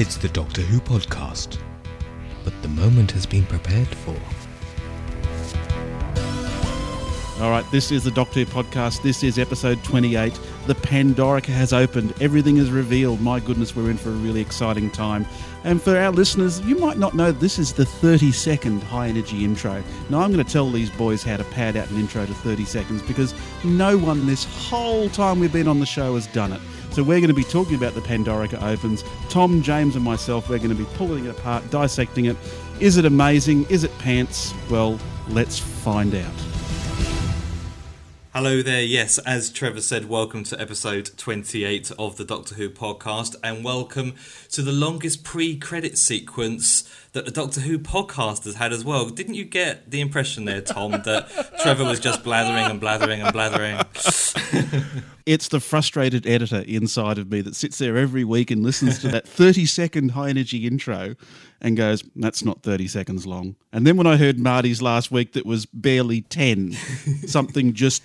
It's 0.00 0.16
the 0.16 0.30
Doctor 0.30 0.62
Who 0.62 0.80
podcast. 0.80 1.58
But 2.42 2.54
the 2.62 2.68
moment 2.68 3.10
has 3.10 3.26
been 3.26 3.44
prepared 3.44 3.86
for. 3.86 4.16
All 7.42 7.50
right, 7.50 7.66
this 7.70 7.92
is 7.92 8.04
the 8.04 8.10
Doctor 8.10 8.40
Who 8.40 8.46
podcast. 8.46 9.02
This 9.02 9.22
is 9.22 9.38
episode 9.38 9.84
28. 9.84 10.40
The 10.66 10.74
Pandorica 10.74 11.48
has 11.48 11.74
opened. 11.74 12.14
Everything 12.18 12.56
is 12.56 12.70
revealed. 12.70 13.20
My 13.20 13.40
goodness, 13.40 13.76
we're 13.76 13.90
in 13.90 13.98
for 13.98 14.08
a 14.08 14.12
really 14.12 14.40
exciting 14.40 14.90
time. 14.90 15.26
And 15.64 15.82
for 15.82 15.94
our 15.98 16.10
listeners, 16.10 16.62
you 16.62 16.76
might 16.76 16.96
not 16.96 17.12
know 17.12 17.30
this 17.30 17.58
is 17.58 17.74
the 17.74 17.84
30 17.84 18.32
second 18.32 18.82
high 18.82 19.08
energy 19.08 19.44
intro. 19.44 19.84
Now, 20.08 20.20
I'm 20.20 20.32
going 20.32 20.42
to 20.42 20.50
tell 20.50 20.70
these 20.70 20.88
boys 20.88 21.22
how 21.22 21.36
to 21.36 21.44
pad 21.44 21.76
out 21.76 21.90
an 21.90 22.00
intro 22.00 22.24
to 22.24 22.32
30 22.32 22.64
seconds 22.64 23.02
because 23.02 23.34
no 23.64 23.98
one 23.98 24.26
this 24.26 24.44
whole 24.44 25.10
time 25.10 25.40
we've 25.40 25.52
been 25.52 25.68
on 25.68 25.78
the 25.78 25.84
show 25.84 26.14
has 26.14 26.26
done 26.28 26.54
it. 26.54 26.60
So 26.92 27.04
we're 27.04 27.20
going 27.20 27.28
to 27.28 27.34
be 27.34 27.44
talking 27.44 27.76
about 27.76 27.94
the 27.94 28.00
Pandorica 28.00 28.60
opens. 28.60 29.04
Tom, 29.28 29.62
James, 29.62 29.94
and 29.94 30.04
myself, 30.04 30.48
we're 30.48 30.58
going 30.58 30.70
to 30.70 30.74
be 30.74 30.88
pulling 30.96 31.24
it 31.24 31.30
apart, 31.30 31.70
dissecting 31.70 32.24
it. 32.24 32.36
Is 32.80 32.96
it 32.96 33.04
amazing? 33.04 33.64
Is 33.70 33.84
it 33.84 33.96
pants? 33.98 34.52
Well, 34.68 34.98
let's 35.28 35.56
find 35.56 36.12
out. 36.16 36.32
Hello 38.32 38.60
there. 38.60 38.82
Yes, 38.82 39.18
as 39.18 39.50
Trevor 39.50 39.80
said, 39.80 40.08
welcome 40.08 40.42
to 40.44 40.60
episode 40.60 41.10
28 41.16 41.92
of 41.96 42.16
the 42.16 42.24
Doctor 42.24 42.56
Who 42.56 42.68
podcast, 42.68 43.36
and 43.42 43.64
welcome 43.64 44.14
to 44.50 44.62
the 44.62 44.72
longest 44.72 45.22
pre 45.22 45.56
credit 45.56 45.96
sequence 45.96 46.92
that 47.12 47.24
the 47.24 47.30
Doctor 47.30 47.60
Who 47.60 47.78
podcast 47.78 48.44
has 48.44 48.54
had 48.54 48.72
as 48.72 48.84
well. 48.84 49.08
Didn't 49.08 49.34
you 49.34 49.44
get 49.44 49.90
the 49.90 50.00
impression 50.00 50.44
there, 50.44 50.60
Tom, 50.60 50.92
that 50.92 51.58
Trevor 51.62 51.84
was 51.84 51.98
just 51.98 52.22
blathering 52.22 52.64
and 52.64 52.80
blathering 52.80 53.20
and 53.20 53.32
blathering? 53.32 53.78
it's 55.26 55.48
the 55.48 55.60
frustrated 55.60 56.26
editor 56.26 56.64
inside 56.66 57.18
of 57.18 57.30
me 57.30 57.40
that 57.40 57.56
sits 57.56 57.78
there 57.78 57.96
every 57.96 58.24
week 58.24 58.50
and 58.50 58.62
listens 58.62 59.00
to 59.00 59.08
that 59.08 59.26
30 59.26 59.66
second 59.66 60.12
high 60.12 60.30
energy 60.30 60.66
intro 60.66 61.16
and 61.60 61.76
goes, 61.76 62.04
That's 62.14 62.44
not 62.44 62.62
30 62.62 62.86
seconds 62.86 63.26
long. 63.26 63.56
And 63.72 63.86
then 63.86 63.96
when 63.96 64.06
I 64.06 64.16
heard 64.16 64.38
Marty's 64.38 64.80
last 64.80 65.10
week 65.10 65.32
that 65.32 65.44
was 65.44 65.66
barely 65.66 66.20
10, 66.22 66.72
something 67.26 67.74
just 67.74 68.02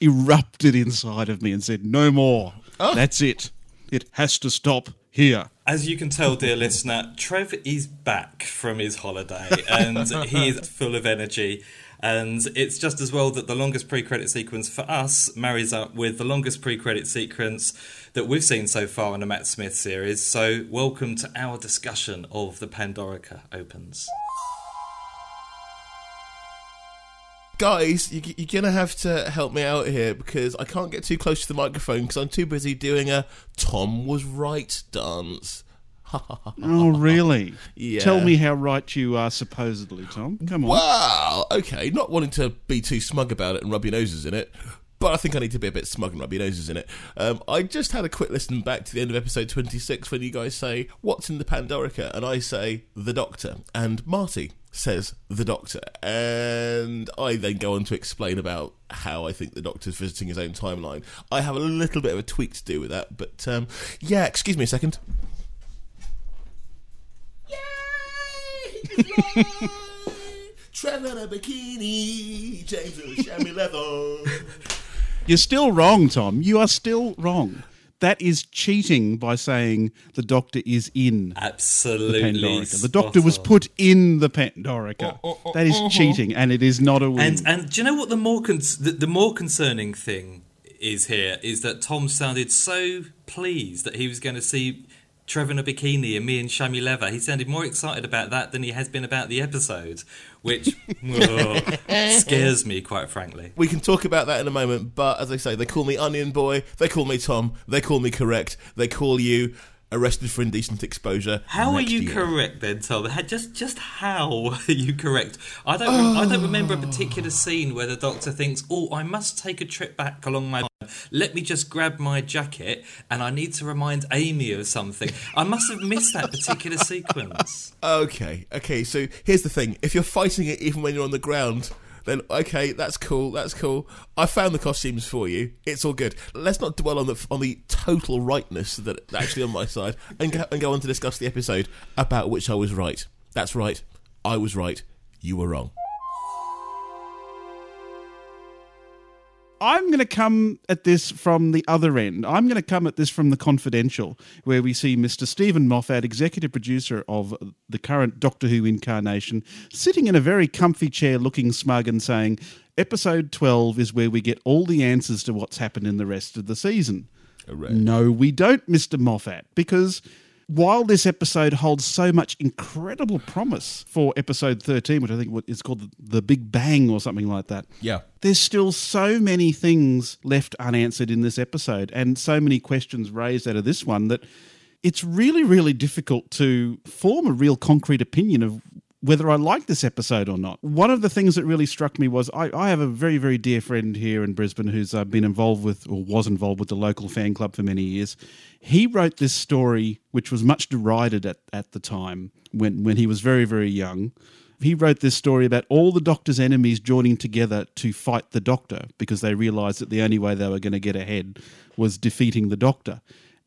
erupted 0.00 0.74
inside 0.74 1.28
of 1.28 1.42
me 1.42 1.52
and 1.52 1.62
said, 1.62 1.84
No 1.84 2.10
more. 2.10 2.54
Oh. 2.80 2.94
That's 2.94 3.20
it. 3.20 3.50
It 3.92 4.06
has 4.12 4.38
to 4.40 4.50
stop 4.50 4.88
here. 5.16 5.48
As 5.66 5.88
you 5.88 5.96
can 5.96 6.10
tell, 6.10 6.36
dear 6.36 6.56
listener, 6.56 7.14
Trev 7.16 7.54
is 7.64 7.86
back 7.86 8.42
from 8.42 8.78
his 8.78 8.96
holiday 8.96 9.48
and 9.70 10.06
he 10.26 10.48
is 10.48 10.68
full 10.68 10.94
of 10.94 11.06
energy. 11.06 11.64
And 12.00 12.42
it's 12.54 12.78
just 12.78 13.00
as 13.00 13.10
well 13.10 13.30
that 13.30 13.46
the 13.46 13.54
longest 13.54 13.88
pre 13.88 14.02
credit 14.02 14.28
sequence 14.28 14.68
for 14.68 14.82
us 14.82 15.34
marries 15.34 15.72
up 15.72 15.94
with 15.94 16.18
the 16.18 16.24
longest 16.24 16.60
pre 16.60 16.76
credit 16.76 17.06
sequence 17.06 17.72
that 18.12 18.28
we've 18.28 18.44
seen 18.44 18.66
so 18.66 18.86
far 18.86 19.14
in 19.14 19.20
the 19.20 19.26
Matt 19.26 19.46
Smith 19.46 19.74
series. 19.74 20.22
So, 20.22 20.66
welcome 20.68 21.16
to 21.16 21.30
our 21.34 21.56
discussion 21.56 22.26
of 22.30 22.58
the 22.58 22.68
Pandorica 22.68 23.40
Opens. 23.50 24.06
Guys, 27.58 28.12
you, 28.12 28.22
are 28.38 28.46
gonna 28.46 28.72
have 28.72 28.94
to 28.96 29.30
help 29.30 29.52
me 29.52 29.62
out 29.62 29.86
here 29.86 30.14
because 30.14 30.54
I 30.56 30.64
can't 30.64 30.90
get 30.90 31.04
too 31.04 31.18
close 31.18 31.42
to 31.42 31.48
the 31.48 31.54
microphone 31.54 32.02
because 32.02 32.16
I'm 32.16 32.28
too 32.28 32.46
busy 32.46 32.74
doing 32.74 33.10
a 33.10 33.26
Tom 33.56 34.06
was 34.06 34.24
right 34.24 34.82
dance. 34.92 35.64
oh, 36.12 36.92
really? 36.96 37.54
Yeah. 37.74 38.00
Tell 38.00 38.20
me 38.20 38.36
how 38.36 38.54
right 38.54 38.94
you 38.94 39.16
are, 39.16 39.30
supposedly, 39.30 40.06
Tom. 40.06 40.38
Come 40.46 40.64
on. 40.64 40.70
Well, 40.70 41.46
okay, 41.50 41.90
not 41.90 42.10
wanting 42.10 42.30
to 42.30 42.50
be 42.68 42.80
too 42.80 43.00
smug 43.00 43.32
about 43.32 43.56
it 43.56 43.62
and 43.62 43.72
rub 43.72 43.84
your 43.84 43.92
noses 43.92 44.24
in 44.24 44.34
it, 44.34 44.52
but 45.06 45.12
I 45.12 45.18
think 45.18 45.36
I 45.36 45.38
need 45.38 45.52
to 45.52 45.60
be 45.60 45.68
a 45.68 45.72
bit 45.72 45.86
smug 45.86 46.10
and 46.10 46.20
rub 46.20 46.32
your 46.32 46.42
noses 46.42 46.68
in 46.68 46.76
it. 46.76 46.88
Um, 47.16 47.40
I 47.46 47.62
just 47.62 47.92
had 47.92 48.04
a 48.04 48.08
quick 48.08 48.28
listen 48.28 48.60
back 48.60 48.84
to 48.86 48.92
the 48.92 49.00
end 49.00 49.08
of 49.08 49.16
episode 49.16 49.48
26 49.48 50.10
when 50.10 50.20
you 50.20 50.32
guys 50.32 50.56
say, 50.56 50.88
What's 51.00 51.30
in 51.30 51.38
the 51.38 51.44
Pandorica? 51.44 52.10
And 52.12 52.26
I 52.26 52.40
say, 52.40 52.86
The 52.96 53.12
Doctor. 53.12 53.58
And 53.72 54.04
Marty 54.04 54.50
says 54.72 55.14
the 55.28 55.44
Doctor. 55.44 55.78
And 56.02 57.08
I 57.16 57.36
then 57.36 57.58
go 57.58 57.74
on 57.74 57.84
to 57.84 57.94
explain 57.94 58.36
about 58.36 58.74
how 58.90 59.28
I 59.28 59.32
think 59.32 59.54
the 59.54 59.62
Doctor's 59.62 59.96
visiting 59.96 60.26
his 60.26 60.38
own 60.38 60.54
timeline. 60.54 61.04
I 61.30 61.40
have 61.40 61.54
a 61.54 61.60
little 61.60 62.02
bit 62.02 62.12
of 62.12 62.18
a 62.18 62.24
tweak 62.24 62.54
to 62.54 62.64
do 62.64 62.80
with 62.80 62.90
that, 62.90 63.16
but 63.16 63.46
um, 63.46 63.68
yeah, 64.00 64.24
excuse 64.24 64.58
me 64.58 64.64
a 64.64 64.66
second. 64.66 64.98
Yay! 67.48 69.44
Trevor 70.72 71.06
in 71.08 71.18
a 71.18 71.28
bikini, 71.28 72.66
James 72.66 72.98
in 72.98 73.12
a 73.12 73.22
chamois 73.22 73.52
leather. 73.52 74.75
You're 75.26 75.38
still 75.38 75.72
wrong, 75.72 76.08
Tom. 76.08 76.42
You 76.42 76.58
are 76.58 76.68
still 76.68 77.14
wrong 77.18 77.62
that 78.00 78.20
is 78.20 78.42
cheating 78.42 79.16
by 79.16 79.34
saying 79.34 79.92
the 80.14 80.22
Doctor 80.22 80.60
is 80.66 80.90
in 80.94 81.32
absolutely 81.36 82.32
the 82.32 82.38
Pandorica. 82.38 82.82
The 82.82 82.88
Doctor 82.88 83.22
was 83.22 83.38
put 83.38 83.68
in 83.78 84.18
the 84.18 84.28
Pandorica. 84.28 85.18
Oh, 85.24 85.30
oh, 85.32 85.38
oh, 85.46 85.52
that 85.52 85.66
is 85.66 85.76
oh, 85.76 85.86
oh. 85.86 85.88
cheating, 85.88 86.34
and 86.34 86.52
it 86.52 86.62
is 86.62 86.80
not 86.80 87.02
a 87.02 87.10
win. 87.10 87.20
And 87.20 87.42
and 87.46 87.70
do 87.70 87.80
you 87.80 87.84
know 87.84 87.94
what 87.94 88.08
the 88.08 88.16
more 88.16 88.42
con- 88.42 88.58
the, 88.58 88.96
the 88.98 89.06
more 89.06 89.32
concerning 89.32 89.94
thing 89.94 90.42
is 90.78 91.06
here 91.06 91.38
is 91.42 91.62
that 91.62 91.80
Tom 91.80 92.08
sounded 92.08 92.52
so 92.52 93.04
pleased 93.26 93.84
that 93.86 93.96
he 93.96 94.08
was 94.08 94.20
going 94.20 94.36
to 94.36 94.42
see 94.42 94.85
Trevor 95.26 95.52
in 95.52 95.58
a 95.58 95.64
bikini 95.64 96.16
and 96.16 96.24
me 96.24 96.38
and 96.38 96.48
chamois 96.48 96.80
leather. 96.80 97.10
He 97.10 97.18
sounded 97.18 97.48
more 97.48 97.64
excited 97.64 98.04
about 98.04 98.30
that 98.30 98.52
than 98.52 98.62
he 98.62 98.70
has 98.70 98.88
been 98.88 99.04
about 99.04 99.28
the 99.28 99.42
episode, 99.42 100.04
which 100.42 100.76
scares 102.20 102.64
me, 102.64 102.80
quite 102.80 103.10
frankly. 103.10 103.52
We 103.56 103.66
can 103.66 103.80
talk 103.80 104.04
about 104.04 104.28
that 104.28 104.40
in 104.40 104.46
a 104.46 104.52
moment, 104.52 104.94
but 104.94 105.20
as 105.20 105.32
I 105.32 105.36
say, 105.36 105.56
they 105.56 105.66
call 105.66 105.84
me 105.84 105.96
Onion 105.96 106.30
Boy, 106.30 106.62
they 106.78 106.88
call 106.88 107.04
me 107.04 107.18
Tom, 107.18 107.54
they 107.66 107.80
call 107.80 108.00
me 108.00 108.10
Correct, 108.10 108.56
they 108.76 108.88
call 108.88 109.20
you 109.20 109.54
arrested 109.92 110.30
for 110.30 110.42
indecent 110.42 110.82
exposure. 110.82 111.42
How 111.46 111.74
are 111.74 111.80
you 111.80 112.00
year. 112.00 112.12
correct 112.12 112.60
then, 112.60 112.80
Tom? 112.80 113.08
Just 113.26 113.54
just 113.54 113.78
how 113.78 114.54
are 114.68 114.72
you 114.72 114.94
correct? 114.94 115.38
I 115.66 115.76
don't 115.76 115.88
oh. 115.88 116.20
I 116.20 116.26
don't 116.26 116.42
remember 116.42 116.74
a 116.74 116.78
particular 116.78 117.28
oh. 117.28 117.30
scene 117.30 117.74
where 117.74 117.86
the 117.86 117.96
doctor 117.96 118.32
thinks, 118.32 118.64
"Oh, 118.70 118.92
I 118.92 119.02
must 119.02 119.38
take 119.38 119.60
a 119.60 119.64
trip 119.64 119.96
back 119.96 120.26
along 120.26 120.50
my 120.50 120.66
let 121.10 121.34
me 121.34 121.40
just 121.40 121.70
grab 121.70 121.98
my 121.98 122.20
jacket 122.20 122.84
and 123.10 123.22
I 123.22 123.30
need 123.30 123.54
to 123.54 123.64
remind 123.64 124.04
Amy 124.12 124.52
of 124.52 124.66
something." 124.66 125.10
I 125.36 125.44
must 125.44 125.70
have 125.70 125.80
missed 125.80 126.14
that 126.14 126.30
particular 126.30 126.78
sequence. 126.78 127.72
Okay. 127.86 128.46
Okay, 128.52 128.82
so 128.84 129.06
here's 129.22 129.42
the 129.42 129.48
thing. 129.48 129.78
If 129.80 129.94
you're 129.94 130.02
fighting 130.02 130.48
it 130.48 130.60
even 130.60 130.82
when 130.82 130.94
you're 130.94 131.04
on 131.04 131.12
the 131.12 131.18
ground, 131.18 131.70
then 132.06 132.22
okay, 132.30 132.72
that's 132.72 132.96
cool, 132.96 133.32
that's 133.32 133.52
cool. 133.52 133.88
I 134.16 134.26
found 134.26 134.54
the 134.54 134.58
costumes 134.58 135.06
for 135.06 135.28
you. 135.28 135.52
It's 135.66 135.84
all 135.84 135.92
good. 135.92 136.14
Let's 136.34 136.60
not 136.60 136.76
dwell 136.76 136.98
on 136.98 137.06
the 137.06 137.26
on 137.30 137.40
the 137.40 137.60
total 137.68 138.20
rightness 138.20 138.76
that 138.76 139.12
actually 139.12 139.42
on 139.42 139.50
my 139.50 139.66
side, 139.76 139.96
and 140.18 140.32
go, 140.32 140.44
and 140.50 140.60
go 140.60 140.72
on 140.72 140.80
to 140.80 140.86
discuss 140.86 141.18
the 141.18 141.26
episode 141.26 141.68
about 141.96 142.30
which 142.30 142.48
I 142.48 142.54
was 142.54 142.72
right. 142.72 143.04
That's 143.34 143.54
right, 143.54 143.82
I 144.24 144.38
was 144.38 144.56
right. 144.56 144.82
You 145.20 145.36
were 145.36 145.48
wrong. 145.48 145.70
I'm 149.60 149.86
going 149.86 149.98
to 149.98 150.06
come 150.06 150.58
at 150.68 150.84
this 150.84 151.10
from 151.10 151.52
the 151.52 151.64
other 151.66 151.98
end. 151.98 152.26
I'm 152.26 152.46
going 152.46 152.56
to 152.56 152.62
come 152.62 152.86
at 152.86 152.96
this 152.96 153.08
from 153.08 153.30
the 153.30 153.36
confidential, 153.36 154.18
where 154.44 154.62
we 154.62 154.74
see 154.74 154.96
Mr. 154.96 155.26
Steven 155.26 155.66
Moffat, 155.66 156.04
executive 156.04 156.52
producer 156.52 157.04
of 157.08 157.34
the 157.68 157.78
current 157.78 158.20
Doctor 158.20 158.48
Who 158.48 158.64
incarnation, 158.64 159.42
sitting 159.72 160.06
in 160.06 160.14
a 160.14 160.20
very 160.20 160.46
comfy 160.46 160.90
chair 160.90 161.18
looking 161.18 161.52
smug 161.52 161.88
and 161.88 162.02
saying, 162.02 162.38
Episode 162.78 163.32
12 163.32 163.78
is 163.78 163.94
where 163.94 164.10
we 164.10 164.20
get 164.20 164.38
all 164.44 164.66
the 164.66 164.84
answers 164.84 165.22
to 165.22 165.32
what's 165.32 165.56
happened 165.56 165.86
in 165.86 165.96
the 165.96 166.04
rest 166.04 166.36
of 166.36 166.46
the 166.46 166.56
season. 166.56 167.08
Hooray. 167.48 167.72
No, 167.72 168.10
we 168.10 168.30
don't, 168.32 168.66
Mr. 168.68 168.98
Moffat, 168.98 169.46
because 169.54 170.02
while 170.46 170.84
this 170.84 171.06
episode 171.06 171.54
holds 171.54 171.84
so 171.84 172.12
much 172.12 172.36
incredible 172.38 173.18
promise 173.18 173.84
for 173.88 174.12
episode 174.16 174.62
13, 174.62 175.02
which 175.02 175.10
I 175.10 175.16
think 175.16 175.44
is 175.48 175.60
called 175.60 175.90
The 175.98 176.22
Big 176.22 176.52
Bang 176.52 176.88
or 176.88 177.00
something 177.00 177.26
like 177.26 177.48
that. 177.48 177.66
Yeah. 177.80 178.00
There's 178.20 178.38
still 178.38 178.70
so 178.70 179.18
many 179.18 179.52
things 179.52 180.18
left 180.22 180.54
unanswered 180.60 181.10
in 181.10 181.22
this 181.22 181.38
episode 181.38 181.90
and 181.92 182.16
so 182.16 182.40
many 182.40 182.60
questions 182.60 183.10
raised 183.10 183.48
out 183.48 183.56
of 183.56 183.64
this 183.64 183.84
one 183.84 184.08
that 184.08 184.22
it's 184.82 185.02
really, 185.02 185.42
really 185.42 185.72
difficult 185.72 186.30
to 186.32 186.78
form 186.84 187.26
a 187.26 187.32
real 187.32 187.56
concrete 187.56 188.00
opinion 188.00 188.42
of 188.42 188.62
whether 189.06 189.30
I 189.30 189.36
like 189.36 189.66
this 189.66 189.84
episode 189.84 190.28
or 190.28 190.36
not. 190.36 190.62
One 190.64 190.90
of 190.90 191.00
the 191.00 191.08
things 191.08 191.36
that 191.36 191.44
really 191.44 191.66
struck 191.66 191.96
me 191.96 192.08
was 192.08 192.28
I, 192.34 192.50
I 192.52 192.70
have 192.70 192.80
a 192.80 192.88
very, 192.88 193.18
very 193.18 193.38
dear 193.38 193.60
friend 193.60 193.96
here 193.96 194.24
in 194.24 194.32
Brisbane 194.32 194.66
who's 194.66 194.94
uh, 194.94 195.04
been 195.04 195.22
involved 195.22 195.62
with 195.62 195.88
or 195.88 196.02
was 196.02 196.26
involved 196.26 196.58
with 196.58 196.70
the 196.70 196.74
local 196.74 197.08
fan 197.08 197.32
club 197.32 197.54
for 197.54 197.62
many 197.62 197.82
years. 197.82 198.16
He 198.58 198.86
wrote 198.86 199.18
this 199.18 199.32
story, 199.32 200.00
which 200.10 200.32
was 200.32 200.42
much 200.42 200.68
derided 200.68 201.24
at, 201.24 201.38
at 201.52 201.70
the 201.70 201.78
time 201.78 202.32
when, 202.50 202.82
when 202.82 202.96
he 202.96 203.06
was 203.06 203.20
very, 203.20 203.44
very 203.44 203.70
young. 203.70 204.10
He 204.60 204.74
wrote 204.74 205.00
this 205.00 205.14
story 205.14 205.46
about 205.46 205.66
all 205.68 205.92
the 205.92 206.00
Doctor's 206.00 206.40
enemies 206.40 206.80
joining 206.80 207.16
together 207.16 207.66
to 207.76 207.92
fight 207.92 208.32
the 208.32 208.40
Doctor 208.40 208.86
because 208.98 209.20
they 209.20 209.34
realised 209.34 209.78
that 209.80 209.90
the 209.90 210.02
only 210.02 210.18
way 210.18 210.34
they 210.34 210.48
were 210.48 210.58
going 210.58 210.72
to 210.72 210.80
get 210.80 210.96
ahead 210.96 211.38
was 211.76 211.96
defeating 211.96 212.48
the 212.48 212.56
Doctor. 212.56 213.02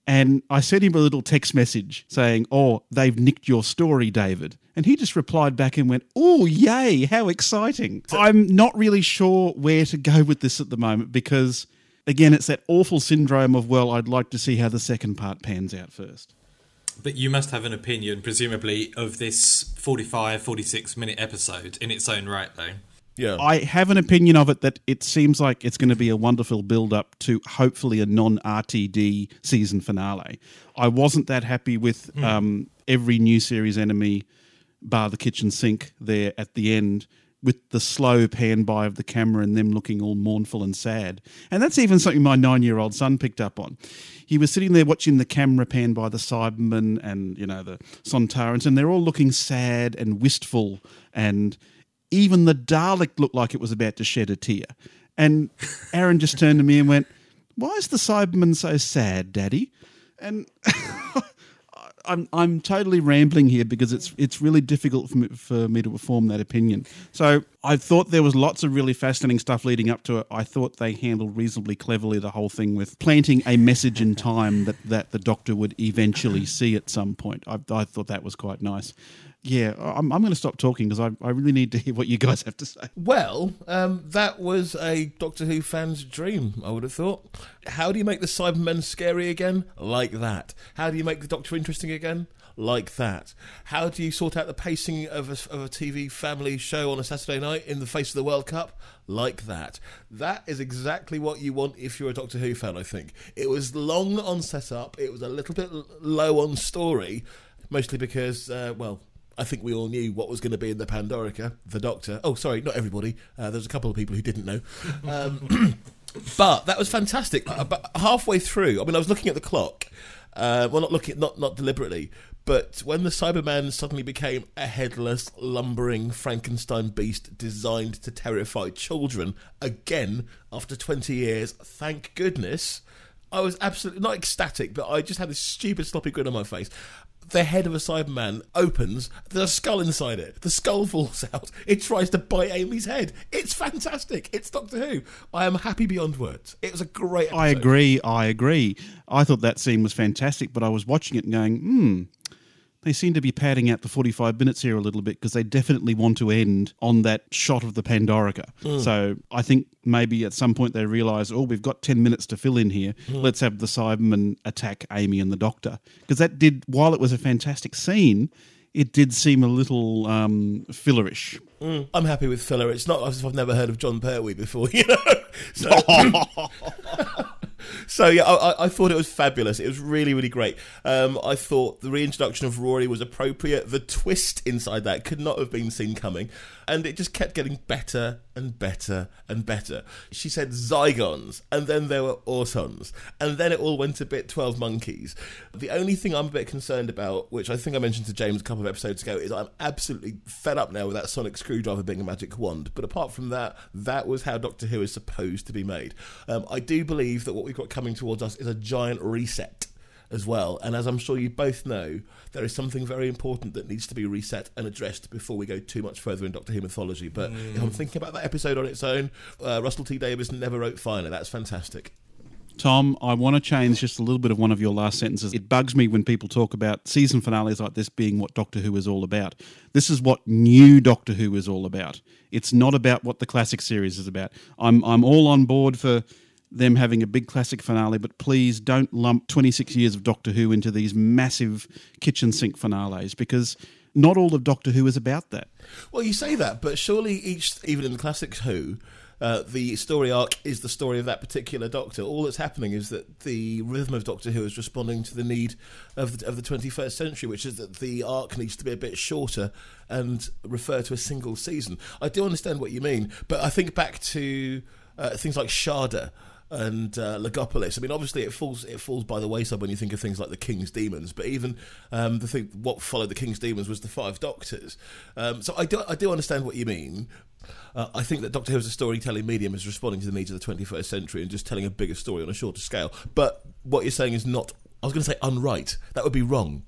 And 0.10 0.42
I 0.50 0.60
sent 0.60 0.84
him 0.84 0.96
a 0.96 0.98
little 0.98 1.22
text 1.22 1.54
message 1.54 2.04
saying, 2.08 2.48
Oh, 2.52 2.82
they've 2.90 3.18
nicked 3.18 3.48
your 3.48 3.64
story, 3.64 4.10
David. 4.10 4.58
And 4.76 4.88
he 4.88 4.96
just 4.96 5.16
replied 5.16 5.56
back 5.56 5.78
and 5.78 5.88
went, 5.88 6.04
Oh, 6.16 6.48
yay, 6.48 7.06
how 7.06 7.30
exciting. 7.30 8.04
I'm 8.12 8.48
not 8.48 8.76
really 8.76 9.02
sure 9.02 9.52
where 9.52 9.86
to 9.86 9.98
go 9.98 10.24
with 10.24 10.40
this 10.40 10.60
at 10.60 10.72
the 10.72 10.78
moment 10.78 11.12
because, 11.12 11.68
again, 12.08 12.34
it's 12.34 12.48
that 12.48 12.64
awful 12.68 13.00
syndrome 13.00 13.54
of, 13.54 13.70
well, 13.70 13.92
I'd 13.92 14.08
like 14.08 14.32
to 14.32 14.40
see 14.40 14.56
how 14.56 14.68
the 14.68 14.80
second 14.80 15.14
part 15.14 15.44
pans 15.44 15.76
out 15.76 15.94
first. 15.94 16.34
But 17.04 17.16
you 17.16 17.30
must 17.30 17.52
have 17.52 17.64
an 17.64 17.72
opinion, 17.72 18.24
presumably, 18.24 18.92
of 18.98 19.20
this 19.20 19.76
45, 19.78 20.42
46 20.42 20.98
minute 20.98 21.20
episode 21.20 21.78
in 21.80 21.92
its 21.92 22.10
own 22.10 22.28
right, 22.28 22.50
though. 22.56 22.74
Yeah. 23.20 23.36
I 23.38 23.58
have 23.58 23.90
an 23.90 23.98
opinion 23.98 24.38
of 24.38 24.50
it 24.50 24.62
that 24.62 24.80
it 24.88 25.04
seems 25.04 25.42
like 25.42 25.66
it's 25.66 25.76
going 25.76 25.90
to 25.90 25.96
be 25.96 26.08
a 26.08 26.16
wonderful 26.16 26.64
build 26.64 26.94
up 26.94 27.20
to 27.20 27.42
hopefully 27.46 28.00
a 28.00 28.06
non 28.06 28.40
RTD 28.46 29.30
season 29.44 29.82
finale. 29.82 30.40
I 30.78 30.88
wasn't 30.88 31.28
that 31.28 31.44
happy 31.44 31.76
with 31.76 32.18
um, 32.24 32.70
every 32.88 33.20
new 33.20 33.42
series 33.42 33.78
enemy, 33.78 34.24
bar 34.82 35.10
the 35.10 35.18
kitchen 35.18 35.52
sink, 35.52 35.92
there 36.00 36.34
at 36.38 36.54
the 36.56 36.74
end. 36.74 37.08
With 37.42 37.70
the 37.70 37.80
slow 37.80 38.28
pan 38.28 38.64
by 38.64 38.86
of 38.86 38.96
the 38.96 39.04
camera 39.04 39.46
and 39.46 39.56
them 39.56 39.72
looking 39.72 40.02
all 40.02 40.16
mournful 40.16 40.62
and 40.62 40.76
sad. 40.76 41.22
And 41.50 41.64
that's 41.64 41.78
even 41.78 41.98
something 41.98 42.22
my 42.22 42.36
nine 42.36 42.64
year 42.64 42.80
old 42.80 42.94
son 42.94 43.18
picked 43.18 43.40
up 43.40 43.62
on. 43.62 43.78
He 44.26 44.38
was 44.38 44.52
sitting 44.52 44.74
there 44.74 44.84
watching 44.84 45.20
the 45.20 45.26
camera 45.26 45.66
pan 45.66 45.94
by 45.94 46.10
the 46.10 46.18
Cybermen 46.18 47.00
and, 47.02 47.38
you 47.38 47.48
know, 47.48 47.64
the 47.64 47.78
Sontarans, 48.04 48.66
and 48.66 48.78
they're 48.78 48.90
all 48.90 49.02
looking 49.02 49.32
sad 49.32 49.96
and 49.96 50.22
wistful 50.22 50.82
and 51.14 51.58
even 52.12 52.46
the 52.46 52.56
Dalek 52.56 53.20
looked 53.20 53.36
like 53.36 53.54
it 53.54 53.62
was 53.62 53.72
about 53.72 53.96
to 53.98 54.04
shed 54.04 54.30
a 54.30 54.36
tear. 54.36 54.66
And 55.18 55.50
Aaron 55.94 56.20
just 56.20 56.40
turned 56.40 56.60
to 56.60 56.64
me 56.64 56.80
and 56.80 56.88
went, 56.88 57.08
Why 57.56 57.72
is 57.72 57.88
the 57.88 57.98
Cyberman 57.98 58.56
so 58.56 58.78
sad, 58.78 59.34
Daddy? 59.34 59.72
And 60.20 60.48
I'm 62.10 62.28
I'm 62.34 62.60
totally 62.60 63.00
rambling 63.00 63.50
here 63.50 63.64
because 63.64 63.94
it's 63.94 64.14
it's 64.18 64.42
really 64.42 64.62
difficult 64.62 65.10
for 65.10 65.18
me, 65.18 65.28
for 65.30 65.68
me 65.70 65.82
to 65.84 65.98
form 65.98 66.28
that 66.28 66.42
opinion. 66.42 66.86
So 67.12 67.44
I 67.64 67.78
thought 67.78 68.10
there 68.10 68.24
was 68.24 68.36
lots 68.36 68.64
of 68.64 68.74
really 68.74 68.94
fascinating 68.94 69.40
stuff 69.40 69.64
leading 69.64 69.90
up 69.90 70.04
to 70.04 70.18
it. 70.20 70.28
I 70.32 70.44
thought 70.44 70.78
they 70.78 70.94
handled 70.94 71.38
reasonably 71.38 71.76
cleverly 71.76 72.20
the 72.20 72.32
whole 72.32 72.50
thing 72.50 72.76
with 72.76 72.98
planting 73.00 73.44
a 73.46 73.58
message 73.58 74.02
in 74.02 74.16
time 74.16 74.66
that, 74.66 74.76
that 74.86 75.12
the 75.12 75.20
Doctor 75.20 75.56
would 75.56 75.80
eventually 75.80 76.46
see 76.46 76.76
at 76.76 76.90
some 76.90 77.16
point. 77.16 77.44
I, 77.46 77.60
I 77.70 77.86
thought 77.86 78.08
that 78.08 78.24
was 78.24 78.36
quite 78.36 78.62
nice. 78.62 78.94
Yeah, 79.42 79.74
I'm, 79.78 80.12
I'm 80.12 80.22
going 80.22 80.34
to 80.34 80.36
stop 80.36 80.58
talking 80.58 80.90
because 80.90 81.00
I, 81.00 81.12
I 81.26 81.30
really 81.30 81.54
need 81.54 81.72
to 81.72 81.78
hear 81.78 81.94
what 81.94 82.08
you 82.08 82.18
guys 82.18 82.42
have 82.44 82.58
to 82.58 82.66
say. 82.66 82.82
Well, 82.98 83.54
um, 83.68 84.04
that 84.08 84.40
was 84.40 84.76
a 84.76 85.06
Doctor 85.18 85.46
Who 85.46 85.62
fan's 85.62 86.04
dream, 86.04 86.62
I 86.64 86.72
would 86.72 86.84
have 86.84 86.94
thought. 86.94 87.26
How 87.66 87.92
do 87.94 88.00
you 88.00 88.06
make 88.06 88.20
the 88.20 88.28
Cybermen 88.28 88.84
scary 88.84 89.30
again? 89.30 89.64
Like 89.78 90.12
that. 90.12 90.54
How 90.74 90.92
do 90.92 90.98
you 90.98 91.06
make 91.06 91.22
the 91.22 91.28
Doctor 91.28 91.56
interesting 91.56 91.90
again? 91.90 92.28
Like 92.58 92.96
that. 92.96 93.34
How 93.66 93.88
do 93.88 94.04
you 94.04 94.12
sort 94.12 94.36
out 94.36 94.48
the 94.48 94.54
pacing 94.54 95.08
of 95.08 95.30
a, 95.30 95.54
of 95.54 95.64
a 95.64 95.70
TV 95.70 96.12
family 96.12 96.58
show 96.58 96.92
on 96.92 97.00
a 97.00 97.04
Saturday 97.06 97.40
night 97.40 97.66
in 97.66 97.80
the 97.80 97.86
face 97.86 98.10
of 98.10 98.16
the 98.16 98.24
World 98.26 98.46
Cup? 98.46 98.78
Like 99.08 99.46
that. 99.46 99.80
That 100.12 100.44
is 100.48 100.60
exactly 100.60 101.18
what 101.18 101.40
you 101.40 101.54
want 101.54 101.76
if 101.78 101.98
you're 101.98 102.10
a 102.10 102.14
Doctor 102.14 102.40
Who 102.40 102.54
fan, 102.56 102.76
I 102.76 102.84
think. 102.84 103.14
It 103.38 103.50
was 103.50 103.74
long 103.74 104.20
on 104.20 104.42
setup, 104.42 105.00
it 105.00 105.14
was 105.14 105.22
a 105.22 105.30
little 105.30 105.56
bit 105.56 105.72
low 106.02 106.40
on 106.42 106.58
story, 106.58 107.24
mostly 107.70 107.98
because, 107.98 108.50
uh, 108.50 108.74
well, 108.78 109.00
I 109.40 109.46
think 109.46 109.64
we 109.64 109.74
all 109.74 109.88
knew 109.88 110.12
what 110.12 110.28
was 110.28 110.42
going 110.42 110.52
to 110.52 110.58
be 110.58 110.70
in 110.70 110.78
the 110.78 110.86
Pandorica, 110.86 111.54
the 111.66 111.80
Doctor. 111.80 112.20
Oh, 112.26 112.36
sorry, 112.36 112.60
not 112.60 112.76
everybody. 112.76 113.16
Uh, 113.38 113.50
there's 113.50 113.66
a 113.66 113.70
couple 113.70 113.90
of 113.90 113.96
people 113.96 114.14
who 114.14 114.22
didn't 114.22 114.46
know. 114.46 114.60
Um, 115.08 115.78
but 116.38 116.66
that 116.66 116.78
was 116.78 116.90
fantastic. 116.90 117.50
Uh, 117.50 117.64
but 117.64 117.90
halfway 117.96 118.40
through, 118.40 118.82
I 118.82 118.86
mean, 118.86 118.96
I 118.96 118.98
was 118.98 119.08
looking 119.08 119.30
at 119.30 119.36
the 119.36 119.42
clock. 119.42 119.86
Uh, 120.34 120.68
well, 120.70 120.82
not 120.82 120.92
looking, 120.92 121.18
not 121.18 121.40
not 121.40 121.56
deliberately, 121.56 122.12
but 122.44 122.82
when 122.86 123.04
the 123.04 123.10
Cyberman 123.10 123.72
suddenly 123.72 124.04
became 124.04 124.44
a 124.58 124.68
headless, 124.68 125.32
lumbering 125.38 126.12
Frankenstein 126.12 126.90
beast 126.90 127.38
designed 127.38 127.96
to 128.04 128.12
terrify 128.12 128.70
children 128.70 129.36
again 129.62 130.28
after 130.52 130.76
twenty 130.76 131.16
years, 131.16 131.54
thank 131.54 132.12
goodness. 132.16 132.82
I 133.32 133.42
was 133.42 133.58
absolutely 133.62 134.02
not 134.02 134.16
ecstatic, 134.16 134.74
but 134.74 134.90
I 134.90 135.02
just 135.02 135.20
had 135.20 135.30
this 135.30 135.40
stupid 135.40 135.86
sloppy 135.86 136.10
grin 136.10 136.26
on 136.28 136.34
my 136.34 136.44
face 136.44 136.70
the 137.30 137.44
head 137.44 137.66
of 137.68 137.74
a 137.74 137.78
Cyberman 137.78 138.42
opens, 138.56 139.10
there's 139.30 139.50
a 139.50 139.54
skull 139.54 139.80
inside 139.80 140.20
it. 140.20 140.42
The 140.42 140.50
skull 140.50 140.86
falls 140.86 141.24
out. 141.34 141.52
It 141.66 141.82
tries 141.82 142.10
to 142.12 142.18
bite 142.18 142.52
Amy's 142.52 142.86
head. 142.86 143.14
It's 143.32 143.54
fantastic. 143.54 144.30
It's 144.34 144.50
Doctor 144.50 144.78
Who. 144.86 145.02
I 145.34 145.46
am 145.46 145.56
happy 145.56 145.86
beyond 145.86 146.18
words. 146.18 146.56
It 146.62 146.72
was 146.72 146.82
a 146.82 146.86
great 146.86 147.28
episode. 147.28 147.38
I 147.40 147.48
agree. 147.50 148.00
I 148.04 148.26
agree. 148.26 148.76
I 149.08 149.24
thought 149.24 149.42
that 149.42 149.60
scene 149.60 149.84
was 149.84 149.94
fantastic, 149.94 150.54
but 150.54 150.64
I 150.64 150.70
was 150.70 150.86
watching 150.86 151.18
it 151.18 151.24
and 151.24 151.34
going, 151.34 151.58
hmm, 151.58 152.04
they 152.82 152.94
seem 152.94 153.14
to 153.14 153.22
be 153.22 153.32
padding 153.32 153.70
out 153.70 153.82
the 153.82 153.90
45 153.90 154.40
minutes 154.40 154.62
here 154.62 154.78
a 154.78 154.82
little 154.82 155.02
bit 155.02 155.20
because 155.20 155.34
they 155.34 155.44
definitely 155.44 155.94
want 155.94 156.18
to 156.20 156.30
end 156.30 156.74
on 156.82 157.02
that 157.02 157.24
shot 157.32 157.64
of 157.64 157.74
the 157.74 157.84
Pandorica. 157.84 158.46
Mm. 158.62 158.82
So 158.82 159.16
I 159.32 159.42
think 159.42 159.68
maybe 159.84 160.24
at 160.24 160.34
some 160.34 160.54
point 160.54 160.74
they 160.74 160.86
realise, 160.86 161.32
oh, 161.32 161.42
we've 161.42 161.62
got 161.62 161.82
10 161.82 162.02
minutes 162.02 162.26
to 162.28 162.38
fill 162.38 162.58
in 162.58 162.70
here. 162.70 162.94
Mm. 163.08 163.22
Let's 163.22 163.42
have 163.42 163.60
the 163.60 163.66
Cybermen 163.66 164.38
attack 164.46 164.86
Amy 164.92 165.20
and 165.20 165.32
the 165.32 165.38
Doctor. 165.38 165.80
Because 166.02 166.20
that 166.20 166.40
did, 166.40 166.64
while 166.68 166.94
it 166.94 167.02
was 167.02 167.12
a 167.12 167.18
fantastic 167.18 167.76
scene, 167.76 168.30
it 168.74 168.94
did 168.94 169.14
seem 169.14 169.44
a 169.44 169.48
little 169.48 170.08
um, 170.08 170.66
fillerish. 170.70 171.40
Mm. 171.60 171.90
I'm 171.94 172.06
happy 172.06 172.28
with 172.28 172.42
filler. 172.42 172.72
It's 172.72 172.88
not 172.88 173.06
as 173.06 173.20
if 173.20 173.26
I've 173.26 173.34
never 173.34 173.56
heard 173.56 173.70
of 173.70 173.78
Jon 173.78 174.00
Pertwee 174.00 174.36
before, 174.36 174.70
you 174.74 174.86
know. 174.88 174.96
So, 175.54 175.70
so 177.88 178.08
yeah, 178.08 178.24
I, 178.24 178.66
I- 178.66 178.70
thought 178.70 178.92
it 178.92 178.96
was 178.96 179.12
fabulous. 179.12 179.60
It 179.60 179.68
was 179.68 179.80
really, 179.80 180.14
really 180.14 180.30
great. 180.30 180.58
Um, 180.86 181.20
I 181.24 181.36
thought 181.36 181.82
the 181.82 181.90
reintroduction 181.90 182.46
of 182.48 182.60
Rory 182.60 182.88
was 182.88 183.02
appropriate. 183.02 183.70
The 183.70 183.80
twist 183.80 184.42
inside 184.48 184.84
that 184.86 185.04
could 185.04 185.20
not 185.20 185.40
have 185.40 185.52
been 185.52 185.72
seen 185.72 185.96
coming, 185.96 186.30
and 186.68 186.86
it 186.86 186.96
just 186.98 187.14
kept 187.14 187.36
getting 187.36 187.60
better 187.68 188.20
and 188.40 188.58
better 188.58 189.10
and 189.28 189.46
better. 189.46 189.84
She 190.12 190.30
said 190.30 190.52
Zygons, 190.52 191.42
and 191.52 191.68
then 191.68 191.90
there 191.90 192.04
were 192.04 192.16
Autons, 192.26 192.94
and 193.20 193.38
then 193.38 193.52
it 193.52 193.60
all 193.60 193.78
went 193.78 194.00
a 194.00 194.06
bit 194.06 194.30
Twelve 194.30 194.58
Monkeys. 194.58 195.14
The 195.54 195.70
only 195.70 195.96
thing 195.96 196.16
I'm 196.16 196.28
a 196.28 196.32
bit 196.32 196.48
concerned 196.48 196.90
about, 196.90 197.32
which 197.34 197.50
I 197.50 197.58
think 197.58 197.76
I 197.76 197.80
mentioned 197.80 198.06
to 198.06 198.14
James 198.14 198.40
a 198.40 198.44
couple 198.44 198.64
of 198.64 198.68
episodes 198.68 199.04
ago, 199.04 199.18
is 199.18 199.32
I'm 199.32 199.50
absolutely 199.60 200.16
fed 200.26 200.58
up 200.58 200.72
now 200.72 200.86
with 200.86 200.96
that 200.96 201.10
sonic 201.10 201.36
screwdriver 201.36 201.84
being 201.84 202.00
a 202.00 202.06
magic 202.06 202.40
wand. 202.40 202.72
But 202.74 202.86
apart 202.86 203.12
from 203.12 203.28
that, 203.30 203.58
that 203.74 204.08
was 204.08 204.24
how 204.24 204.38
Doctor 204.38 204.68
Who 204.68 204.82
is 204.82 204.94
supposed 204.94 205.46
to 205.48 205.54
be 205.54 205.66
made. 205.66 205.94
Um, 206.30 206.46
I 206.50 206.62
do 206.62 206.86
believe 206.86 207.26
that 207.26 207.34
what 207.34 207.44
we've 207.44 207.58
got 207.58 207.70
coming 207.70 207.94
towards 207.94 208.24
us 208.24 208.38
is 208.38 208.48
a 208.48 208.56
giant 208.56 209.02
reset 209.02 209.68
as 210.12 210.26
well. 210.26 210.60
And 210.64 210.76
as 210.76 210.88
I'm 210.88 210.98
sure 210.98 211.18
you 211.18 211.30
both 211.30 211.66
know, 211.66 212.02
there 212.32 212.44
is 212.44 212.54
something 212.54 212.86
very 212.86 213.08
important 213.08 213.54
that 213.54 213.68
needs 213.68 213.88
to 213.88 213.96
be 213.96 214.06
reset 214.06 214.50
and 214.58 214.66
addressed 214.68 215.10
before 215.10 215.38
we 215.38 215.46
go 215.46 215.60
too 215.60 215.82
much 215.82 216.00
further 216.00 216.26
in 216.26 216.32
Doctor 216.32 216.54
Who 216.54 216.62
mythology. 216.62 217.08
But 217.08 217.32
if 217.32 217.62
I'm 217.62 217.70
thinking 217.70 218.02
about 218.02 218.14
that 218.14 218.26
episode 218.26 218.58
on 218.58 218.66
its 218.66 218.84
own, 218.84 219.12
uh, 219.44 219.62
Russell 219.64 219.86
T 219.86 219.98
Davies 219.98 220.32
never 220.32 220.60
wrote 220.60 220.80
finer. 220.80 221.10
That's 221.10 221.30
fantastic. 221.30 221.94
Tom, 222.58 222.98
I 223.02 223.14
want 223.14 223.38
to 223.38 223.40
change 223.40 223.80
just 223.80 224.00
a 224.00 224.04
little 224.04 224.20
bit 224.20 224.32
of 224.32 224.38
one 224.38 224.52
of 224.52 224.60
your 224.60 224.74
last 224.74 225.00
sentences. 225.00 225.34
It 225.34 225.48
bugs 225.48 225.78
me 225.78 225.88
when 225.88 226.04
people 226.04 226.28
talk 226.28 226.54
about 226.54 226.90
season 226.90 227.22
finales 227.22 227.62
like 227.62 227.74
this 227.74 227.88
being 227.88 228.20
what 228.20 228.34
Doctor 228.34 228.60
Who 228.60 228.76
is 228.76 228.86
all 228.86 229.06
about. 229.06 229.34
This 229.72 229.90
is 229.90 230.02
what 230.02 230.20
new 230.28 230.82
Doctor 230.82 231.14
Who 231.14 231.34
is 231.36 231.48
all 231.48 231.66
about. 231.66 232.02
It's 232.32 232.52
not 232.52 232.76
about 232.76 233.06
what 233.06 233.20
the 233.20 233.26
classic 233.26 233.62
series 233.62 233.98
is 233.98 234.08
about. 234.08 234.34
I'm 234.60 234.84
I'm 234.84 235.06
all 235.06 235.28
on 235.28 235.46
board 235.46 235.80
for 235.80 236.04
them 236.52 236.76
having 236.76 237.04
a 237.04 237.08
big 237.08 237.28
classic 237.28 237.62
finale, 237.62 237.98
but 237.98 238.18
please 238.18 238.60
don't 238.60 238.94
lump 238.94 239.28
26 239.28 239.76
years 239.76 239.96
of 239.96 240.04
Doctor 240.04 240.32
Who 240.32 240.52
into 240.52 240.72
these 240.72 240.94
massive 240.94 241.68
kitchen 242.02 242.32
sink 242.32 242.58
finales 242.58 243.14
because 243.14 243.56
not 243.96 244.18
all 244.18 244.34
of 244.34 244.44
Doctor 244.44 244.72
Who 244.72 244.88
is 244.88 244.98
about 244.98 245.30
that. 245.32 245.50
Well, 245.92 246.04
you 246.04 246.14
say 246.14 246.36
that, 246.36 246.62
but 246.62 246.78
surely 246.78 247.14
each, 247.16 247.60
even 247.64 247.86
in 247.86 247.94
the 247.94 247.98
classics 247.98 248.40
Who, 248.40 248.78
uh, 249.22 249.44
the 249.46 249.76
story 249.76 250.12
arc 250.12 250.38
is 250.46 250.62
the 250.62 250.70
story 250.70 250.98
of 250.98 251.06
that 251.06 251.20
particular 251.20 251.68
Doctor. 251.68 252.02
All 252.02 252.24
that's 252.24 252.38
happening 252.38 252.72
is 252.72 252.90
that 252.90 253.22
the 253.22 253.62
rhythm 253.64 253.94
of 253.94 254.04
Doctor 254.06 254.32
Who 254.32 254.46
is 254.46 254.58
responding 254.58 255.04
to 255.04 255.16
the 255.16 255.24
need 255.24 255.56
of 255.98 256.20
the, 256.20 256.28
of 256.28 256.36
the 256.36 256.42
21st 256.42 256.92
century, 256.92 257.28
which 257.28 257.46
is 257.46 257.58
that 257.58 257.78
the 257.78 258.02
arc 258.04 258.38
needs 258.38 258.56
to 258.58 258.64
be 258.64 258.72
a 258.72 258.78
bit 258.78 258.98
shorter 258.98 259.52
and 259.90 260.30
refer 260.44 260.82
to 260.84 260.94
a 260.94 260.98
single 260.98 261.36
season. 261.36 261.78
I 262.02 262.10
do 262.10 262.24
understand 262.24 262.60
what 262.60 262.72
you 262.72 262.82
mean, 262.82 263.12
but 263.28 263.42
I 263.42 263.50
think 263.50 263.76
back 263.76 264.00
to 264.00 264.62
uh, 264.98 265.12
things 265.12 265.36
like 265.36 265.50
Shada 265.50 266.12
and 266.52 266.98
uh, 266.98 267.18
Logopolis. 267.20 267.78
I 267.78 267.82
mean, 267.82 267.92
obviously, 267.92 268.24
it 268.24 268.34
falls 268.34 268.64
it 268.66 268.80
falls 268.80 269.04
by 269.04 269.20
the 269.20 269.28
wayside 269.28 269.62
when 269.62 269.70
you 269.70 269.76
think 269.76 269.94
of 269.94 270.00
things 270.00 270.20
like 270.20 270.30
the 270.30 270.38
King's 270.38 270.72
Demons. 270.72 271.14
But 271.14 271.26
even 271.26 271.58
um, 271.92 272.20
the 272.20 272.28
thing 272.28 272.50
what 272.62 272.82
followed 272.82 273.10
the 273.10 273.16
King's 273.16 273.40
Demons 273.40 273.70
was 273.70 273.82
the 273.82 273.88
Five 273.88 274.20
Doctors. 274.20 274.78
Um, 275.16 275.42
so 275.42 275.54
I 275.58 275.66
do 275.66 275.84
I 275.88 275.96
do 275.96 276.12
understand 276.12 276.46
what 276.46 276.56
you 276.56 276.66
mean. 276.66 277.08
Uh, 277.76 277.88
I 277.96 278.04
think 278.04 278.22
that 278.22 278.32
Doctor 278.32 278.52
Who 278.52 278.58
as 278.58 278.66
a 278.66 278.72
storytelling 278.72 279.26
medium 279.26 279.54
is 279.56 279.66
responding 279.66 280.02
to 280.02 280.08
the 280.08 280.12
needs 280.12 280.30
of 280.32 280.40
the 280.40 280.46
21st 280.46 280.86
century 280.86 281.22
and 281.22 281.32
just 281.32 281.48
telling 281.48 281.66
a 281.66 281.70
bigger 281.70 281.96
story 281.96 282.22
on 282.22 282.30
a 282.30 282.34
shorter 282.34 282.60
scale. 282.60 282.92
But 283.16 283.42
what 283.64 283.84
you're 283.84 283.92
saying 283.92 284.14
is 284.14 284.26
not. 284.26 284.52
I 284.82 284.88
was 284.88 284.94
going 284.94 285.04
to 285.04 285.12
say 285.12 285.18
unright. 285.22 285.78
That 285.94 286.04
would 286.04 286.14
be 286.14 286.22
wrong. 286.22 286.64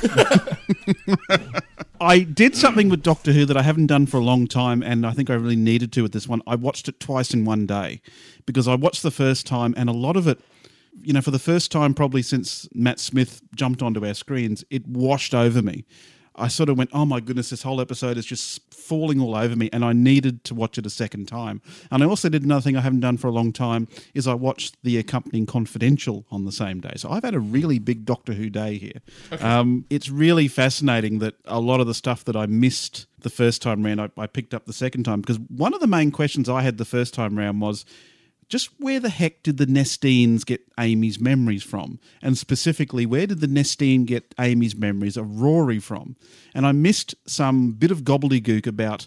I 2.00 2.20
did 2.20 2.56
something 2.56 2.88
with 2.88 3.02
Doctor 3.02 3.32
Who 3.32 3.44
that 3.46 3.56
I 3.56 3.62
haven't 3.62 3.86
done 3.86 4.06
for 4.06 4.16
a 4.16 4.24
long 4.24 4.46
time, 4.46 4.82
and 4.82 5.06
I 5.06 5.12
think 5.12 5.30
I 5.30 5.34
really 5.34 5.56
needed 5.56 5.92
to 5.92 6.02
with 6.02 6.12
this 6.12 6.26
one. 6.26 6.42
I 6.46 6.56
watched 6.56 6.88
it 6.88 6.98
twice 6.98 7.32
in 7.32 7.44
one 7.44 7.66
day 7.66 8.00
because 8.44 8.66
I 8.66 8.74
watched 8.74 9.02
the 9.02 9.10
first 9.10 9.46
time, 9.46 9.74
and 9.76 9.88
a 9.88 9.92
lot 9.92 10.16
of 10.16 10.26
it, 10.26 10.40
you 11.00 11.12
know, 11.12 11.20
for 11.20 11.30
the 11.30 11.38
first 11.38 11.70
time 11.70 11.94
probably 11.94 12.22
since 12.22 12.68
Matt 12.74 12.98
Smith 12.98 13.42
jumped 13.54 13.82
onto 13.82 14.04
our 14.04 14.14
screens, 14.14 14.64
it 14.70 14.86
washed 14.86 15.34
over 15.34 15.62
me. 15.62 15.84
I 16.42 16.48
sort 16.48 16.68
of 16.68 16.76
went, 16.76 16.90
oh 16.92 17.04
my 17.04 17.20
goodness, 17.20 17.50
this 17.50 17.62
whole 17.62 17.80
episode 17.80 18.16
is 18.18 18.26
just 18.26 18.74
falling 18.74 19.20
all 19.20 19.36
over 19.36 19.54
me, 19.54 19.70
and 19.72 19.84
I 19.84 19.92
needed 19.92 20.42
to 20.44 20.54
watch 20.54 20.76
it 20.76 20.84
a 20.84 20.90
second 20.90 21.28
time. 21.28 21.62
And 21.90 22.02
I 22.02 22.06
also 22.06 22.28
did 22.28 22.42
another 22.42 22.62
thing 22.62 22.76
I 22.76 22.80
haven't 22.80 23.00
done 23.00 23.16
for 23.16 23.28
a 23.28 23.30
long 23.30 23.52
time 23.52 23.86
is 24.12 24.26
I 24.26 24.34
watched 24.34 24.76
the 24.82 24.98
accompanying 24.98 25.46
Confidential 25.46 26.26
on 26.30 26.44
the 26.44 26.50
same 26.50 26.80
day. 26.80 26.94
So 26.96 27.10
I've 27.10 27.22
had 27.22 27.34
a 27.34 27.40
really 27.40 27.78
big 27.78 28.04
Doctor 28.04 28.32
Who 28.32 28.50
day 28.50 28.76
here. 28.76 29.00
Um, 29.40 29.84
it's 29.88 30.08
really 30.08 30.48
fascinating 30.48 31.20
that 31.20 31.34
a 31.44 31.60
lot 31.60 31.80
of 31.80 31.86
the 31.86 31.94
stuff 31.94 32.24
that 32.24 32.34
I 32.34 32.46
missed 32.46 33.06
the 33.20 33.30
first 33.30 33.62
time 33.62 33.84
round, 33.84 34.00
I, 34.00 34.10
I 34.18 34.26
picked 34.26 34.52
up 34.52 34.66
the 34.66 34.72
second 34.72 35.04
time 35.04 35.20
because 35.20 35.38
one 35.38 35.74
of 35.74 35.80
the 35.80 35.86
main 35.86 36.10
questions 36.10 36.48
I 36.48 36.62
had 36.62 36.76
the 36.76 36.84
first 36.84 37.14
time 37.14 37.38
round 37.38 37.60
was 37.60 37.84
just 38.52 38.68
where 38.78 39.00
the 39.00 39.08
heck 39.08 39.42
did 39.42 39.56
the 39.56 39.64
Nestenes 39.64 40.44
get 40.44 40.60
Amy's 40.78 41.18
memories 41.18 41.62
from? 41.62 41.98
And 42.20 42.36
specifically, 42.36 43.06
where 43.06 43.26
did 43.26 43.40
the 43.40 43.46
Nestene 43.46 44.04
get 44.04 44.34
Amy's 44.38 44.76
memories 44.76 45.16
of 45.16 45.40
Rory 45.40 45.78
from? 45.78 46.16
And 46.54 46.66
I 46.66 46.72
missed 46.72 47.14
some 47.26 47.72
bit 47.72 47.90
of 47.90 48.02
gobbledygook 48.02 48.66
about 48.66 49.06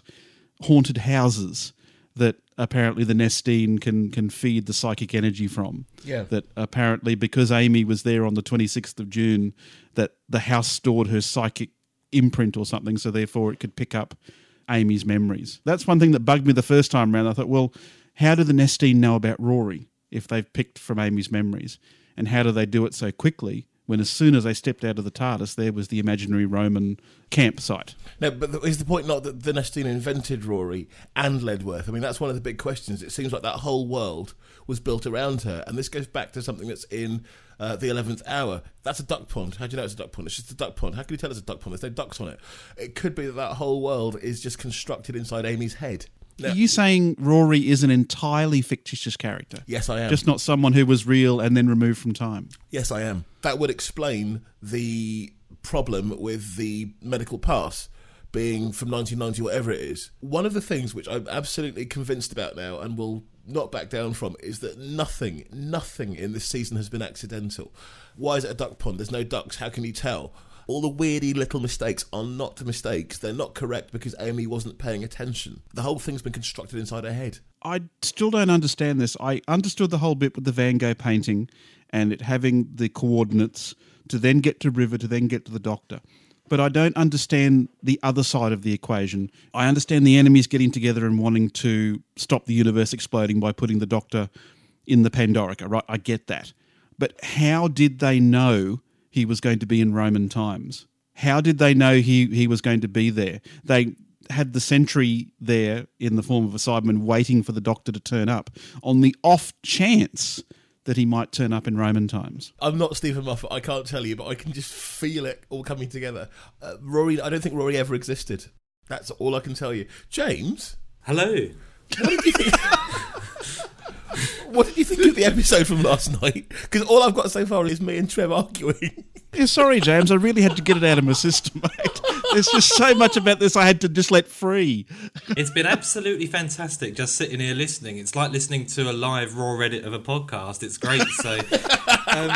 haunted 0.62 0.96
houses 0.96 1.72
that 2.16 2.34
apparently 2.58 3.04
the 3.04 3.14
Nestene 3.14 3.80
can 3.80 4.10
can 4.10 4.30
feed 4.30 4.66
the 4.66 4.72
psychic 4.72 5.14
energy 5.14 5.46
from. 5.46 5.86
Yeah. 6.02 6.24
That 6.24 6.46
apparently 6.56 7.14
because 7.14 7.52
Amy 7.52 7.84
was 7.84 8.02
there 8.02 8.26
on 8.26 8.34
the 8.34 8.42
26th 8.42 8.98
of 8.98 9.08
June, 9.08 9.54
that 9.94 10.14
the 10.28 10.40
house 10.40 10.66
stored 10.66 11.06
her 11.06 11.20
psychic 11.20 11.70
imprint 12.10 12.56
or 12.56 12.66
something, 12.66 12.98
so 12.98 13.12
therefore 13.12 13.52
it 13.52 13.60
could 13.60 13.76
pick 13.76 13.94
up 13.94 14.16
Amy's 14.68 15.06
memories. 15.06 15.60
That's 15.64 15.86
one 15.86 16.00
thing 16.00 16.10
that 16.10 16.20
bugged 16.20 16.48
me 16.48 16.52
the 16.52 16.62
first 16.62 16.90
time 16.90 17.14
around. 17.14 17.28
I 17.28 17.32
thought, 17.32 17.48
well, 17.48 17.72
how 18.16 18.34
do 18.34 18.44
the 18.44 18.52
Nestene 18.52 18.96
know 18.96 19.14
about 19.14 19.40
Rory 19.40 19.88
if 20.10 20.26
they've 20.28 20.52
picked 20.52 20.78
from 20.78 20.98
Amy's 20.98 21.30
memories? 21.30 21.78
And 22.16 22.28
how 22.28 22.42
do 22.42 22.50
they 22.50 22.66
do 22.66 22.86
it 22.86 22.94
so 22.94 23.12
quickly 23.12 23.68
when 23.84 24.00
as 24.00 24.10
soon 24.10 24.34
as 24.34 24.44
they 24.44 24.54
stepped 24.54 24.84
out 24.84 24.98
of 24.98 25.04
the 25.04 25.10
TARDIS, 25.10 25.54
there 25.54 25.72
was 25.72 25.88
the 25.88 25.98
imaginary 25.98 26.46
Roman 26.46 26.98
campsite? 27.30 27.94
No, 28.20 28.30
but 28.30 28.50
is 28.64 28.78
the 28.78 28.84
point 28.84 29.06
not 29.06 29.22
that 29.22 29.42
the 29.42 29.52
Nestene 29.52 29.84
invented 29.84 30.44
Rory 30.44 30.88
and 31.14 31.42
Leadworth? 31.42 31.88
I 31.88 31.92
mean, 31.92 32.02
that's 32.02 32.20
one 32.20 32.30
of 32.30 32.36
the 32.36 32.40
big 32.40 32.58
questions. 32.58 33.02
It 33.02 33.12
seems 33.12 33.32
like 33.32 33.42
that 33.42 33.56
whole 33.56 33.86
world 33.86 34.34
was 34.66 34.80
built 34.80 35.06
around 35.06 35.42
her, 35.42 35.62
and 35.66 35.76
this 35.76 35.88
goes 35.88 36.06
back 36.06 36.32
to 36.32 36.42
something 36.42 36.66
that's 36.66 36.84
in 36.84 37.24
uh, 37.60 37.76
the 37.76 37.88
eleventh 37.88 38.22
hour. 38.26 38.62
That's 38.82 38.98
a 38.98 39.04
duck 39.04 39.28
pond. 39.28 39.56
How 39.56 39.66
do 39.66 39.72
you 39.72 39.76
know 39.76 39.84
it's 39.84 39.94
a 39.94 39.98
duck 39.98 40.12
pond? 40.12 40.26
It's 40.26 40.36
just 40.36 40.50
a 40.50 40.56
duck 40.56 40.74
pond. 40.74 40.94
How 40.94 41.02
can 41.02 41.12
you 41.12 41.18
tell 41.18 41.30
it's 41.30 41.38
a 41.38 41.42
duck 41.42 41.60
pond? 41.60 41.72
There's 41.72 41.82
no 41.82 41.90
ducks 41.90 42.20
on 42.20 42.28
it. 42.28 42.40
It 42.76 42.94
could 42.94 43.14
be 43.14 43.26
that 43.26 43.36
that 43.36 43.54
whole 43.54 43.82
world 43.82 44.18
is 44.20 44.40
just 44.40 44.58
constructed 44.58 45.14
inside 45.14 45.44
Amy's 45.44 45.74
head. 45.74 46.06
Now, 46.38 46.50
Are 46.50 46.54
you 46.54 46.68
saying 46.68 47.16
Rory 47.18 47.68
is 47.68 47.82
an 47.82 47.90
entirely 47.90 48.60
fictitious 48.62 49.16
character? 49.16 49.58
yes, 49.66 49.88
I 49.88 50.00
am. 50.00 50.10
Just 50.10 50.26
not 50.26 50.40
someone 50.40 50.74
who 50.74 50.84
was 50.84 51.06
real 51.06 51.40
and 51.40 51.56
then 51.56 51.66
removed 51.68 51.98
from 51.98 52.12
time. 52.12 52.48
Yes, 52.70 52.90
I 52.90 53.02
am. 53.02 53.24
That 53.42 53.58
would 53.58 53.70
explain 53.70 54.42
the 54.62 55.32
problem 55.62 56.20
with 56.20 56.56
the 56.56 56.92
medical 57.02 57.38
pass 57.38 57.88
being 58.32 58.70
from 58.72 58.90
1990, 58.90 59.42
whatever 59.42 59.70
it 59.70 59.80
is. 59.80 60.10
One 60.20 60.44
of 60.44 60.52
the 60.52 60.60
things 60.60 60.94
which 60.94 61.08
I'm 61.08 61.26
absolutely 61.28 61.86
convinced 61.86 62.32
about 62.32 62.54
now 62.54 62.80
and 62.80 62.98
will 62.98 63.24
not 63.46 63.72
back 63.72 63.88
down 63.88 64.12
from 64.12 64.36
is 64.40 64.58
that 64.58 64.76
nothing, 64.78 65.46
nothing 65.52 66.14
in 66.16 66.32
this 66.32 66.44
season 66.44 66.76
has 66.76 66.88
been 66.90 67.00
accidental. 67.00 67.72
Why 68.16 68.36
is 68.36 68.44
it 68.44 68.50
a 68.50 68.54
duck 68.54 68.78
pond? 68.78 68.98
There's 68.98 69.10
no 69.12 69.24
ducks. 69.24 69.56
How 69.56 69.70
can 69.70 69.84
you 69.84 69.92
tell? 69.92 70.34
All 70.66 70.80
the 70.80 70.90
weirdy 70.90 71.34
little 71.34 71.60
mistakes 71.60 72.04
are 72.12 72.24
not 72.24 72.64
mistakes. 72.64 73.18
They're 73.18 73.32
not 73.32 73.54
correct 73.54 73.92
because 73.92 74.14
Amy 74.18 74.46
wasn't 74.46 74.78
paying 74.78 75.04
attention. 75.04 75.62
The 75.74 75.82
whole 75.82 75.98
thing's 75.98 76.22
been 76.22 76.32
constructed 76.32 76.78
inside 76.78 77.04
her 77.04 77.12
head. 77.12 77.38
I 77.62 77.82
still 78.02 78.30
don't 78.30 78.50
understand 78.50 79.00
this. 79.00 79.16
I 79.20 79.42
understood 79.46 79.90
the 79.90 79.98
whole 79.98 80.16
bit 80.16 80.34
with 80.34 80.44
the 80.44 80.52
Van 80.52 80.78
Gogh 80.78 80.94
painting 80.94 81.48
and 81.90 82.12
it 82.12 82.22
having 82.22 82.68
the 82.74 82.88
coordinates 82.88 83.74
to 84.08 84.18
then 84.18 84.40
get 84.40 84.60
to 84.60 84.70
River 84.70 84.98
to 84.98 85.06
then 85.06 85.28
get 85.28 85.44
to 85.46 85.52
the 85.52 85.60
Doctor. 85.60 86.00
But 86.48 86.60
I 86.60 86.68
don't 86.68 86.96
understand 86.96 87.68
the 87.82 87.98
other 88.02 88.22
side 88.22 88.52
of 88.52 88.62
the 88.62 88.72
equation. 88.72 89.30
I 89.52 89.66
understand 89.66 90.06
the 90.06 90.16
enemies 90.16 90.46
getting 90.46 90.70
together 90.70 91.04
and 91.06 91.18
wanting 91.18 91.50
to 91.50 92.02
stop 92.16 92.46
the 92.46 92.54
universe 92.54 92.92
exploding 92.92 93.40
by 93.40 93.52
putting 93.52 93.78
the 93.78 93.86
Doctor 93.86 94.30
in 94.86 95.02
the 95.02 95.10
Pandorica, 95.10 95.68
right? 95.68 95.84
I 95.88 95.96
get 95.96 96.28
that. 96.28 96.52
But 96.98 97.22
how 97.22 97.68
did 97.68 97.98
they 97.98 98.20
know 98.20 98.80
he 99.16 99.24
was 99.24 99.40
going 99.40 99.58
to 99.58 99.66
be 99.66 99.80
in 99.80 99.94
Roman 99.94 100.28
times? 100.28 100.86
How 101.14 101.40
did 101.40 101.56
they 101.56 101.72
know 101.72 101.96
he, 101.96 102.26
he 102.26 102.46
was 102.46 102.60
going 102.60 102.82
to 102.82 102.88
be 102.88 103.08
there? 103.08 103.40
They 103.64 103.96
had 104.28 104.52
the 104.52 104.60
sentry 104.60 105.32
there 105.40 105.86
in 105.98 106.16
the 106.16 106.22
form 106.22 106.44
of 106.44 106.54
a 106.54 106.58
Cyberman 106.58 106.98
waiting 107.04 107.42
for 107.42 107.52
the 107.52 107.60
doctor 107.62 107.90
to 107.92 107.98
turn 107.98 108.28
up 108.28 108.50
on 108.82 109.00
the 109.00 109.16
off 109.22 109.54
chance 109.62 110.44
that 110.84 110.98
he 110.98 111.06
might 111.06 111.32
turn 111.32 111.54
up 111.54 111.66
in 111.66 111.78
Roman 111.78 112.08
times. 112.08 112.52
I'm 112.60 112.76
not 112.76 112.94
Steven 112.94 113.24
Moffat. 113.24 113.50
I 113.50 113.60
can't 113.60 113.86
tell 113.86 114.04
you, 114.06 114.16
but 114.16 114.26
I 114.26 114.34
can 114.34 114.52
just 114.52 114.70
feel 114.70 115.24
it 115.24 115.44
all 115.48 115.64
coming 115.64 115.88
together. 115.88 116.28
Uh, 116.60 116.74
Rory, 116.82 117.18
I 117.18 117.30
don't 117.30 117.40
think 117.42 117.54
Rory 117.54 117.78
ever 117.78 117.94
existed. 117.94 118.44
That's 118.88 119.10
all 119.12 119.34
I 119.34 119.40
can 119.40 119.54
tell 119.54 119.72
you. 119.72 119.86
James, 120.10 120.76
Hello. 121.06 121.48
what 121.98 122.10
did 122.10 122.24
you 122.26 122.32
think? 122.32 122.54
what 124.48 124.66
did 124.66 124.76
you 124.76 124.84
think 124.84 125.04
of 125.06 125.14
the 125.14 125.24
episode 125.24 125.66
from 125.66 125.82
last 125.82 126.20
night? 126.22 126.46
Because 126.48 126.82
all 126.82 127.02
I've 127.02 127.14
got 127.14 127.30
so 127.30 127.44
far 127.46 127.66
is 127.66 127.80
me 127.80 127.96
and 127.98 128.08
Trev 128.08 128.32
arguing. 128.32 129.04
Yeah, 129.32 129.46
sorry, 129.46 129.80
James. 129.80 130.10
I 130.10 130.14
really 130.14 130.42
had 130.42 130.56
to 130.56 130.62
get 130.62 130.78
it 130.78 130.84
out 130.84 130.98
of 130.98 131.04
my 131.04 131.12
system, 131.12 131.62
mate. 131.62 132.00
There's 132.32 132.46
just 132.46 132.74
so 132.74 132.94
much 132.94 133.16
about 133.16 133.38
this 133.38 133.54
I 133.54 133.66
had 133.66 133.80
to 133.82 133.88
just 133.88 134.10
let 134.10 134.28
free. 134.28 134.86
It's 135.36 135.50
been 135.50 135.66
absolutely 135.66 136.26
fantastic 136.26 136.94
just 136.94 137.16
sitting 137.16 137.40
here 137.40 137.54
listening. 137.54 137.98
It's 137.98 138.16
like 138.16 138.30
listening 138.30 138.66
to 138.66 138.90
a 138.90 138.94
live 138.94 139.36
raw 139.36 139.58
edit 139.60 139.84
of 139.84 139.92
a 139.92 139.98
podcast. 139.98 140.62
It's 140.62 140.78
great. 140.78 141.02
So, 141.02 141.38
um, 142.06 142.32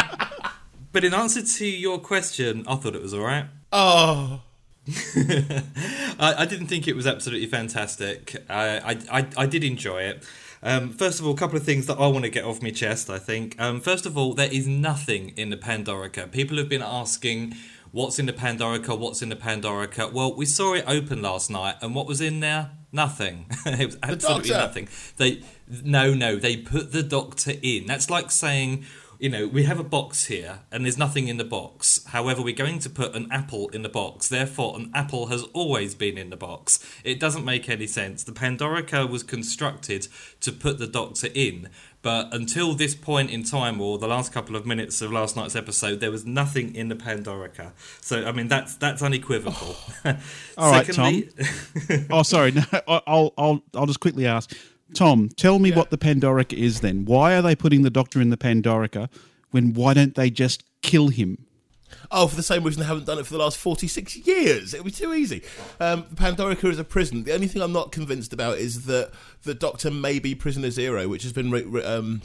but 0.92 1.04
in 1.04 1.14
answer 1.14 1.42
to 1.42 1.66
your 1.66 1.98
question, 1.98 2.64
I 2.68 2.76
thought 2.76 2.94
it 2.94 3.02
was 3.02 3.14
all 3.14 3.24
right. 3.24 3.46
Oh, 3.72 4.42
I, 5.16 6.34
I 6.38 6.46
didn't 6.46 6.66
think 6.66 6.88
it 6.88 6.96
was 6.96 7.06
absolutely 7.06 7.46
fantastic. 7.46 8.36
I, 8.48 8.78
I, 8.78 9.18
I, 9.20 9.26
I 9.36 9.46
did 9.46 9.64
enjoy 9.64 10.02
it. 10.02 10.24
Um, 10.62 10.90
first 10.90 11.20
of 11.20 11.26
all, 11.26 11.32
a 11.32 11.36
couple 11.36 11.56
of 11.56 11.64
things 11.64 11.86
that 11.86 11.98
I 11.98 12.06
want 12.06 12.24
to 12.24 12.30
get 12.30 12.44
off 12.44 12.60
my 12.60 12.70
chest, 12.70 13.08
I 13.08 13.18
think. 13.18 13.58
Um, 13.58 13.80
first 13.80 14.04
of 14.04 14.18
all, 14.18 14.34
there 14.34 14.52
is 14.52 14.66
nothing 14.66 15.30
in 15.36 15.50
the 15.50 15.56
Pandorica. 15.56 16.30
People 16.30 16.58
have 16.58 16.68
been 16.68 16.82
asking, 16.82 17.54
what's 17.92 18.18
in 18.18 18.26
the 18.26 18.32
Pandorica? 18.32 18.98
What's 18.98 19.22
in 19.22 19.30
the 19.30 19.36
Pandorica? 19.36 20.12
Well, 20.12 20.34
we 20.34 20.44
saw 20.44 20.74
it 20.74 20.84
open 20.86 21.22
last 21.22 21.50
night, 21.50 21.76
and 21.80 21.94
what 21.94 22.06
was 22.06 22.20
in 22.20 22.40
there? 22.40 22.72
Nothing. 22.92 23.46
it 23.66 23.86
was 23.86 23.98
absolutely 24.02 24.50
nothing. 24.50 24.88
They, 25.16 25.42
no, 25.82 26.12
no, 26.12 26.36
they 26.36 26.58
put 26.58 26.92
the 26.92 27.02
Doctor 27.02 27.52
in. 27.62 27.86
That's 27.86 28.10
like 28.10 28.30
saying, 28.30 28.84
you 29.20 29.28
know, 29.28 29.46
we 29.46 29.64
have 29.64 29.78
a 29.78 29.84
box 29.84 30.26
here 30.26 30.60
and 30.72 30.84
there's 30.84 30.96
nothing 30.96 31.28
in 31.28 31.36
the 31.36 31.44
box. 31.44 32.02
However, 32.06 32.40
we're 32.40 32.54
going 32.54 32.78
to 32.78 32.88
put 32.88 33.14
an 33.14 33.28
apple 33.30 33.68
in 33.68 33.82
the 33.82 33.88
box. 33.90 34.28
Therefore, 34.28 34.76
an 34.78 34.90
apple 34.94 35.26
has 35.26 35.42
always 35.52 35.94
been 35.94 36.16
in 36.16 36.30
the 36.30 36.38
box. 36.38 36.82
It 37.04 37.20
doesn't 37.20 37.44
make 37.44 37.68
any 37.68 37.86
sense. 37.86 38.24
The 38.24 38.32
Pandorica 38.32 39.08
was 39.08 39.22
constructed 39.22 40.08
to 40.40 40.50
put 40.50 40.78
the 40.78 40.86
Doctor 40.86 41.28
in. 41.34 41.68
But 42.02 42.32
until 42.32 42.72
this 42.72 42.94
point 42.94 43.30
in 43.30 43.44
time, 43.44 43.78
or 43.78 43.98
the 43.98 44.08
last 44.08 44.32
couple 44.32 44.56
of 44.56 44.64
minutes 44.64 45.02
of 45.02 45.12
last 45.12 45.36
night's 45.36 45.54
episode, 45.54 46.00
there 46.00 46.10
was 46.10 46.24
nothing 46.24 46.74
in 46.74 46.88
the 46.88 46.94
Pandorica. 46.94 47.72
So, 48.00 48.24
I 48.24 48.32
mean, 48.32 48.48
that's 48.48 48.74
that's 48.76 49.02
unequivocal. 49.02 49.76
Oh. 50.06 50.16
All 50.56 50.70
right, 50.72 50.86
Secondly, 50.94 51.28
Oh, 52.10 52.22
sorry. 52.22 52.52
No, 52.52 52.62
I'll, 52.88 53.34
I'll, 53.36 53.62
I'll 53.74 53.86
just 53.86 54.00
quickly 54.00 54.26
ask. 54.26 54.56
Tom, 54.94 55.28
tell 55.36 55.58
me 55.58 55.72
what 55.72 55.90
the 55.90 55.98
Pandorica 55.98 56.52
is 56.52 56.80
then. 56.80 57.04
Why 57.04 57.34
are 57.34 57.42
they 57.42 57.54
putting 57.54 57.82
the 57.82 57.90
Doctor 57.90 58.20
in 58.20 58.30
the 58.30 58.36
Pandorica 58.36 59.08
when 59.50 59.72
why 59.72 59.94
don't 59.94 60.14
they 60.14 60.30
just 60.30 60.64
kill 60.82 61.08
him? 61.08 61.46
oh, 62.10 62.26
for 62.26 62.36
the 62.36 62.42
same 62.42 62.64
reason 62.64 62.80
they 62.80 62.86
haven't 62.86 63.06
done 63.06 63.18
it 63.18 63.26
for 63.26 63.32
the 63.32 63.38
last 63.38 63.58
46 63.58 64.16
years. 64.18 64.74
It 64.74 64.78
would 64.78 64.92
be 64.92 64.96
too 64.96 65.14
easy. 65.14 65.42
Um, 65.78 66.04
Pandorica 66.14 66.70
is 66.70 66.78
a 66.78 66.84
prison. 66.84 67.24
The 67.24 67.34
only 67.34 67.46
thing 67.46 67.62
I'm 67.62 67.72
not 67.72 67.92
convinced 67.92 68.32
about 68.32 68.58
is 68.58 68.86
that 68.86 69.12
the 69.42 69.54
Doctor 69.54 69.90
may 69.90 70.18
be 70.18 70.34
Prisoner 70.34 70.70
Zero, 70.70 71.08
which 71.08 71.22
has 71.22 71.32
been. 71.32 71.50
Re- 71.50 71.64
re- 71.64 71.84
um, 71.84 72.22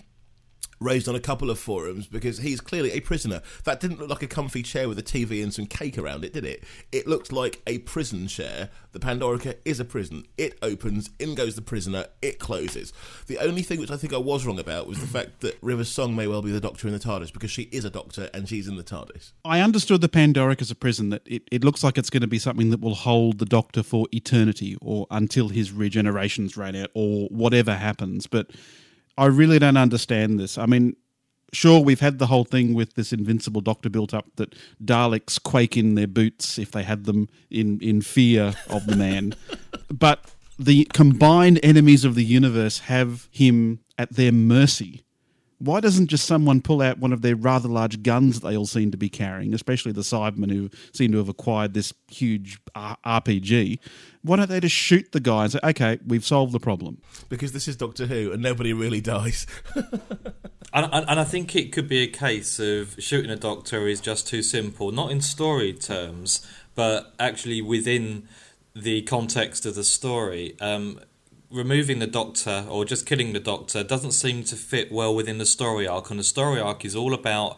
Raised 0.79 1.07
on 1.07 1.15
a 1.15 1.19
couple 1.21 1.49
of 1.49 1.57
forums 1.57 2.05
because 2.05 2.39
he's 2.39 2.59
clearly 2.59 2.91
a 2.91 2.99
prisoner. 2.99 3.41
That 3.63 3.79
didn't 3.79 3.99
look 3.99 4.09
like 4.09 4.23
a 4.23 4.27
comfy 4.27 4.61
chair 4.61 4.89
with 4.89 4.99
a 4.99 5.03
TV 5.03 5.41
and 5.41 5.53
some 5.53 5.67
cake 5.67 5.97
around 5.97 6.25
it, 6.25 6.33
did 6.33 6.43
it? 6.43 6.63
It 6.91 7.07
looked 7.07 7.31
like 7.31 7.61
a 7.65 7.79
prison 7.79 8.27
chair. 8.27 8.69
The 8.91 8.99
Pandorica 8.99 9.55
is 9.63 9.79
a 9.79 9.85
prison. 9.85 10.25
It 10.37 10.57
opens, 10.61 11.09
in 11.17 11.33
goes 11.33 11.55
the 11.55 11.61
prisoner, 11.61 12.07
it 12.21 12.39
closes. 12.39 12.91
The 13.27 13.37
only 13.39 13.61
thing 13.61 13.79
which 13.79 13.91
I 13.91 13.97
think 13.97 14.13
I 14.13 14.17
was 14.17 14.45
wrong 14.45 14.59
about 14.59 14.87
was 14.87 14.99
the 14.99 15.07
fact 15.07 15.41
that 15.41 15.57
River 15.61 15.85
Song 15.85 16.15
may 16.15 16.27
well 16.27 16.41
be 16.41 16.51
the 16.51 16.59
Doctor 16.59 16.87
in 16.87 16.93
the 16.93 16.99
TARDIS 16.99 17.31
because 17.31 17.51
she 17.51 17.63
is 17.71 17.85
a 17.85 17.89
Doctor 17.89 18.29
and 18.33 18.47
she's 18.47 18.67
in 18.67 18.75
the 18.75 18.83
TARDIS. 18.83 19.31
I 19.45 19.61
understood 19.61 20.01
the 20.01 20.09
Pandorica 20.09 20.61
as 20.61 20.71
a 20.71 20.75
prison, 20.75 21.09
that 21.09 21.21
it, 21.25 21.43
it 21.51 21.63
looks 21.63 21.83
like 21.83 21.97
it's 21.97 22.09
going 22.09 22.21
to 22.21 22.27
be 22.27 22.39
something 22.39 22.69
that 22.71 22.81
will 22.81 22.95
hold 22.95 23.39
the 23.39 23.45
Doctor 23.45 23.81
for 23.81 24.07
eternity 24.11 24.77
or 24.81 25.07
until 25.09 25.49
his 25.49 25.71
regenerations 25.71 26.57
ran 26.57 26.75
out 26.75 26.89
or 26.93 27.27
whatever 27.29 27.75
happens. 27.75 28.27
But 28.27 28.51
I 29.17 29.25
really 29.25 29.59
don't 29.59 29.77
understand 29.77 30.39
this. 30.39 30.57
I 30.57 30.65
mean, 30.65 30.95
sure, 31.53 31.79
we've 31.79 31.99
had 31.99 32.19
the 32.19 32.27
whole 32.27 32.43
thing 32.43 32.73
with 32.73 32.95
this 32.95 33.13
invincible 33.13 33.61
Doctor 33.61 33.89
built 33.89 34.13
up 34.13 34.27
that 34.35 34.55
Daleks 34.83 35.41
quake 35.41 35.77
in 35.77 35.95
their 35.95 36.07
boots 36.07 36.59
if 36.59 36.71
they 36.71 36.83
had 36.83 37.05
them 37.05 37.29
in, 37.49 37.79
in 37.81 38.01
fear 38.01 38.53
of 38.69 38.85
the 38.87 38.95
man. 38.95 39.35
but 39.89 40.25
the 40.59 40.85
combined 40.93 41.59
enemies 41.63 42.05
of 42.05 42.15
the 42.15 42.23
universe 42.23 42.79
have 42.79 43.27
him 43.31 43.79
at 43.97 44.13
their 44.13 44.31
mercy 44.31 45.04
Why 45.65 45.79
doesn't 45.79 46.07
just 46.07 46.25
someone 46.25 46.61
pull 46.61 46.81
out 46.81 46.99
one 46.99 47.11
of 47.11 47.21
their 47.21 47.35
rather 47.35 47.67
large 47.67 48.03
guns 48.03 48.39
that 48.39 48.47
they 48.47 48.55
all 48.55 48.65
seem 48.65 48.91
to 48.91 48.97
be 48.97 49.09
carrying, 49.09 49.53
especially 49.53 49.91
the 49.91 50.01
Cybermen 50.01 50.51
who 50.51 50.69
seem 50.93 51.11
to 51.11 51.17
have 51.17 51.29
acquired 51.29 51.73
this 51.73 51.93
huge 52.07 52.59
R- 52.75 52.97
RPG? 53.05 53.79
Why 54.21 54.35
don't 54.37 54.49
they 54.49 54.59
just 54.59 54.75
shoot 54.75 55.11
the 55.11 55.19
guy 55.19 55.43
and 55.43 55.51
say, 55.51 55.59
okay, 55.63 55.99
we've 56.05 56.25
solved 56.25 56.53
the 56.53 56.59
problem? 56.59 57.01
Because 57.29 57.51
this 57.51 57.67
is 57.67 57.75
Doctor 57.75 58.05
Who 58.05 58.31
and 58.31 58.41
nobody 58.41 58.73
really 58.73 59.01
dies. 59.01 59.47
And, 60.75 60.89
and, 60.91 61.09
and 61.09 61.19
I 61.21 61.23
think 61.23 61.55
it 61.55 61.71
could 61.71 61.87
be 61.87 62.03
a 62.03 62.07
case 62.07 62.59
of 62.59 62.95
shooting 62.99 63.31
a 63.31 63.37
doctor 63.37 63.87
is 63.87 64.01
just 64.01 64.27
too 64.27 64.43
simple, 64.43 64.91
not 64.91 65.09
in 65.09 65.21
story 65.21 65.71
terms, 65.71 66.45
but 66.75 67.13
actually 67.17 67.61
within 67.61 68.27
the 68.75 69.03
context 69.03 69.65
of 69.65 69.75
the 69.75 69.85
story. 69.85 70.57
Um, 70.59 70.99
removing 71.51 71.99
the 71.99 72.07
doctor 72.07 72.65
or 72.69 72.85
just 72.85 73.05
killing 73.05 73.33
the 73.33 73.39
doctor 73.39 73.83
doesn't 73.83 74.11
seem 74.11 74.43
to 74.45 74.55
fit 74.55 74.91
well 74.91 75.13
within 75.15 75.37
the 75.37 75.45
story 75.45 75.87
arc, 75.87 76.09
and 76.09 76.19
the 76.19 76.23
story 76.23 76.59
arc 76.59 76.85
is 76.85 76.95
all 76.95 77.13
about 77.13 77.57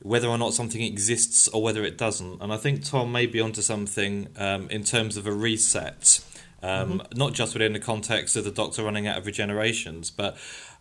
whether 0.00 0.28
or 0.28 0.38
not 0.38 0.52
something 0.52 0.82
exists 0.82 1.48
or 1.48 1.62
whether 1.62 1.84
it 1.84 1.96
doesn't. 1.96 2.42
And 2.42 2.52
I 2.52 2.56
think 2.56 2.84
Tom 2.84 3.12
may 3.12 3.26
be 3.26 3.40
onto 3.40 3.62
something 3.62 4.28
um, 4.36 4.68
in 4.68 4.82
terms 4.84 5.16
of 5.16 5.26
a 5.26 5.32
reset, 5.32 6.20
um, 6.62 6.98
mm-hmm. 6.98 7.18
not 7.18 7.32
just 7.34 7.54
within 7.54 7.72
the 7.72 7.80
context 7.80 8.36
of 8.36 8.44
the 8.44 8.50
Doctor 8.50 8.82
running 8.82 9.06
out 9.06 9.18
of 9.18 9.24
regenerations, 9.24 10.10
but 10.14 10.36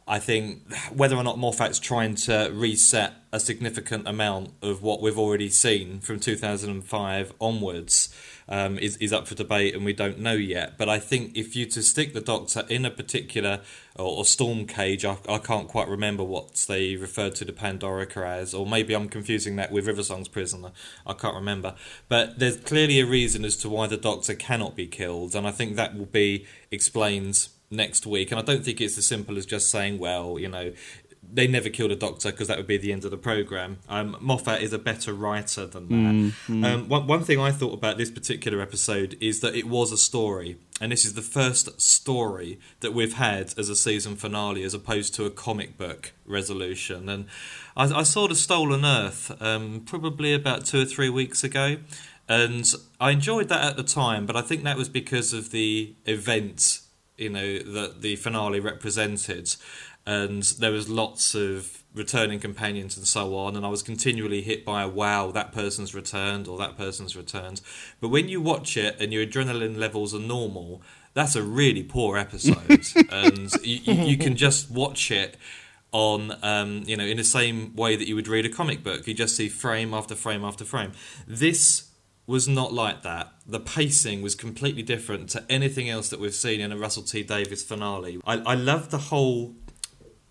I 0.07 0.19
think 0.19 0.73
whether 0.91 1.15
or 1.15 1.23
not 1.23 1.37
Moffat's 1.37 1.79
trying 1.79 2.15
to 2.15 2.51
reset 2.53 3.13
a 3.31 3.39
significant 3.39 4.07
amount 4.07 4.51
of 4.61 4.81
what 4.81 5.01
we've 5.01 5.17
already 5.17 5.49
seen 5.49 5.99
from 5.99 6.19
2005 6.19 7.33
onwards 7.39 8.13
um, 8.51 8.77
is, 8.77 8.97
is 8.97 9.13
up 9.13 9.27
for 9.27 9.33
debate 9.33 9.73
and 9.73 9.85
we 9.85 9.93
don't 9.93 10.19
know 10.19 10.33
yet. 10.33 10.77
But 10.77 10.89
I 10.89 10.99
think 10.99 11.37
if 11.37 11.55
you 11.55 11.65
to 11.67 11.81
stick 11.81 12.13
the 12.13 12.19
Doctor 12.19 12.65
in 12.67 12.85
a 12.85 12.91
particular 12.91 13.61
or, 13.95 14.17
or 14.17 14.25
storm 14.25 14.67
cage, 14.67 15.05
I, 15.05 15.17
I, 15.27 15.37
can't 15.37 15.69
quite 15.69 15.87
remember 15.87 16.23
what 16.23 16.53
they 16.67 16.97
referred 16.97 17.33
to 17.35 17.45
the 17.45 17.53
Pandorica 17.53 18.27
as, 18.27 18.53
or 18.53 18.67
maybe 18.67 18.93
I'm 18.93 19.07
confusing 19.07 19.55
that 19.55 19.71
with 19.71 19.87
Riversong's 19.87 20.27
prisoner. 20.27 20.71
I 21.07 21.13
can't 21.13 21.33
remember. 21.33 21.75
But 22.09 22.39
there's 22.39 22.57
clearly 22.57 22.99
a 22.99 23.05
reason 23.05 23.45
as 23.45 23.55
to 23.57 23.69
why 23.69 23.87
the 23.87 23.97
Doctor 23.97 24.35
cannot 24.35 24.75
be 24.75 24.85
killed, 24.85 25.33
and 25.33 25.47
I 25.47 25.51
think 25.51 25.77
that 25.77 25.97
will 25.97 26.05
be 26.05 26.45
explained 26.71 27.47
next 27.71 28.05
week. 28.05 28.31
And 28.31 28.39
I 28.39 28.43
don't 28.43 28.65
think 28.65 28.81
it's 28.81 28.97
as 28.97 29.05
simple 29.05 29.37
as 29.37 29.45
just 29.45 29.71
saying, 29.71 29.97
well, 29.97 30.37
you 30.37 30.49
know, 30.49 30.73
they 31.33 31.47
never 31.47 31.69
killed 31.69 31.91
a 31.91 31.95
doctor 31.95 32.31
because 32.31 32.47
that 32.47 32.57
would 32.57 32.67
be 32.67 32.77
the 32.77 32.91
end 32.91 33.05
of 33.05 33.11
the 33.11 33.17
program. 33.17 33.77
Um, 33.87 34.17
Moffat 34.19 34.61
is 34.61 34.73
a 34.73 34.79
better 34.79 35.13
writer 35.13 35.65
than 35.65 35.87
that. 35.87 35.95
Mm, 35.95 36.31
mm. 36.47 36.65
Um, 36.65 36.89
one, 36.89 37.07
one 37.07 37.23
thing 37.23 37.39
I 37.39 37.51
thought 37.51 37.73
about 37.73 37.97
this 37.97 38.11
particular 38.11 38.61
episode 38.61 39.17
is 39.21 39.39
that 39.39 39.55
it 39.55 39.67
was 39.67 39.91
a 39.91 39.97
story, 39.97 40.57
and 40.79 40.91
this 40.91 41.05
is 41.05 41.13
the 41.13 41.21
first 41.21 41.79
story 41.79 42.59
that 42.81 42.93
we've 42.93 43.13
had 43.13 43.53
as 43.57 43.69
a 43.69 43.75
season 43.75 44.15
finale, 44.15 44.63
as 44.63 44.73
opposed 44.73 45.13
to 45.15 45.25
a 45.25 45.31
comic 45.31 45.77
book 45.77 46.13
resolution. 46.25 47.07
And 47.07 47.25
I, 47.77 47.85
I 47.85 48.03
saw 48.03 48.27
the 48.27 48.35
Stolen 48.35 48.85
Earth 48.85 49.31
um, 49.41 49.83
probably 49.85 50.33
about 50.33 50.65
two 50.65 50.81
or 50.81 50.85
three 50.85 51.09
weeks 51.09 51.43
ago. 51.43 51.77
And 52.29 52.65
I 52.97 53.11
enjoyed 53.11 53.49
that 53.49 53.61
at 53.61 53.75
the 53.75 53.83
time, 53.83 54.25
but 54.25 54.37
I 54.37 54.41
think 54.41 54.63
that 54.63 54.77
was 54.77 54.87
because 54.87 55.33
of 55.33 55.51
the 55.51 55.95
event 56.05 56.81
you 57.21 57.29
know 57.29 57.59
that 57.59 58.01
the 58.01 58.15
finale 58.15 58.59
represented, 58.59 59.55
and 60.05 60.43
there 60.43 60.71
was 60.71 60.89
lots 60.89 61.35
of 61.35 61.83
returning 61.93 62.39
companions 62.39 62.97
and 62.97 63.05
so 63.05 63.35
on, 63.35 63.55
and 63.55 63.65
I 63.65 63.69
was 63.69 63.83
continually 63.83 64.41
hit 64.41 64.65
by 64.65 64.81
a 64.81 64.87
wow 64.87 65.31
that 65.31 65.51
person's 65.51 65.93
returned 65.93 66.47
or 66.47 66.57
that 66.57 66.77
person's 66.77 67.15
returned. 67.15 67.61
But 67.99 68.09
when 68.09 68.29
you 68.29 68.41
watch 68.41 68.77
it 68.77 68.95
and 68.99 69.11
your 69.11 69.25
adrenaline 69.25 69.77
levels 69.77 70.15
are 70.15 70.19
normal, 70.19 70.81
that's 71.13 71.35
a 71.35 71.43
really 71.43 71.83
poor 71.83 72.17
episode, 72.17 72.85
and 73.11 73.51
you, 73.63 73.93
you, 73.93 74.17
can 74.17 74.35
just 74.35 74.71
watch 74.71 75.11
it 75.11 75.37
on 75.91 76.33
um, 76.41 76.83
you 76.85 76.95
know 76.95 77.03
in 77.03 77.17
the 77.17 77.23
same 77.23 77.75
way 77.75 77.97
that 77.97 78.07
you 78.07 78.15
would 78.15 78.27
read 78.27 78.45
a 78.45 78.49
comic 78.49 78.83
book. 78.83 79.05
You 79.07 79.13
just 79.13 79.35
see 79.35 79.49
frame 79.49 79.93
after 79.93 80.15
frame 80.15 80.45
after 80.45 80.63
frame. 80.63 80.93
This 81.27 81.89
was 82.27 82.47
not 82.47 82.71
like 82.71 83.01
that. 83.01 83.33
The 83.45 83.59
pacing 83.59 84.21
was 84.21 84.35
completely 84.35 84.83
different 84.83 85.29
to 85.31 85.43
anything 85.49 85.89
else 85.89 86.07
that 86.09 86.19
we've 86.19 86.33
seen 86.33 86.61
in 86.61 86.71
a 86.71 86.77
Russell 86.77 87.03
T 87.03 87.23
Davies 87.23 87.63
finale. 87.63 88.19
I, 88.25 88.37
I 88.37 88.55
love 88.55 88.89
the 88.89 88.97
whole 88.97 89.55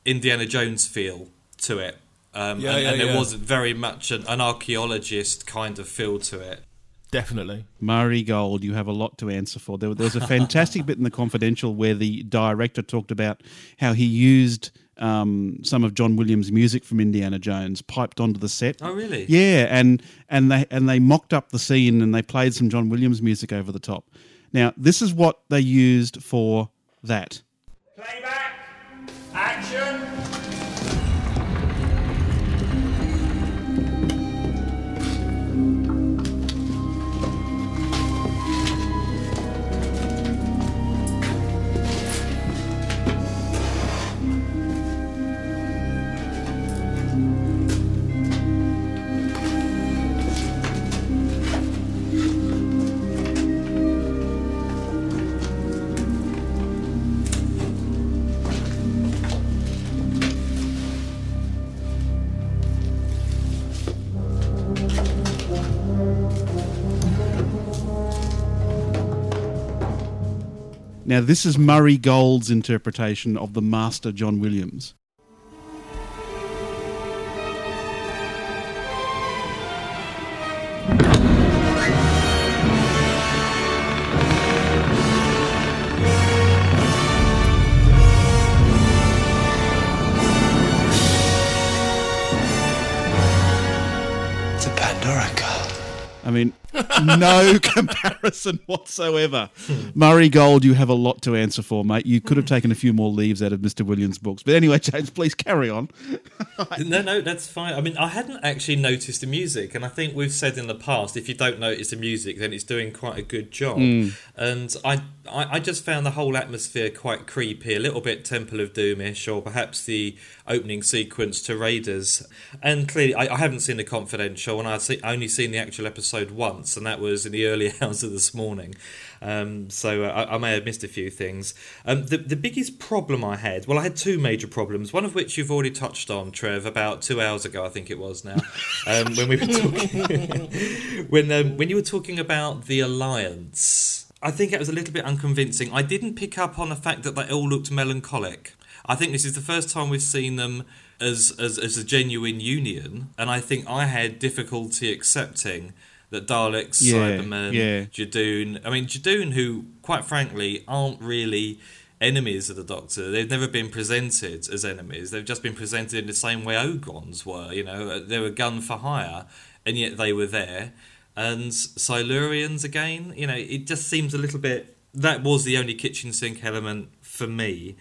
Indiana 0.04 0.46
Jones 0.46 0.86
feel 0.86 1.28
to 1.58 1.78
it. 1.78 1.96
Um, 2.32 2.60
yeah, 2.60 2.72
and, 2.72 2.82
yeah, 2.82 2.90
and, 2.90 3.00
there 3.00 3.06
yeah. 3.08 3.18
was 3.18 3.32
very 3.34 3.74
much 3.74 4.10
an, 4.10 4.24
an 4.28 4.40
archaeologist 4.40 5.46
kind 5.46 5.78
of 5.78 5.88
feel 5.88 6.18
to 6.20 6.40
it. 6.40 6.60
Definitely. 7.10 7.64
Murray 7.80 8.22
Gold, 8.22 8.62
you 8.62 8.74
have 8.74 8.86
a 8.86 8.92
lot 8.92 9.18
to 9.18 9.30
answer 9.30 9.58
for. 9.58 9.78
There, 9.78 9.92
there 9.94 10.04
was 10.04 10.14
a 10.14 10.26
fantastic 10.26 10.86
bit 10.86 10.96
in 10.96 11.02
The 11.02 11.10
Confidential 11.10 11.74
where 11.74 11.94
the 11.94 12.22
director 12.22 12.82
talked 12.82 13.10
about 13.10 13.42
how 13.80 13.94
he 13.94 14.04
used 14.04 14.70
um, 14.98 15.58
some 15.64 15.82
of 15.82 15.94
John 15.94 16.14
Williams' 16.14 16.52
music 16.52 16.84
from 16.84 17.00
Indiana 17.00 17.38
Jones 17.38 17.82
piped 17.82 18.20
onto 18.20 18.38
the 18.38 18.48
set. 18.48 18.76
Oh, 18.80 18.92
really? 18.92 19.24
Yeah, 19.28 19.66
and 19.70 20.02
and 20.28 20.52
they 20.52 20.66
and 20.70 20.88
they 20.88 21.00
mocked 21.00 21.32
up 21.32 21.50
the 21.50 21.58
scene 21.58 22.00
and 22.00 22.14
they 22.14 22.22
played 22.22 22.54
some 22.54 22.68
John 22.68 22.88
Williams 22.88 23.20
music 23.20 23.52
over 23.52 23.72
the 23.72 23.80
top. 23.80 24.04
Now, 24.52 24.72
this 24.76 25.00
is 25.02 25.12
what 25.12 25.40
they 25.48 25.60
used 25.60 26.22
for 26.22 26.70
that. 27.02 27.42
Playback, 27.96 28.39
action. 29.60 29.99
Now, 71.04 71.20
this 71.20 71.44
is 71.44 71.58
Murray 71.58 71.98
Gold's 71.98 72.50
interpretation 72.50 73.36
of 73.36 73.54
the 73.54 73.62
master 73.62 74.12
John 74.12 74.38
Williams. 74.38 74.94
I 96.30 96.32
mean, 96.32 96.52
no 97.04 97.58
comparison 97.62 98.60
whatsoever. 98.66 99.50
Murray 99.94 100.28
Gold, 100.28 100.64
you 100.64 100.74
have 100.74 100.88
a 100.88 100.94
lot 100.94 101.22
to 101.22 101.36
answer 101.36 101.62
for, 101.62 101.84
mate. 101.84 102.06
You 102.06 102.20
could 102.20 102.36
have 102.36 102.46
taken 102.46 102.70
a 102.70 102.74
few 102.74 102.92
more 102.92 103.10
leaves 103.10 103.42
out 103.42 103.52
of 103.52 103.60
Mr. 103.60 103.84
Williams' 103.84 104.18
books. 104.18 104.42
But 104.42 104.54
anyway, 104.54 104.78
James, 104.80 105.10
please 105.10 105.34
carry 105.34 105.70
on. 105.70 105.90
no, 106.78 107.02
no, 107.02 107.20
that's 107.20 107.46
fine. 107.46 107.74
I 107.74 107.80
mean, 107.80 107.96
I 107.96 108.08
hadn't 108.08 108.40
actually 108.42 108.76
noticed 108.76 109.20
the 109.20 109.26
music, 109.26 109.74
and 109.74 109.84
I 109.84 109.88
think 109.88 110.14
we've 110.14 110.32
said 110.32 110.58
in 110.58 110.66
the 110.66 110.74
past 110.74 111.16
if 111.16 111.28
you 111.28 111.34
don't 111.34 111.58
notice 111.58 111.90
the 111.90 111.96
music, 111.96 112.38
then 112.38 112.52
it's 112.52 112.64
doing 112.64 112.92
quite 112.92 113.18
a 113.18 113.22
good 113.22 113.50
job. 113.50 113.78
Mm. 113.78 114.14
And 114.36 114.76
I, 114.84 115.02
I, 115.30 115.56
I 115.56 115.60
just 115.60 115.84
found 115.84 116.06
the 116.06 116.12
whole 116.12 116.36
atmosphere 116.36 116.90
quite 116.90 117.26
creepy, 117.26 117.74
a 117.74 117.78
little 117.78 118.00
bit 118.00 118.24
Temple 118.24 118.60
of 118.60 118.72
Doomish, 118.72 119.32
or 119.32 119.42
perhaps 119.42 119.84
the 119.84 120.16
opening 120.46 120.82
sequence 120.82 121.40
to 121.42 121.56
Raiders. 121.56 122.26
And 122.62 122.88
clearly, 122.88 123.14
I, 123.14 123.34
I 123.34 123.38
haven't 123.38 123.60
seen 123.60 123.76
the 123.76 123.84
Confidential, 123.84 124.58
and 124.58 124.68
I've 124.68 124.88
only 125.04 125.28
seen 125.28 125.50
the 125.50 125.58
actual 125.58 125.86
episode 125.86 126.30
once, 126.30 126.69
and 126.76 126.86
that 126.86 127.00
was 127.00 127.26
in 127.26 127.32
the 127.32 127.46
early 127.46 127.72
hours 127.80 128.02
of 128.02 128.12
this 128.12 128.34
morning. 128.34 128.74
Um, 129.22 129.68
so 129.70 130.04
uh, 130.04 130.08
I, 130.08 130.34
I, 130.34 130.38
may 130.38 130.52
have 130.54 130.64
missed 130.64 130.82
a 130.82 130.88
few 130.88 131.10
things. 131.10 131.54
Um, 131.84 132.06
the 132.06 132.16
the 132.16 132.36
biggest 132.36 132.78
problem 132.78 133.22
I 133.24 133.36
had, 133.36 133.66
well, 133.66 133.78
I 133.78 133.82
had 133.82 133.96
two 133.96 134.18
major 134.18 134.46
problems. 134.46 134.92
One 134.92 135.04
of 135.04 135.14
which 135.14 135.36
you've 135.36 135.50
already 135.50 135.70
touched 135.70 136.10
on, 136.10 136.32
Trev, 136.32 136.64
about 136.64 137.02
two 137.02 137.20
hours 137.20 137.44
ago, 137.44 137.64
I 137.64 137.68
think 137.68 137.90
it 137.90 137.98
was 137.98 138.24
now, 138.24 138.36
um, 138.86 139.14
when 139.16 139.28
we 139.28 139.36
were 139.36 139.46
talking 139.46 141.06
when 141.10 141.30
um, 141.30 141.56
when 141.56 141.68
you 141.68 141.76
were 141.76 141.82
talking 141.82 142.18
about 142.18 142.66
the 142.66 142.80
alliance. 142.80 144.06
I 144.22 144.30
think 144.30 144.52
it 144.52 144.58
was 144.58 144.68
a 144.68 144.72
little 144.72 144.92
bit 144.92 145.04
unconvincing. 145.06 145.72
I 145.72 145.80
didn't 145.80 146.14
pick 146.14 146.36
up 146.36 146.58
on 146.58 146.68
the 146.68 146.76
fact 146.76 147.04
that 147.04 147.14
they 147.14 147.30
all 147.30 147.48
looked 147.48 147.70
melancholic. 147.70 148.54
I 148.84 148.94
think 148.94 149.12
this 149.12 149.24
is 149.24 149.34
the 149.34 149.40
first 149.40 149.70
time 149.70 149.88
we've 149.88 150.02
seen 150.02 150.36
them 150.36 150.64
as, 151.00 151.32
as, 151.38 151.58
as 151.58 151.78
a 151.78 151.84
genuine 151.84 152.40
union, 152.40 153.10
and 153.16 153.30
I 153.30 153.40
think 153.40 153.68
I 153.68 153.86
had 153.86 154.18
difficulty 154.18 154.92
accepting 154.92 155.72
that 156.10 156.26
Daleks, 156.26 156.80
yeah, 156.82 156.94
Cybermen, 156.94 157.52
yeah. 157.52 157.84
Judoon. 157.84 158.60
I 158.64 158.70
mean, 158.70 158.86
Judoon, 158.86 159.32
who, 159.32 159.66
quite 159.82 160.04
frankly, 160.04 160.64
aren't 160.68 161.00
really 161.00 161.60
enemies 162.00 162.50
of 162.50 162.56
the 162.56 162.64
Doctor. 162.64 163.10
They've 163.10 163.30
never 163.30 163.46
been 163.46 163.68
presented 163.68 164.48
as 164.52 164.64
enemies. 164.64 165.10
They've 165.10 165.24
just 165.24 165.42
been 165.42 165.54
presented 165.54 166.00
in 166.00 166.06
the 166.06 166.14
same 166.14 166.44
way 166.44 166.54
Ogrons 166.54 167.24
were. 167.24 167.52
You 167.52 167.64
know, 167.64 168.00
they 168.00 168.18
were 168.18 168.30
gun 168.30 168.60
for 168.60 168.78
hire, 168.78 169.26
and 169.64 169.78
yet 169.78 169.96
they 169.96 170.12
were 170.12 170.26
there. 170.26 170.72
And 171.16 171.52
Silurians 171.52 172.64
again. 172.64 173.12
You 173.16 173.26
know, 173.26 173.36
it 173.36 173.66
just 173.66 173.88
seems 173.88 174.14
a 174.14 174.18
little 174.18 174.40
bit. 174.40 174.76
That 174.92 175.22
was 175.22 175.44
the 175.44 175.58
only 175.58 175.74
kitchen 175.74 176.12
sink 176.12 176.44
element 176.44 176.88
for 177.00 177.26
me. 177.26 177.76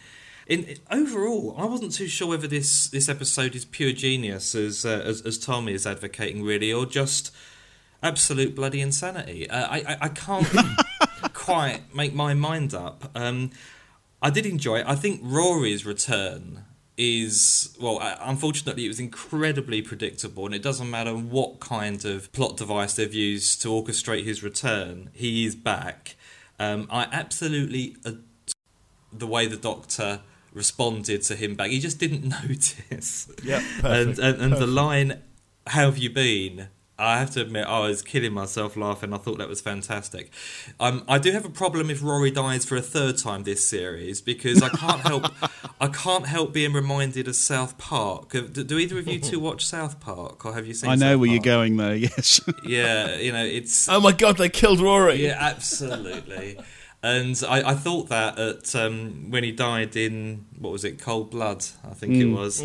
In, 0.46 0.78
overall, 0.92 1.56
I 1.58 1.66
wasn't 1.66 1.94
too 1.94 2.08
sure 2.08 2.28
whether 2.28 2.48
this, 2.48 2.90
this 2.90 3.08
episode 3.08 3.56
is 3.56 3.66
pure 3.66 3.92
genius, 3.92 4.56
as, 4.56 4.84
uh, 4.84 5.04
as 5.06 5.22
as 5.22 5.38
Tommy 5.38 5.74
is 5.74 5.86
advocating, 5.86 6.44
really, 6.44 6.74
or 6.74 6.88
just 6.88 7.32
absolute 8.02 8.56
bloody 8.56 8.82
insanity. 8.82 9.50
Uh, 9.50 9.68
I, 9.68 9.78
I 9.80 9.98
I 10.02 10.08
can't 10.10 10.48
quite 11.34 11.94
make 11.94 12.14
my 12.14 12.34
mind 12.34 12.74
up. 12.74 13.10
Um, 13.16 13.52
I 14.22 14.30
did 14.30 14.46
enjoy 14.46 14.80
it. 14.80 14.86
I 14.88 14.96
think 14.96 15.22
Rory's 15.24 15.86
return 15.86 16.66
is 17.02 17.78
well 17.80 17.98
uh, 18.02 18.18
unfortunately 18.20 18.84
it 18.84 18.90
was 18.90 19.00
incredibly 19.00 19.82
predictable 19.82 20.46
and 20.46 20.54
it 20.54 20.62
doesn't 20.62 20.90
matter 20.90 21.14
what 21.14 21.62
kind 21.62 22.04
of 22.04 22.30
plot 22.34 22.58
device 22.58 22.96
they've 22.96 23.14
used 23.14 23.62
to 23.62 23.70
orchestrate 23.70 24.26
his 24.26 24.44
return 24.44 25.10
he 25.14 25.46
is 25.46 25.56
back 25.56 26.18
um, 26.60 26.86
i 26.92 27.08
absolutely 27.14 27.96
adore 28.04 28.20
the 29.14 29.26
way 29.26 29.48
the 29.48 29.56
doctor 29.56 30.20
responded 30.54 31.22
to 31.22 31.38
him 31.38 31.56
back 31.56 31.70
he 31.70 31.80
just 31.80 32.00
didn't 32.00 32.26
notice 32.50 33.32
Yep, 33.46 33.64
and 33.82 34.20
and, 34.20 34.42
and 34.42 34.54
the 34.58 34.68
line 34.68 35.22
how 35.68 35.86
have 35.86 35.98
you 35.98 36.10
been 36.10 36.68
I 37.00 37.18
have 37.20 37.32
to 37.32 37.42
admit, 37.42 37.66
I 37.66 37.80
was 37.80 38.02
killing 38.02 38.34
myself 38.34 38.76
laughing. 38.76 39.14
I 39.14 39.18
thought 39.18 39.38
that 39.38 39.48
was 39.48 39.62
fantastic. 39.62 40.32
Um, 40.80 41.04
I 41.08 41.18
do 41.18 41.32
have 41.32 41.46
a 41.46 41.50
problem 41.50 41.90
if 41.90 42.04
Rory 42.04 42.30
dies 42.32 42.66
for 42.66 42.76
a 42.76 42.82
third 42.82 43.18
time 43.18 43.44
this 43.44 43.66
series 43.66 44.22
because 44.22 44.62
I 44.62 44.70
can't 44.70 45.02
help, 45.02 45.32
I 45.82 45.88
can't 45.88 46.26
help 46.28 46.52
being 46.54 46.74
reminded 46.74 47.28
of 47.28 47.36
South 47.36 47.78
Park. 47.78 48.32
Do, 48.32 48.48
do 48.48 48.78
either 48.78 49.00
of 49.00 49.08
you 49.08 49.20
two 49.20 49.40
watch 49.48 49.66
South 49.66 50.00
Park, 50.00 50.46
or 50.46 50.54
have 50.54 50.68
you 50.68 50.74
seen? 50.74 50.90
I 50.90 50.96
know 50.96 51.14
South 51.14 51.20
where 51.22 51.30
you're 51.30 51.40
going, 51.42 51.78
though. 51.78 51.90
Yes. 52.10 52.42
Yeah, 52.64 53.16
you 53.16 53.32
know 53.32 53.44
it's 53.46 53.88
Oh 53.90 54.00
my 54.00 54.12
god, 54.12 54.38
they 54.38 54.50
killed 54.50 54.80
Rory. 54.82 55.24
yeah, 55.24 55.38
absolutely. 55.40 56.58
And 57.02 57.42
I, 57.48 57.72
I 57.72 57.74
thought 57.76 58.10
that 58.10 58.38
at 58.38 58.76
um, 58.76 59.32
when 59.32 59.44
he 59.46 59.52
died 59.54 59.96
in 59.96 60.46
what 60.58 60.72
was 60.74 60.84
it, 60.84 61.00
Cold 61.00 61.32
Blood, 61.32 61.64
I 61.90 61.94
think 61.94 62.16
it 62.16 62.26
was. 62.26 62.62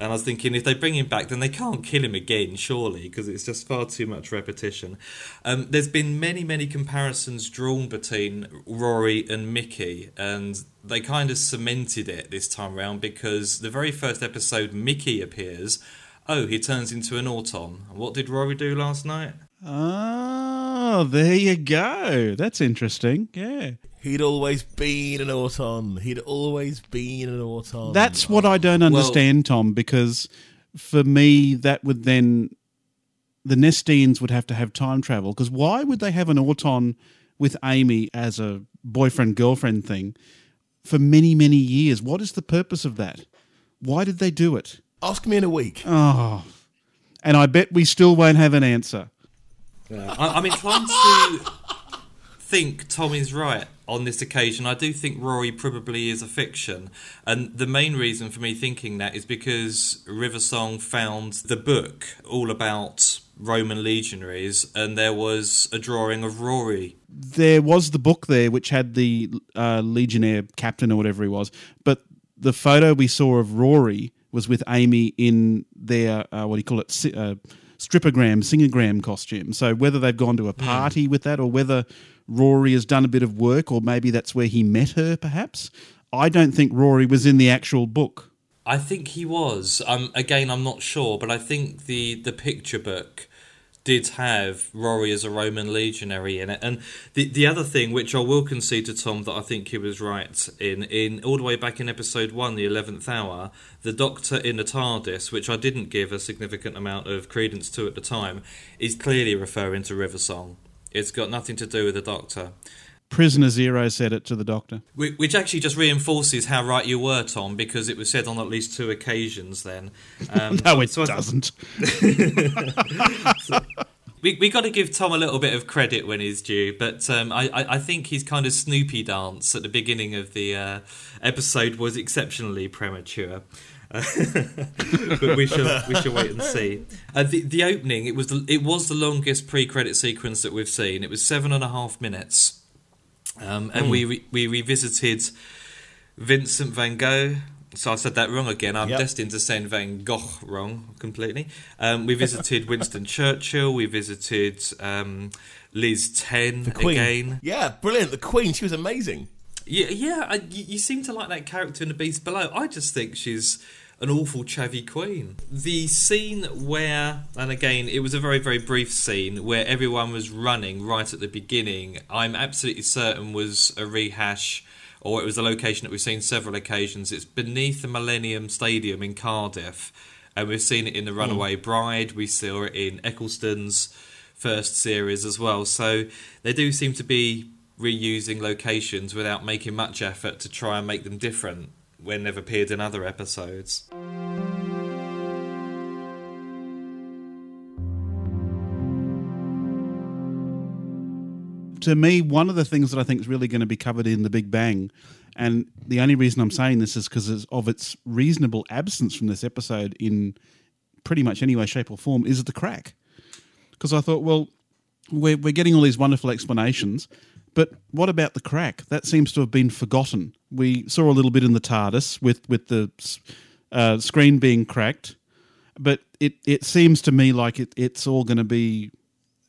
And 0.00 0.10
I 0.10 0.12
was 0.12 0.22
thinking, 0.22 0.54
if 0.54 0.64
they 0.64 0.74
bring 0.74 0.94
him 0.94 1.06
back, 1.06 1.28
then 1.28 1.40
they 1.40 1.48
can't 1.48 1.84
kill 1.84 2.04
him 2.04 2.14
again, 2.14 2.54
surely, 2.54 3.08
because 3.08 3.28
it's 3.28 3.44
just 3.44 3.66
far 3.66 3.84
too 3.84 4.06
much 4.06 4.30
repetition. 4.30 4.96
Um, 5.44 5.66
there's 5.70 5.88
been 5.88 6.20
many, 6.20 6.44
many 6.44 6.66
comparisons 6.66 7.50
drawn 7.50 7.88
between 7.88 8.46
Rory 8.64 9.26
and 9.28 9.52
Mickey, 9.52 10.10
and 10.16 10.62
they 10.84 11.00
kind 11.00 11.30
of 11.30 11.38
cemented 11.38 12.08
it 12.08 12.30
this 12.30 12.48
time 12.48 12.76
round 12.76 13.00
because 13.00 13.58
the 13.58 13.70
very 13.70 13.90
first 13.90 14.22
episode, 14.22 14.72
Mickey 14.72 15.20
appears. 15.20 15.80
Oh, 16.28 16.46
he 16.46 16.60
turns 16.60 16.92
into 16.92 17.16
an 17.16 17.26
Auton. 17.26 17.86
What 17.90 18.14
did 18.14 18.28
Rory 18.28 18.54
do 18.54 18.74
last 18.74 19.04
night? 19.04 19.32
oh, 19.64 21.04
there 21.04 21.34
you 21.34 21.56
go. 21.56 22.34
That's 22.36 22.60
interesting. 22.60 23.28
Yeah. 23.34 23.72
He'd 24.00 24.20
always 24.20 24.62
been 24.62 25.20
an 25.20 25.30
Auton. 25.30 25.96
He'd 25.96 26.20
always 26.20 26.80
been 26.80 27.28
an 27.28 27.40
Auton. 27.40 27.92
That's 27.92 28.28
what 28.28 28.44
I 28.44 28.56
don't 28.58 28.82
understand, 28.82 29.46
Tom, 29.46 29.72
because 29.72 30.28
for 30.76 31.04
me, 31.04 31.54
that 31.54 31.84
would 31.84 32.04
then. 32.04 32.50
The 33.44 33.54
Nestenes 33.54 34.20
would 34.20 34.30
have 34.30 34.46
to 34.48 34.54
have 34.54 34.74
time 34.74 35.00
travel 35.00 35.32
because 35.32 35.50
why 35.50 35.82
would 35.82 36.00
they 36.00 36.10
have 36.10 36.28
an 36.28 36.38
Auton 36.38 36.96
with 37.38 37.56
Amy 37.64 38.10
as 38.12 38.38
a 38.38 38.60
boyfriend 38.84 39.36
girlfriend 39.36 39.86
thing 39.86 40.14
for 40.84 40.98
many, 40.98 41.34
many 41.34 41.56
years? 41.56 42.02
What 42.02 42.20
is 42.20 42.32
the 42.32 42.42
purpose 42.42 42.84
of 42.84 42.96
that? 42.96 43.24
Why 43.80 44.04
did 44.04 44.18
they 44.18 44.30
do 44.30 44.54
it? 44.56 44.80
Ask 45.02 45.26
me 45.26 45.38
in 45.38 45.44
a 45.44 45.48
week. 45.48 45.82
Oh, 45.86 46.44
and 47.22 47.36
I 47.38 47.46
bet 47.46 47.72
we 47.72 47.86
still 47.86 48.14
won't 48.14 48.36
have 48.36 48.52
an 48.52 48.64
answer. 48.64 49.08
I, 49.90 50.32
I'm 50.34 50.44
inclined 50.44 50.88
to 50.88 51.50
think 52.38 52.88
Tommy's 52.88 53.32
right 53.32 53.66
on 53.88 54.04
this 54.04 54.22
occasion. 54.22 54.66
I 54.66 54.74
do 54.74 54.92
think 54.92 55.16
Rory 55.20 55.50
probably 55.50 56.10
is 56.10 56.22
a 56.22 56.26
fiction, 56.26 56.90
and 57.26 57.56
the 57.56 57.66
main 57.66 57.96
reason 57.96 58.30
for 58.30 58.40
me 58.40 58.54
thinking 58.54 58.98
that 58.98 59.16
is 59.16 59.24
because 59.24 60.04
Riversong 60.06 60.80
found 60.80 61.32
the 61.32 61.56
book 61.56 62.06
all 62.28 62.50
about 62.50 63.20
Roman 63.38 63.82
legionaries, 63.82 64.70
and 64.74 64.96
there 64.98 65.14
was 65.14 65.68
a 65.72 65.78
drawing 65.78 66.22
of 66.22 66.40
Rory. 66.40 66.96
there 67.08 67.62
was 67.62 67.90
the 67.90 67.98
book 67.98 68.26
there 68.26 68.50
which 68.50 68.68
had 68.68 68.94
the 68.94 69.30
uh, 69.56 69.80
legionnaire 69.80 70.42
captain 70.56 70.92
or 70.92 70.96
whatever 70.96 71.22
he 71.22 71.28
was, 71.28 71.50
but 71.84 72.04
the 72.36 72.52
photo 72.52 72.92
we 72.94 73.06
saw 73.08 73.38
of 73.38 73.54
Rory 73.54 74.12
was 74.30 74.48
with 74.48 74.62
Amy 74.68 75.14
in 75.16 75.64
their 75.74 76.26
uh, 76.32 76.46
what 76.46 76.56
do 76.56 76.60
you 76.60 76.64
call 76.64 76.80
it, 76.80 76.90
uh, 77.16 77.34
strippogram, 77.78 78.42
singogram 78.42 79.02
costume. 79.02 79.52
So 79.52 79.74
whether 79.74 79.98
they've 79.98 80.16
gone 80.16 80.36
to 80.36 80.48
a 80.48 80.52
party 80.52 81.08
with 81.08 81.22
that, 81.22 81.40
or 81.40 81.50
whether 81.50 81.84
Rory 82.28 82.72
has 82.74 82.84
done 82.84 83.04
a 83.04 83.08
bit 83.08 83.22
of 83.22 83.38
work, 83.38 83.72
or 83.72 83.80
maybe 83.80 84.10
that's 84.10 84.34
where 84.34 84.46
he 84.46 84.62
met 84.62 84.90
her, 84.90 85.16
perhaps. 85.16 85.70
I 86.12 86.28
don't 86.28 86.52
think 86.52 86.72
Rory 86.74 87.06
was 87.06 87.26
in 87.26 87.38
the 87.38 87.50
actual 87.50 87.86
book. 87.86 88.30
I 88.64 88.76
think 88.76 89.08
he 89.08 89.24
was. 89.24 89.82
Um, 89.86 90.10
again, 90.14 90.50
I'm 90.50 90.62
not 90.62 90.82
sure, 90.82 91.18
but 91.18 91.30
I 91.30 91.38
think 91.38 91.86
the 91.86 92.14
the 92.14 92.32
picture 92.32 92.78
book 92.78 93.26
did 93.84 94.08
have 94.08 94.68
Rory 94.74 95.10
as 95.12 95.24
a 95.24 95.30
Roman 95.30 95.72
legionary 95.72 96.38
in 96.38 96.50
it. 96.50 96.58
And 96.60 96.82
the 97.14 97.26
the 97.26 97.46
other 97.46 97.64
thing, 97.64 97.92
which 97.92 98.14
I 98.14 98.20
will 98.20 98.42
concede 98.42 98.84
to 98.84 98.94
Tom, 98.94 99.22
that 99.22 99.32
I 99.32 99.40
think 99.40 99.68
he 99.68 99.78
was 99.78 100.02
right 100.02 100.48
in, 100.60 100.82
in 100.82 101.24
all 101.24 101.38
the 101.38 101.42
way 101.42 101.56
back 101.56 101.80
in 101.80 101.88
episode 101.88 102.32
one, 102.32 102.56
the 102.56 102.66
eleventh 102.66 103.08
hour, 103.08 103.50
the 103.80 103.94
Doctor 103.94 104.36
in 104.36 104.56
the 104.56 104.64
TARDIS, 104.64 105.32
which 105.32 105.48
I 105.48 105.56
didn't 105.56 105.88
give 105.88 106.12
a 106.12 106.18
significant 106.18 106.76
amount 106.76 107.06
of 107.06 107.30
credence 107.30 107.70
to 107.70 107.86
at 107.86 107.94
the 107.94 108.02
time, 108.02 108.42
is 108.78 108.94
clearly 108.94 109.34
referring 109.34 109.84
to 109.84 109.94
Riversong. 109.94 110.56
It's 110.90 111.10
got 111.10 111.30
nothing 111.30 111.56
to 111.56 111.66
do 111.66 111.84
with 111.84 111.94
the 111.94 112.02
Doctor. 112.02 112.52
Prisoner 113.10 113.48
Zero 113.48 113.88
said 113.88 114.12
it 114.12 114.24
to 114.26 114.36
the 114.36 114.44
doctor. 114.44 114.82
Which 114.94 115.34
actually 115.34 115.60
just 115.60 115.76
reinforces 115.76 116.44
how 116.46 116.62
right 116.62 116.84
you 116.84 116.98
were, 116.98 117.22
Tom, 117.22 117.56
because 117.56 117.88
it 117.88 117.96
was 117.96 118.10
said 118.10 118.28
on 118.28 118.38
at 118.38 118.48
least 118.48 118.76
two 118.76 118.90
occasions. 118.90 119.62
Then, 119.62 119.92
um, 120.30 120.58
No, 120.64 120.80
it 120.82 120.90
so 120.90 121.06
doesn't. 121.06 121.52
We 124.20 124.36
we 124.40 124.50
got 124.50 124.62
to 124.62 124.70
give 124.70 124.90
Tom 124.90 125.12
a 125.12 125.18
little 125.18 125.38
bit 125.38 125.54
of 125.54 125.66
credit 125.68 126.04
when 126.06 126.18
he's 126.18 126.42
due, 126.42 126.76
but 126.76 127.08
um, 127.08 127.30
I, 127.30 127.48
I 127.50 127.74
I 127.74 127.78
think 127.78 128.08
his 128.08 128.24
kind 128.24 128.46
of 128.46 128.52
Snoopy 128.52 129.04
dance 129.04 129.54
at 129.54 129.62
the 129.62 129.68
beginning 129.68 130.16
of 130.16 130.34
the 130.34 130.56
uh, 130.56 130.80
episode 131.22 131.76
was 131.76 131.96
exceptionally 131.96 132.66
premature. 132.66 133.42
but 133.90 135.36
we 135.36 135.46
shall 135.46 135.82
we 135.88 135.94
shall 135.94 136.12
wait 136.12 136.30
and 136.30 136.42
see. 136.42 136.84
Uh, 137.14 137.22
the 137.22 137.40
the 137.42 137.64
opening 137.64 138.06
it 138.06 138.14
was 138.14 138.26
the, 138.28 138.44
it 138.48 138.62
was 138.62 138.88
the 138.88 138.94
longest 138.94 139.46
pre 139.48 139.64
credit 139.66 139.96
sequence 139.96 140.42
that 140.42 140.52
we've 140.52 140.68
seen. 140.68 141.02
It 141.02 141.10
was 141.10 141.24
seven 141.24 141.52
and 141.52 141.64
a 141.64 141.68
half 141.68 142.00
minutes, 142.00 142.60
um, 143.40 143.70
and 143.74 143.90
we 143.90 144.04
re- 144.04 144.24
we 144.30 144.46
revisited 144.46 145.22
Vincent 146.16 146.70
Van 146.70 146.96
Gogh. 146.96 147.36
So 147.74 147.92
I 147.92 147.96
said 147.96 148.14
that 148.16 148.30
wrong 148.30 148.48
again. 148.48 148.76
I'm 148.76 148.88
Yep. 148.88 148.98
destined 148.98 149.30
to 149.32 149.40
send 149.40 149.68
Van 149.68 150.02
Gogh 150.02 150.22
wrong 150.42 150.94
completely. 150.98 151.48
Um, 151.78 152.06
we 152.06 152.14
visited 152.14 152.68
Winston 152.68 153.04
Churchill. 153.04 153.72
We 153.74 153.86
visited 153.86 154.62
um, 154.80 155.30
Liz 155.74 156.10
Ten 156.18 156.64
The 156.64 156.70
Queen. 156.72 156.98
again. 156.98 157.40
Yeah, 157.42 157.74
brilliant. 157.80 158.10
The 158.10 158.16
Queen, 158.18 158.52
she 158.54 158.64
was 158.64 158.72
amazing. 158.72 159.28
Yeah, 159.68 159.88
yeah. 159.88 160.26
I, 160.28 160.34
you, 160.36 160.64
you 160.64 160.78
seem 160.78 161.02
to 161.04 161.12
like 161.12 161.28
that 161.28 161.44
character 161.44 161.82
in 161.82 161.88
The 161.88 161.94
Beast 161.94 162.24
Below. 162.24 162.50
I 162.54 162.68
just 162.68 162.94
think 162.94 163.16
she's 163.16 163.62
an 164.00 164.08
awful 164.08 164.44
chavvy 164.44 164.88
queen. 164.88 165.36
The 165.50 165.86
scene 165.88 166.44
where, 166.44 167.24
and 167.36 167.50
again, 167.50 167.88
it 167.88 167.98
was 167.98 168.14
a 168.14 168.20
very, 168.20 168.38
very 168.38 168.58
brief 168.58 168.90
scene 168.92 169.44
where 169.44 169.66
everyone 169.66 170.12
was 170.12 170.30
running 170.30 170.86
right 170.86 171.12
at 171.12 171.20
the 171.20 171.26
beginning. 171.26 171.98
I'm 172.08 172.34
absolutely 172.34 172.82
certain 172.82 173.34
was 173.34 173.74
a 173.76 173.84
rehash, 173.84 174.64
or 175.02 175.20
it 175.20 175.26
was 175.26 175.36
a 175.36 175.42
location 175.42 175.84
that 175.84 175.90
we've 175.90 176.00
seen 176.00 176.22
several 176.22 176.54
occasions. 176.54 177.12
It's 177.12 177.26
beneath 177.26 177.82
the 177.82 177.88
Millennium 177.88 178.48
Stadium 178.48 179.02
in 179.02 179.14
Cardiff, 179.14 179.92
and 180.34 180.48
we've 180.48 180.62
seen 180.62 180.86
it 180.86 180.96
in 180.96 181.04
The 181.04 181.12
hmm. 181.12 181.18
Runaway 181.18 181.56
Bride. 181.56 182.12
We 182.12 182.26
saw 182.26 182.62
it 182.62 182.74
in 182.74 183.00
Eccleston's 183.04 183.94
first 184.34 184.76
series 184.76 185.26
as 185.26 185.38
well. 185.38 185.64
So 185.66 186.04
they 186.42 186.54
do 186.54 186.72
seem 186.72 186.94
to 186.94 187.02
be 187.02 187.50
reusing 187.78 188.40
locations 188.40 189.14
without 189.14 189.44
making 189.44 189.74
much 189.74 190.02
effort 190.02 190.40
to 190.40 190.48
try 190.48 190.78
and 190.78 190.86
make 190.86 191.04
them 191.04 191.18
different 191.18 191.70
when 192.02 192.24
they've 192.24 192.36
appeared 192.36 192.70
in 192.70 192.80
other 192.80 193.04
episodes. 193.04 193.88
to 201.80 201.94
me, 201.94 202.20
one 202.20 202.50
of 202.50 202.56
the 202.56 202.64
things 202.64 202.90
that 202.90 203.00
I 203.00 203.02
think 203.02 203.20
is 203.20 203.28
really 203.28 203.48
going 203.48 203.60
to 203.60 203.66
be 203.66 203.76
covered 203.76 204.06
in 204.06 204.22
the 204.22 204.30
Big 204.30 204.50
Bang, 204.50 204.90
and 205.36 205.66
the 205.86 206.00
only 206.00 206.14
reason 206.14 206.42
I'm 206.42 206.50
saying 206.50 206.78
this 206.78 206.96
is 206.96 207.08
because 207.08 207.44
of 207.46 207.68
its 207.68 207.96
reasonable 208.04 208.66
absence 208.70 209.14
from 209.14 209.28
this 209.28 209.44
episode 209.44 209.96
in 210.00 210.34
pretty 211.04 211.22
much 211.22 211.42
any 211.42 211.56
way, 211.56 211.66
shape, 211.66 211.90
or 211.90 211.96
form, 211.96 212.26
is 212.26 212.42
the 212.44 212.52
crack. 212.52 212.94
Because 213.70 213.92
I 213.92 214.00
thought, 214.00 214.22
well, 214.22 214.48
we're, 215.10 215.36
we're 215.36 215.52
getting 215.52 215.74
all 215.74 215.82
these 215.82 215.96
wonderful 215.96 216.30
explanations, 216.30 217.08
But 217.58 217.72
what 217.90 218.08
about 218.08 218.34
the 218.34 218.40
crack? 218.40 218.84
That 218.86 219.04
seems 219.04 219.32
to 219.32 219.40
have 219.40 219.50
been 219.50 219.68
forgotten. 219.68 220.32
We 220.48 220.88
saw 220.88 221.10
a 221.10 221.10
little 221.10 221.32
bit 221.32 221.42
in 221.42 221.54
the 221.54 221.60
TARDIS 221.60 222.22
with 222.22 222.48
with 222.48 222.68
the 222.68 222.88
uh, 223.72 223.98
screen 223.98 224.38
being 224.38 224.64
cracked, 224.64 225.16
but 225.76 225.98
it 226.20 226.34
it 226.46 226.64
seems 226.64 227.02
to 227.02 227.10
me 227.10 227.32
like 227.32 227.58
it, 227.58 227.74
it's 227.76 228.06
all 228.06 228.22
going 228.22 228.36
to 228.36 228.44
be 228.44 228.92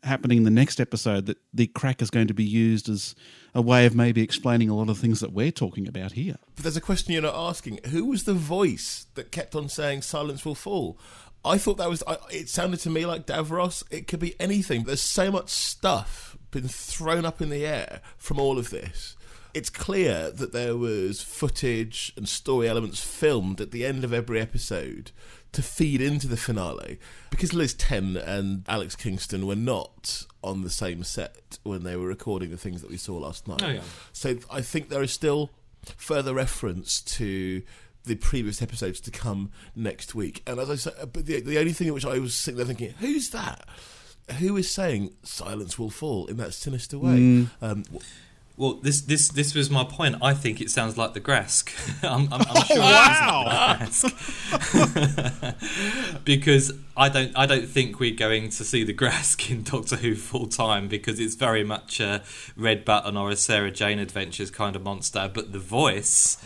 happening 0.01 0.39
in 0.39 0.43
the 0.43 0.49
next 0.49 0.79
episode. 0.79 1.27
That 1.27 1.37
the 1.53 1.67
crack 1.67 2.01
is 2.01 2.09
going 2.09 2.25
to 2.25 2.33
be 2.33 2.43
used 2.43 2.89
as 2.89 3.13
a 3.53 3.61
way 3.61 3.85
of 3.85 3.93
maybe 3.93 4.23
explaining 4.23 4.69
a 4.69 4.75
lot 4.75 4.89
of 4.89 4.97
things 4.97 5.19
that 5.19 5.31
we're 5.31 5.51
talking 5.51 5.87
about 5.87 6.13
here. 6.13 6.37
But 6.55 6.63
there's 6.63 6.77
a 6.77 6.81
question 6.81 7.13
you're 7.13 7.21
not 7.21 7.35
asking. 7.35 7.81
Who 7.91 8.05
was 8.05 8.23
the 8.23 8.33
voice 8.33 9.05
that 9.13 9.31
kept 9.31 9.53
on 9.53 9.69
saying 9.69 10.01
"Silence 10.01 10.43
will 10.43 10.55
fall"? 10.55 10.97
I 11.45 11.59
thought 11.59 11.77
that 11.77 11.89
was. 11.89 12.01
It 12.31 12.49
sounded 12.49 12.79
to 12.79 12.89
me 12.89 13.05
like 13.05 13.27
Davros. 13.27 13.83
It 13.91 14.07
could 14.07 14.19
be 14.19 14.33
anything. 14.41 14.85
There's 14.85 14.99
so 14.99 15.29
much 15.29 15.51
stuff 15.51 16.28
been 16.51 16.67
thrown 16.67 17.25
up 17.25 17.41
in 17.41 17.49
the 17.49 17.65
air 17.65 18.01
from 18.17 18.39
all 18.39 18.57
of 18.57 18.69
this. 18.69 19.15
It's 19.53 19.69
clear 19.69 20.29
that 20.29 20.51
there 20.51 20.77
was 20.77 21.21
footage 21.21 22.13
and 22.15 22.29
story 22.29 22.69
elements 22.69 23.03
filmed 23.03 23.59
at 23.59 23.71
the 23.71 23.85
end 23.85 24.03
of 24.03 24.13
every 24.13 24.39
episode 24.39 25.11
to 25.51 25.63
feed 25.63 26.01
into 26.01 26.27
the 26.27 26.37
finale 26.37 26.99
because 27.31 27.53
Liz 27.53 27.73
Ten 27.73 28.15
and 28.15 28.63
Alex 28.67 28.95
Kingston 28.95 29.47
were 29.47 29.55
not 29.55 30.27
on 30.43 30.61
the 30.61 30.69
same 30.69 31.03
set 31.03 31.57
when 31.63 31.83
they 31.83 31.95
were 31.95 32.05
recording 32.05 32.51
the 32.51 32.57
things 32.57 32.81
that 32.81 32.91
we 32.91 32.97
saw 32.97 33.17
last 33.17 33.47
night. 33.47 33.63
Oh, 33.63 33.69
yeah. 33.69 33.81
So 34.13 34.37
I 34.51 34.61
think 34.61 34.89
there 34.89 35.01
is 35.01 35.11
still 35.11 35.49
further 35.97 36.35
reference 36.35 37.01
to 37.01 37.63
the 38.05 38.15
previous 38.15 38.61
episodes 38.61 38.99
to 39.01 39.11
come 39.11 39.51
next 39.75 40.15
week. 40.15 40.43
And 40.47 40.59
as 40.59 40.69
I 40.69 40.75
said, 40.75 40.93
uh, 41.01 41.05
but 41.05 41.25
the, 41.25 41.41
the 41.41 41.57
only 41.57 41.73
thing 41.73 41.87
in 41.87 41.93
which 41.93 42.05
I 42.05 42.19
was 42.19 42.33
sitting 42.35 42.57
there 42.57 42.65
thinking, 42.65 42.93
who's 42.99 43.31
that? 43.31 43.67
Who 44.39 44.57
is 44.57 44.69
saying 44.71 45.13
silence 45.23 45.79
will 45.79 45.89
fall 45.89 46.27
in 46.27 46.37
that 46.37 46.53
sinister 46.53 46.97
way? 46.99 47.47
Um, 47.61 47.83
Well, 48.57 48.73
this 48.73 48.99
this 49.01 49.29
this 49.29 49.55
was 49.55 49.69
my 49.69 49.85
point. 49.85 50.17
I 50.21 50.33
think 50.33 50.59
it 50.59 50.69
sounds 50.69 50.97
like 50.97 51.13
the 51.13 51.21
Graske. 51.21 51.71
I'm, 52.03 52.27
I'm, 52.33 52.41
I'm 52.49 52.63
sure 52.65 52.77
wow. 52.77 53.77
because 56.25 56.73
I 56.97 57.07
don't 57.07 57.31
I 57.37 57.45
don't 57.45 57.67
think 57.69 58.01
we're 58.01 58.15
going 58.15 58.49
to 58.49 58.63
see 58.65 58.83
the 58.83 58.93
Graske 58.93 59.49
in 59.49 59.63
Doctor 59.63 59.95
Who 59.95 60.13
full 60.13 60.47
time 60.47 60.89
because 60.89 61.21
it's 61.21 61.35
very 61.35 61.63
much 61.63 62.01
a 62.01 62.21
Red 62.57 62.83
Button 62.83 63.15
or 63.15 63.29
a 63.29 63.37
Sarah 63.37 63.71
Jane 63.71 63.97
Adventures 63.97 64.51
kind 64.51 64.75
of 64.75 64.83
monster. 64.83 65.31
But 65.33 65.53
the 65.53 65.59
voice 65.59 66.37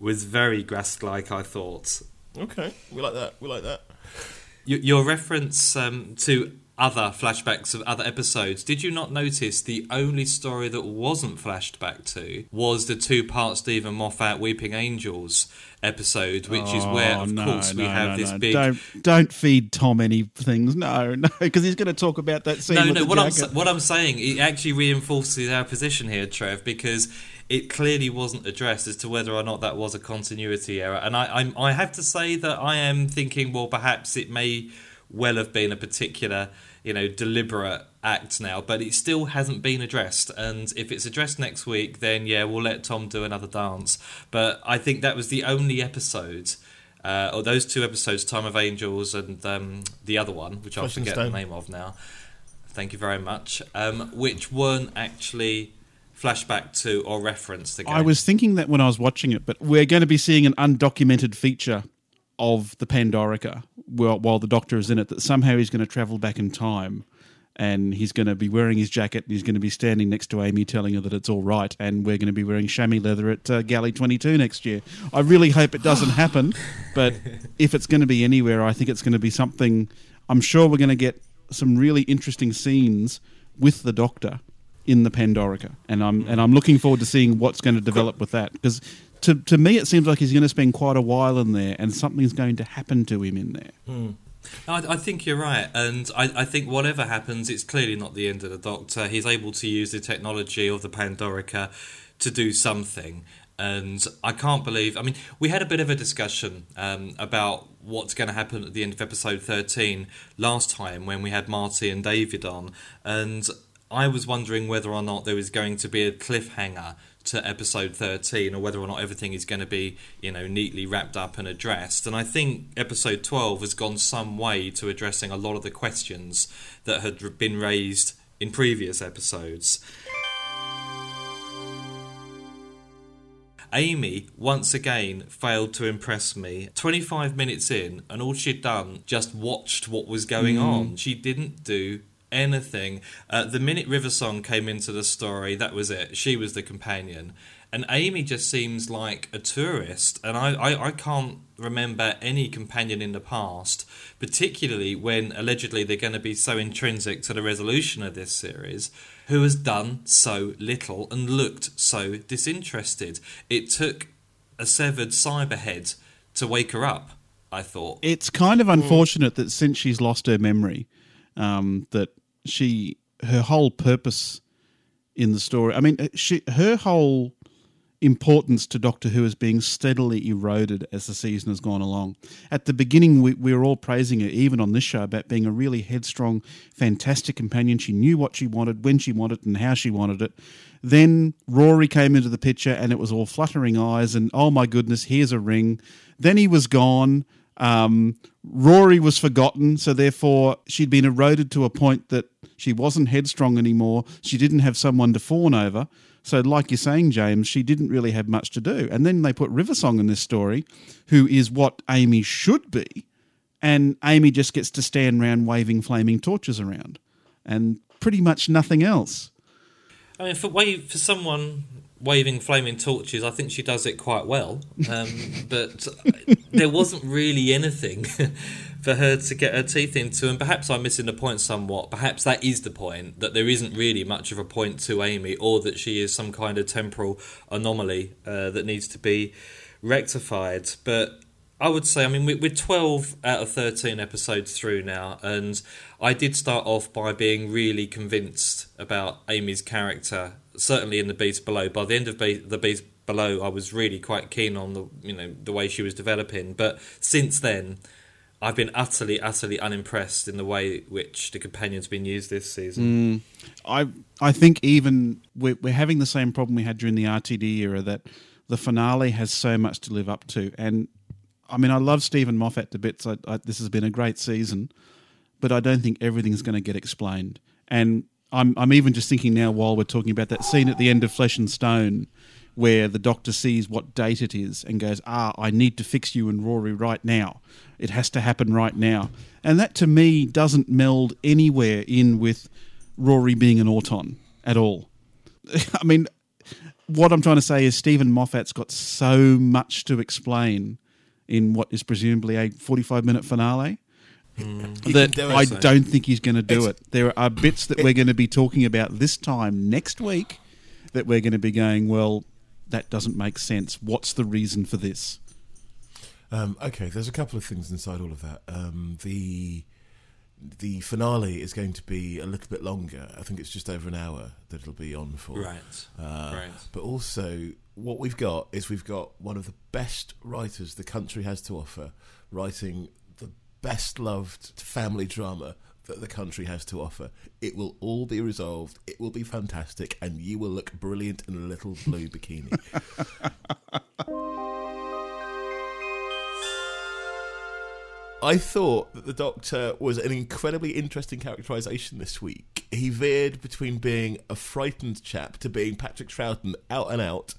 was 0.00 0.24
very 0.24 0.64
Graske 0.64 1.04
like. 1.04 1.30
I 1.30 1.42
thought. 1.44 2.02
okay, 2.36 2.74
we 2.90 3.00
like 3.00 3.14
that. 3.14 3.34
We 3.38 3.48
like 3.48 3.62
that. 3.62 3.82
Your, 4.64 4.80
your 4.80 5.04
reference 5.04 5.76
um, 5.76 6.14
to 6.18 6.58
other 6.80 7.12
flashbacks 7.14 7.74
of 7.74 7.82
other 7.82 8.02
episodes, 8.04 8.64
did 8.64 8.82
you 8.82 8.90
not 8.90 9.12
notice 9.12 9.60
the 9.60 9.86
only 9.90 10.24
story 10.24 10.68
that 10.68 10.80
wasn't 10.82 11.38
flashed 11.38 11.78
back 11.78 12.04
to 12.06 12.44
was 12.50 12.86
the 12.86 12.96
two 12.96 13.22
part 13.22 13.58
Steven 13.58 13.94
Moffat 13.94 14.40
Weeping 14.40 14.72
Angels 14.72 15.46
episode, 15.82 16.48
which 16.48 16.72
is 16.74 16.84
where, 16.86 17.16
oh, 17.16 17.22
of 17.22 17.28
Oh, 17.28 17.32
no, 17.32 17.44
course, 17.44 17.74
we 17.74 17.82
no, 17.84 17.88
have 17.90 18.10
no, 18.10 18.16
this 18.16 18.32
big. 18.32 18.52
Don't 18.54 18.78
don't 19.02 19.32
feed 19.32 19.72
Tom 19.72 20.00
any 20.00 20.22
things. 20.34 20.74
No, 20.74 21.14
no, 21.14 21.28
because 21.38 21.62
he's 21.62 21.74
going 21.74 21.86
to 21.86 21.92
talk 21.92 22.18
about 22.18 22.44
that 22.44 22.62
scene. 22.62 22.76
No, 22.76 22.84
no. 22.92 23.04
What 23.04 23.18
I'm 23.18 23.32
what 23.54 23.68
I'm 23.68 23.80
saying, 23.80 24.18
it 24.18 24.38
actually 24.40 24.72
reinforces 24.72 25.50
our 25.50 25.64
position 25.64 26.08
here, 26.08 26.26
Trev, 26.26 26.64
because 26.64 27.08
it 27.50 27.68
clearly 27.68 28.08
wasn't 28.08 28.46
addressed 28.46 28.86
as 28.86 28.96
to 28.98 29.08
whether 29.08 29.32
or 29.32 29.42
not 29.42 29.60
that 29.60 29.76
was 29.76 29.94
a 29.94 29.98
continuity 29.98 30.80
error. 30.80 30.96
And 30.96 31.16
I, 31.16 31.26
I'm, 31.26 31.52
I 31.58 31.72
have 31.72 31.92
to 31.92 32.02
say 32.02 32.36
that 32.36 32.58
I 32.58 32.76
am 32.76 33.08
thinking, 33.08 33.52
well, 33.52 33.66
perhaps 33.66 34.16
it 34.16 34.30
may 34.30 34.70
well 35.10 35.34
have 35.34 35.52
been 35.52 35.72
a 35.72 35.76
particular, 35.76 36.50
you 36.82 36.92
know, 36.92 37.08
deliberate 37.08 37.82
act 38.02 38.40
now, 38.40 38.60
but 38.60 38.80
it 38.80 38.94
still 38.94 39.26
hasn't 39.26 39.62
been 39.62 39.80
addressed. 39.80 40.30
And 40.36 40.72
if 40.76 40.90
it's 40.90 41.04
addressed 41.04 41.38
next 41.38 41.66
week, 41.66 42.00
then 42.00 42.26
yeah, 42.26 42.44
we'll 42.44 42.62
let 42.62 42.84
Tom 42.84 43.08
do 43.08 43.24
another 43.24 43.46
dance. 43.46 43.98
But 44.30 44.60
I 44.64 44.78
think 44.78 45.02
that 45.02 45.16
was 45.16 45.28
the 45.28 45.44
only 45.44 45.82
episode. 45.82 46.54
Uh, 47.02 47.30
or 47.32 47.42
those 47.42 47.64
two 47.64 47.82
episodes, 47.82 48.24
Time 48.24 48.44
of 48.44 48.56
Angels 48.56 49.14
and 49.14 49.44
um, 49.46 49.84
the 50.04 50.18
other 50.18 50.32
one, 50.32 50.56
which 50.56 50.76
I 50.76 50.82
Flesh 50.82 50.94
forget 50.94 51.14
the 51.14 51.30
name 51.30 51.50
of 51.50 51.70
now. 51.70 51.94
Thank 52.68 52.92
you 52.92 52.98
very 52.98 53.18
much. 53.18 53.62
Um, 53.74 54.10
which 54.14 54.52
weren't 54.52 54.90
actually 54.94 55.72
flashback 56.14 56.78
to 56.82 57.02
or 57.06 57.20
referenced 57.20 57.78
again. 57.78 57.94
I 57.94 58.02
was 58.02 58.22
thinking 58.22 58.56
that 58.56 58.68
when 58.68 58.82
I 58.82 58.86
was 58.86 58.98
watching 58.98 59.32
it, 59.32 59.46
but 59.46 59.60
we're 59.60 59.86
going 59.86 60.02
to 60.02 60.06
be 60.06 60.18
seeing 60.18 60.44
an 60.44 60.52
undocumented 60.54 61.34
feature 61.34 61.84
of 62.40 62.76
the 62.78 62.86
Pandorica 62.86 63.62
while, 63.86 64.18
while 64.18 64.38
the 64.40 64.48
Doctor 64.48 64.78
is 64.78 64.90
in 64.90 64.98
it. 64.98 65.08
That 65.08 65.20
somehow 65.20 65.58
he's 65.58 65.70
going 65.70 65.80
to 65.80 65.86
travel 65.86 66.18
back 66.18 66.38
in 66.38 66.50
time, 66.50 67.04
and 67.54 67.94
he's 67.94 68.10
going 68.10 68.26
to 68.26 68.34
be 68.34 68.48
wearing 68.48 68.78
his 68.78 68.90
jacket, 68.90 69.24
and 69.24 69.32
he's 69.32 69.42
going 69.44 69.54
to 69.54 69.60
be 69.60 69.70
standing 69.70 70.08
next 70.08 70.28
to 70.28 70.42
Amy, 70.42 70.64
telling 70.64 70.94
her 70.94 71.00
that 71.00 71.12
it's 71.12 71.28
all 71.28 71.42
right, 71.42 71.76
and 71.78 72.04
we're 72.04 72.16
going 72.16 72.26
to 72.26 72.32
be 72.32 72.42
wearing 72.42 72.66
chamois 72.66 72.98
leather 72.98 73.30
at 73.30 73.48
uh, 73.48 73.62
Galley 73.62 73.92
Twenty 73.92 74.18
Two 74.18 74.36
next 74.38 74.64
year. 74.64 74.80
I 75.12 75.20
really 75.20 75.50
hope 75.50 75.74
it 75.74 75.82
doesn't 75.82 76.10
happen, 76.10 76.54
but 76.94 77.14
if 77.58 77.74
it's 77.74 77.86
going 77.86 78.00
to 78.00 78.06
be 78.06 78.24
anywhere, 78.24 78.64
I 78.64 78.72
think 78.72 78.90
it's 78.90 79.02
going 79.02 79.12
to 79.12 79.20
be 79.20 79.30
something. 79.30 79.88
I'm 80.28 80.40
sure 80.40 80.66
we're 80.66 80.78
going 80.78 80.88
to 80.88 80.96
get 80.96 81.22
some 81.50 81.76
really 81.76 82.02
interesting 82.02 82.52
scenes 82.52 83.20
with 83.58 83.82
the 83.82 83.92
Doctor 83.92 84.40
in 84.86 85.02
the 85.02 85.10
Pandorica, 85.10 85.76
and 85.90 86.02
I'm 86.02 86.26
and 86.26 86.40
I'm 86.40 86.52
looking 86.52 86.78
forward 86.78 87.00
to 87.00 87.06
seeing 87.06 87.38
what's 87.38 87.60
going 87.60 87.74
to 87.74 87.82
develop 87.82 88.18
with 88.18 88.30
that 88.30 88.52
because 88.52 88.80
to 89.22 89.34
to 89.34 89.58
me 89.58 89.76
it 89.76 89.86
seems 89.86 90.06
like 90.06 90.18
he's 90.18 90.32
going 90.32 90.42
to 90.42 90.48
spend 90.48 90.74
quite 90.74 90.96
a 90.96 91.00
while 91.00 91.38
in 91.38 91.52
there, 91.52 91.76
and 91.78 91.92
something's 91.94 92.32
going 92.32 92.56
to 92.56 92.64
happen 92.64 93.04
to 93.06 93.22
him 93.22 93.36
in 93.36 93.52
there. 93.52 94.14
I, 94.66 94.94
I 94.94 94.96
think 94.96 95.26
you're 95.26 95.36
right, 95.36 95.68
and 95.74 96.10
I, 96.16 96.30
I 96.34 96.44
think 96.44 96.68
whatever 96.68 97.04
happens, 97.04 97.50
it's 97.50 97.64
clearly 97.64 97.96
not 97.96 98.14
the 98.14 98.28
end 98.28 98.42
of 98.42 98.50
the 98.50 98.58
Doctor. 98.58 99.08
He's 99.08 99.26
able 99.26 99.52
to 99.52 99.68
use 99.68 99.92
the 99.92 100.00
technology 100.00 100.68
of 100.68 100.82
the 100.82 100.88
Pandorica 100.88 101.70
to 102.18 102.30
do 102.30 102.52
something, 102.52 103.24
and 103.58 104.04
I 104.24 104.32
can't 104.32 104.64
believe. 104.64 104.96
I 104.96 105.02
mean, 105.02 105.14
we 105.38 105.50
had 105.50 105.62
a 105.62 105.66
bit 105.66 105.80
of 105.80 105.90
a 105.90 105.94
discussion 105.94 106.66
um, 106.76 107.14
about 107.18 107.68
what's 107.82 108.14
going 108.14 108.28
to 108.28 108.34
happen 108.34 108.64
at 108.64 108.72
the 108.72 108.82
end 108.82 108.94
of 108.94 109.00
episode 109.00 109.42
13 109.42 110.06
last 110.36 110.70
time 110.70 111.06
when 111.06 111.22
we 111.22 111.30
had 111.30 111.48
Marty 111.48 111.90
and 111.90 112.02
David 112.02 112.44
on, 112.44 112.72
and 113.04 113.48
I 113.90 114.06
was 114.06 114.26
wondering 114.26 114.68
whether 114.68 114.90
or 114.90 115.02
not 115.02 115.24
there 115.24 115.34
was 115.34 115.50
going 115.50 115.76
to 115.76 115.88
be 115.88 116.06
a 116.06 116.12
cliffhanger 116.12 116.94
to 117.24 117.46
episode 117.46 117.94
13 117.94 118.54
or 118.54 118.60
whether 118.60 118.78
or 118.78 118.86
not 118.86 119.00
everything 119.00 119.32
is 119.32 119.44
going 119.44 119.60
to 119.60 119.66
be 119.66 119.96
you 120.20 120.32
know 120.32 120.46
neatly 120.46 120.86
wrapped 120.86 121.16
up 121.16 121.38
and 121.38 121.46
addressed 121.46 122.06
and 122.06 122.16
i 122.16 122.22
think 122.22 122.66
episode 122.76 123.22
12 123.22 123.60
has 123.60 123.74
gone 123.74 123.98
some 123.98 124.38
way 124.38 124.70
to 124.70 124.88
addressing 124.88 125.30
a 125.30 125.36
lot 125.36 125.56
of 125.56 125.62
the 125.62 125.70
questions 125.70 126.48
that 126.84 127.02
had 127.02 127.38
been 127.38 127.58
raised 127.58 128.14
in 128.40 128.50
previous 128.50 129.02
episodes 129.02 129.84
Amy 133.72 134.28
once 134.36 134.74
again 134.74 135.22
failed 135.28 135.72
to 135.74 135.86
impress 135.86 136.34
me. 136.34 136.68
25 136.74 137.36
minutes 137.36 137.70
in, 137.70 138.02
and 138.10 138.20
all 138.20 138.34
she'd 138.34 138.62
done 138.62 139.02
just 139.06 139.34
watched 139.34 139.88
what 139.88 140.08
was 140.08 140.24
going 140.24 140.56
mm. 140.56 140.62
on. 140.62 140.96
She 140.96 141.14
didn't 141.14 141.62
do 141.62 142.00
anything. 142.32 143.00
Uh, 143.28 143.44
the 143.44 143.60
minute 143.60 143.86
River 143.86 144.10
Song 144.10 144.42
came 144.42 144.68
into 144.68 144.92
the 144.92 145.04
story, 145.04 145.54
that 145.56 145.74
was 145.74 145.90
it. 145.90 146.16
She 146.16 146.36
was 146.36 146.54
the 146.54 146.62
companion. 146.62 147.32
And 147.72 147.84
Amy 147.88 148.24
just 148.24 148.50
seems 148.50 148.90
like 148.90 149.28
a 149.32 149.38
tourist, 149.38 150.18
and 150.24 150.36
I, 150.36 150.54
I, 150.54 150.86
I 150.88 150.90
can't 150.90 151.38
remember 151.56 152.16
any 152.20 152.48
companion 152.48 153.00
in 153.00 153.12
the 153.12 153.20
past, 153.20 153.88
particularly 154.18 154.96
when 154.96 155.30
allegedly 155.36 155.84
they're 155.84 155.96
going 155.96 156.14
to 156.14 156.18
be 156.18 156.34
so 156.34 156.58
intrinsic 156.58 157.22
to 157.22 157.32
the 157.32 157.42
resolution 157.42 158.02
of 158.02 158.14
this 158.14 158.32
series, 158.32 158.90
who 159.28 159.44
has 159.44 159.54
done 159.54 160.00
so 160.04 160.54
little 160.58 161.06
and 161.12 161.30
looked 161.30 161.78
so 161.78 162.16
disinterested. 162.16 163.20
It 163.48 163.70
took 163.70 164.08
a 164.58 164.66
severed 164.66 165.10
cyberhead 165.10 165.94
to 166.34 166.48
wake 166.48 166.72
her 166.72 166.84
up, 166.84 167.10
I 167.52 167.62
thought. 167.62 168.00
It's 168.02 168.30
kind 168.30 168.60
of 168.60 168.68
unfortunate 168.68 169.36
that 169.36 169.52
since 169.52 169.78
she's 169.78 170.00
lost 170.00 170.26
her 170.26 170.38
memory, 170.38 170.88
um, 171.36 171.86
that 171.92 172.08
she 172.44 172.98
her 173.22 173.42
whole 173.42 173.70
purpose 173.70 174.40
in 175.14 175.32
the 175.32 175.40
story. 175.40 175.74
I 175.74 175.80
mean, 175.80 175.96
uh, 175.98 176.08
she 176.14 176.42
her 176.48 176.76
whole 176.76 177.34
importance 178.00 178.66
to 178.66 178.78
Doctor 178.78 179.10
Who 179.10 179.24
is 179.24 179.34
being 179.34 179.60
steadily 179.60 180.26
eroded 180.28 180.86
as 180.90 181.06
the 181.06 181.14
season 181.14 181.50
has 181.50 181.60
gone 181.60 181.82
along. 181.82 182.16
At 182.50 182.64
the 182.64 182.72
beginning, 182.72 183.20
we, 183.20 183.34
we 183.34 183.52
were 183.52 183.64
all 183.64 183.76
praising 183.76 184.20
her, 184.20 184.28
even 184.28 184.60
on 184.60 184.72
this 184.72 184.84
show, 184.84 185.02
about 185.02 185.28
being 185.28 185.44
a 185.44 185.50
really 185.50 185.82
headstrong, 185.82 186.42
fantastic 186.74 187.36
companion. 187.36 187.78
She 187.78 187.92
knew 187.92 188.16
what 188.16 188.36
she 188.36 188.46
wanted, 188.46 188.84
when 188.84 188.98
she 188.98 189.12
wanted, 189.12 189.40
it, 189.40 189.44
and 189.44 189.58
how 189.58 189.74
she 189.74 189.90
wanted 189.90 190.22
it. 190.22 190.32
Then 190.82 191.34
Rory 191.46 191.88
came 191.88 192.16
into 192.16 192.30
the 192.30 192.38
picture, 192.38 192.72
and 192.72 192.90
it 192.90 192.98
was 192.98 193.12
all 193.12 193.26
fluttering 193.26 193.76
eyes, 193.76 194.14
and 194.14 194.30
oh 194.32 194.50
my 194.50 194.64
goodness, 194.64 195.04
here's 195.04 195.32
a 195.32 195.38
ring. 195.38 195.80
Then 196.18 196.38
he 196.38 196.48
was 196.48 196.66
gone. 196.66 197.26
Um, 197.60 198.16
Rory 198.42 198.98
was 198.98 199.18
forgotten, 199.18 199.76
so 199.76 199.92
therefore 199.92 200.56
she'd 200.66 200.90
been 200.90 201.04
eroded 201.04 201.50
to 201.52 201.64
a 201.64 201.70
point 201.70 202.08
that 202.08 202.24
she 202.56 202.72
wasn't 202.72 203.10
headstrong 203.10 203.58
anymore. 203.58 204.04
She 204.22 204.38
didn't 204.38 204.60
have 204.60 204.76
someone 204.76 205.12
to 205.12 205.20
fawn 205.20 205.54
over. 205.54 205.86
So, 206.22 206.40
like 206.40 206.70
you're 206.70 206.78
saying, 206.78 207.12
James, 207.12 207.48
she 207.48 207.62
didn't 207.62 207.88
really 207.88 208.10
have 208.12 208.28
much 208.28 208.50
to 208.52 208.60
do. 208.60 208.88
And 208.90 209.06
then 209.06 209.22
they 209.22 209.32
put 209.32 209.50
Riversong 209.50 210.00
in 210.00 210.06
this 210.06 210.20
story, 210.20 210.64
who 211.08 211.26
is 211.28 211.50
what 211.50 211.82
Amy 211.88 212.22
should 212.22 212.70
be, 212.70 213.06
and 213.62 213.96
Amy 214.04 214.30
just 214.30 214.52
gets 214.52 214.70
to 214.72 214.82
stand 214.82 215.22
around 215.22 215.46
waving 215.46 215.82
flaming 215.82 216.18
torches 216.18 216.60
around, 216.60 216.98
and 217.44 217.80
pretty 218.00 218.20
much 218.20 218.48
nothing 218.48 218.82
else. 218.82 219.30
I 220.18 220.24
mean, 220.24 220.34
for 220.34 220.50
for 220.50 220.98
someone 220.98 221.64
waving 222.00 222.40
flaming 222.40 222.76
torches, 222.76 223.22
I 223.22 223.30
think 223.30 223.50
she 223.50 223.62
does 223.62 223.86
it 223.86 223.98
quite 223.98 224.26
well. 224.26 224.60
Um, 224.88 225.08
but 225.48 225.86
there 226.50 226.68
wasn't 226.68 227.04
really 227.04 227.52
anything 227.52 228.04
for 228.82 228.94
her 228.94 229.16
to 229.16 229.34
get 229.34 229.54
her 229.54 229.62
teeth 229.62 229.96
into, 229.96 230.28
and 230.28 230.38
perhaps 230.38 230.70
I'm 230.70 230.82
missing 230.82 231.06
the 231.06 231.12
point 231.12 231.40
somewhat. 231.40 231.90
Perhaps 231.90 232.24
that 232.24 232.42
is 232.42 232.62
the 232.62 232.70
point 232.70 233.20
that 233.20 233.34
there 233.34 233.48
isn't 233.48 233.76
really 233.76 234.04
much 234.04 234.32
of 234.32 234.38
a 234.38 234.44
point 234.44 234.80
to 234.80 235.02
Amy, 235.02 235.36
or 235.36 235.60
that 235.60 235.78
she 235.78 236.00
is 236.00 236.14
some 236.14 236.32
kind 236.32 236.58
of 236.58 236.66
temporal 236.66 237.18
anomaly 237.50 238.14
uh, 238.26 238.50
that 238.50 238.64
needs 238.64 238.88
to 238.88 238.98
be 238.98 239.34
rectified. 239.82 240.70
But 240.84 241.20
I 241.60 241.68
would 241.68 241.86
say, 241.86 242.04
I 242.04 242.08
mean, 242.08 242.24
we're 242.24 242.48
12 242.48 243.16
out 243.22 243.42
of 243.42 243.50
13 243.50 244.00
episodes 244.00 244.58
through 244.58 244.82
now, 244.82 245.18
and 245.22 245.60
I 246.00 246.14
did 246.14 246.34
start 246.34 246.64
off 246.66 246.90
by 246.90 247.12
being 247.12 247.52
really 247.52 247.86
convinced 247.86 248.68
about 248.78 249.18
Amy's 249.28 249.60
character, 249.60 250.36
certainly 250.56 250.98
in 250.98 251.06
The 251.06 251.14
Beast 251.14 251.44
Below. 251.44 251.68
By 251.68 251.84
the 251.84 251.96
end 251.96 252.08
of 252.08 252.18
Be- 252.18 252.38
The 252.38 252.58
Beast 252.58 252.84
Below, 253.06 253.40
I 253.42 253.48
was 253.48 253.72
really 253.72 253.98
quite 253.98 254.30
keen 254.30 254.56
on 254.56 254.72
the, 254.74 254.86
you 255.02 255.12
know, 255.12 255.34
the 255.42 255.52
way 255.52 255.68
she 255.68 255.82
was 255.82 255.94
developing. 255.94 256.52
But 256.52 256.80
since 257.00 257.40
then, 257.40 257.78
I've 258.42 258.56
been 258.56 258.70
utterly, 258.74 259.20
utterly 259.20 259.60
unimpressed 259.60 260.26
in 260.26 260.36
the 260.36 260.44
way 260.44 260.80
which 260.88 261.30
the 261.30 261.38
companion's 261.38 261.88
been 261.88 262.04
used 262.04 262.30
this 262.30 262.50
season. 262.50 262.84
Mm. 262.84 263.20
I 263.66 263.88
I 264.20 264.32
think 264.32 264.60
even 264.62 265.20
we're, 265.36 265.58
we're 265.60 265.74
having 265.74 265.98
the 265.98 266.06
same 266.06 266.32
problem 266.32 266.56
we 266.56 266.62
had 266.62 266.78
during 266.78 266.94
the 266.94 267.04
RTD 267.04 267.42
era 267.58 267.82
that 267.82 268.02
the 268.48 268.56
finale 268.56 269.10
has 269.10 269.30
so 269.30 269.58
much 269.58 269.80
to 269.80 269.92
live 269.92 270.08
up 270.08 270.26
to. 270.28 270.52
And 270.56 270.88
I 271.50 271.58
mean, 271.58 271.70
I 271.70 271.76
love 271.76 272.02
Steven 272.02 272.38
Moffat 272.38 272.70
to 272.70 272.78
bits. 272.78 273.06
I, 273.06 273.16
I, 273.26 273.36
this 273.38 273.58
has 273.58 273.68
been 273.68 273.84
a 273.84 273.90
great 273.90 274.18
season, 274.18 274.72
but 275.40 275.52
I 275.52 275.60
don't 275.60 275.82
think 275.82 275.98
everything's 276.00 276.42
going 276.42 276.54
to 276.54 276.60
get 276.60 276.76
explained. 276.76 277.40
And 277.68 278.04
I'm 278.32 278.54
I'm 278.56 278.72
even 278.72 278.92
just 278.92 279.08
thinking 279.08 279.34
now 279.34 279.50
while 279.50 279.76
we're 279.76 279.84
talking 279.84 280.10
about 280.10 280.28
that 280.28 280.44
scene 280.44 280.68
at 280.68 280.78
the 280.78 280.88
end 280.88 281.04
of 281.04 281.12
Flesh 281.12 281.38
and 281.38 281.50
Stone. 281.50 282.06
Where 282.56 282.88
the 282.88 282.98
doctor 282.98 283.32
sees 283.32 283.70
what 283.70 283.94
date 283.94 284.20
it 284.20 284.34
is 284.34 284.64
and 284.64 284.80
goes, 284.80 285.00
Ah, 285.06 285.32
I 285.38 285.50
need 285.50 285.78
to 285.78 285.84
fix 285.84 286.14
you 286.14 286.28
and 286.28 286.44
Rory 286.44 286.74
right 286.74 287.02
now. 287.02 287.40
It 287.78 287.90
has 287.90 288.10
to 288.10 288.20
happen 288.20 288.52
right 288.52 288.76
now. 288.76 289.10
And 289.42 289.58
that 289.60 289.74
to 289.76 289.86
me 289.86 290.26
doesn't 290.26 290.68
meld 290.68 291.14
anywhere 291.24 291.84
in 291.86 292.18
with 292.18 292.48
Rory 292.98 293.34
being 293.34 293.60
an 293.60 293.68
auton 293.68 294.18
at 294.44 294.56
all. 294.56 294.90
I 295.80 295.84
mean, 295.84 296.06
what 296.86 297.12
I'm 297.12 297.22
trying 297.22 297.36
to 297.36 297.42
say 297.42 297.64
is 297.64 297.76
Steven 297.76 298.12
Moffat's 298.12 298.52
got 298.52 298.70
so 298.70 299.16
much 299.38 299.84
to 299.84 300.00
explain 300.00 300.78
in 301.28 301.54
what 301.54 301.68
is 301.70 301.82
presumably 301.82 302.36
a 302.36 302.50
45 302.50 303.04
minute 303.04 303.24
finale 303.24 303.78
that 304.40 305.18
I 305.18 305.44
say. 305.44 305.58
don't 305.60 305.84
think 305.84 306.06
he's 306.06 306.20
going 306.20 306.34
to 306.36 306.42
do 306.42 306.60
It's- 306.66 306.80
it. 306.80 306.90
There 306.90 307.18
are 307.18 307.30
bits 307.30 307.66
that 307.66 307.82
we're 307.82 307.92
going 307.94 308.06
to 308.08 308.14
be 308.14 308.26
talking 308.28 308.64
about 308.64 308.98
this 308.98 309.16
time 309.16 309.68
next 309.70 310.00
week 310.00 310.38
that 310.92 311.06
we're 311.06 311.20
going 311.20 311.32
to 311.32 311.38
be 311.38 311.50
going, 311.52 311.88
well, 311.88 312.24
that 312.68 312.90
doesn't 312.90 313.16
make 313.16 313.38
sense. 313.38 313.80
What's 313.82 314.12
the 314.12 314.24
reason 314.24 314.64
for 314.64 314.76
this? 314.76 315.18
Um, 316.32 316.56
okay, 316.62 316.88
there's 316.88 317.08
a 317.08 317.12
couple 317.12 317.36
of 317.36 317.44
things 317.44 317.70
inside 317.70 318.00
all 318.00 318.12
of 318.12 318.22
that. 318.22 318.42
Um, 318.48 318.98
the 319.02 319.64
the 320.58 320.80
finale 320.80 321.42
is 321.42 321.52
going 321.52 321.74
to 321.74 321.82
be 321.82 322.18
a 322.18 322.24
little 322.24 322.46
bit 322.48 322.62
longer. 322.62 323.08
I 323.18 323.22
think 323.22 323.40
it's 323.40 323.50
just 323.50 323.68
over 323.68 323.88
an 323.88 323.94
hour 323.94 324.32
that 324.48 324.62
it'll 324.62 324.72
be 324.72 324.94
on 324.94 325.16
for. 325.16 325.38
Right. 325.38 325.86
Uh, 325.98 326.30
Right. 326.34 326.50
But 326.72 326.80
also, 326.82 327.50
what 327.74 327.98
we've 327.98 328.16
got 328.16 328.48
is 328.52 328.70
we've 328.70 328.84
got 328.84 329.10
one 329.20 329.36
of 329.36 329.44
the 329.44 329.52
best 329.70 330.14
writers 330.24 330.76
the 330.76 330.84
country 330.84 331.24
has 331.24 331.42
to 331.42 331.58
offer, 331.58 331.92
writing 332.30 332.88
the 332.99 332.99
best 333.62 333.98
loved 333.98 334.52
family 334.56 335.06
drama 335.06 335.56
that 335.86 336.00
the 336.00 336.06
country 336.06 336.44
has 336.44 336.64
to 336.66 336.80
offer. 336.80 337.10
It 337.40 337.56
will 337.56 337.76
all 337.80 338.06
be 338.06 338.20
resolved. 338.20 338.78
It 338.86 339.00
will 339.00 339.10
be 339.10 339.22
fantastic, 339.22 339.98
and 340.00 340.20
you 340.20 340.38
will 340.38 340.50
look 340.50 340.72
brilliant 340.72 341.22
in 341.26 341.34
a 341.34 341.38
little 341.38 341.76
blue 341.84 342.08
bikini. 342.08 342.58
I 348.22 348.36
thought 348.36 348.92
that 348.92 349.06
the 349.06 349.14
Doctor 349.14 349.74
was 349.78 349.96
an 349.96 350.12
incredibly 350.12 350.72
interesting 350.72 351.20
characterization 351.20 351.98
this 351.98 352.20
week. 352.20 352.66
He 352.70 352.90
veered 352.90 353.40
between 353.40 353.78
being 353.78 354.18
a 354.28 354.36
frightened 354.36 355.02
chap 355.02 355.38
to 355.38 355.48
being 355.48 355.74
Patrick 355.74 356.10
Troughton 356.10 356.54
out 356.70 356.92
and 356.92 357.00
out 357.00 357.34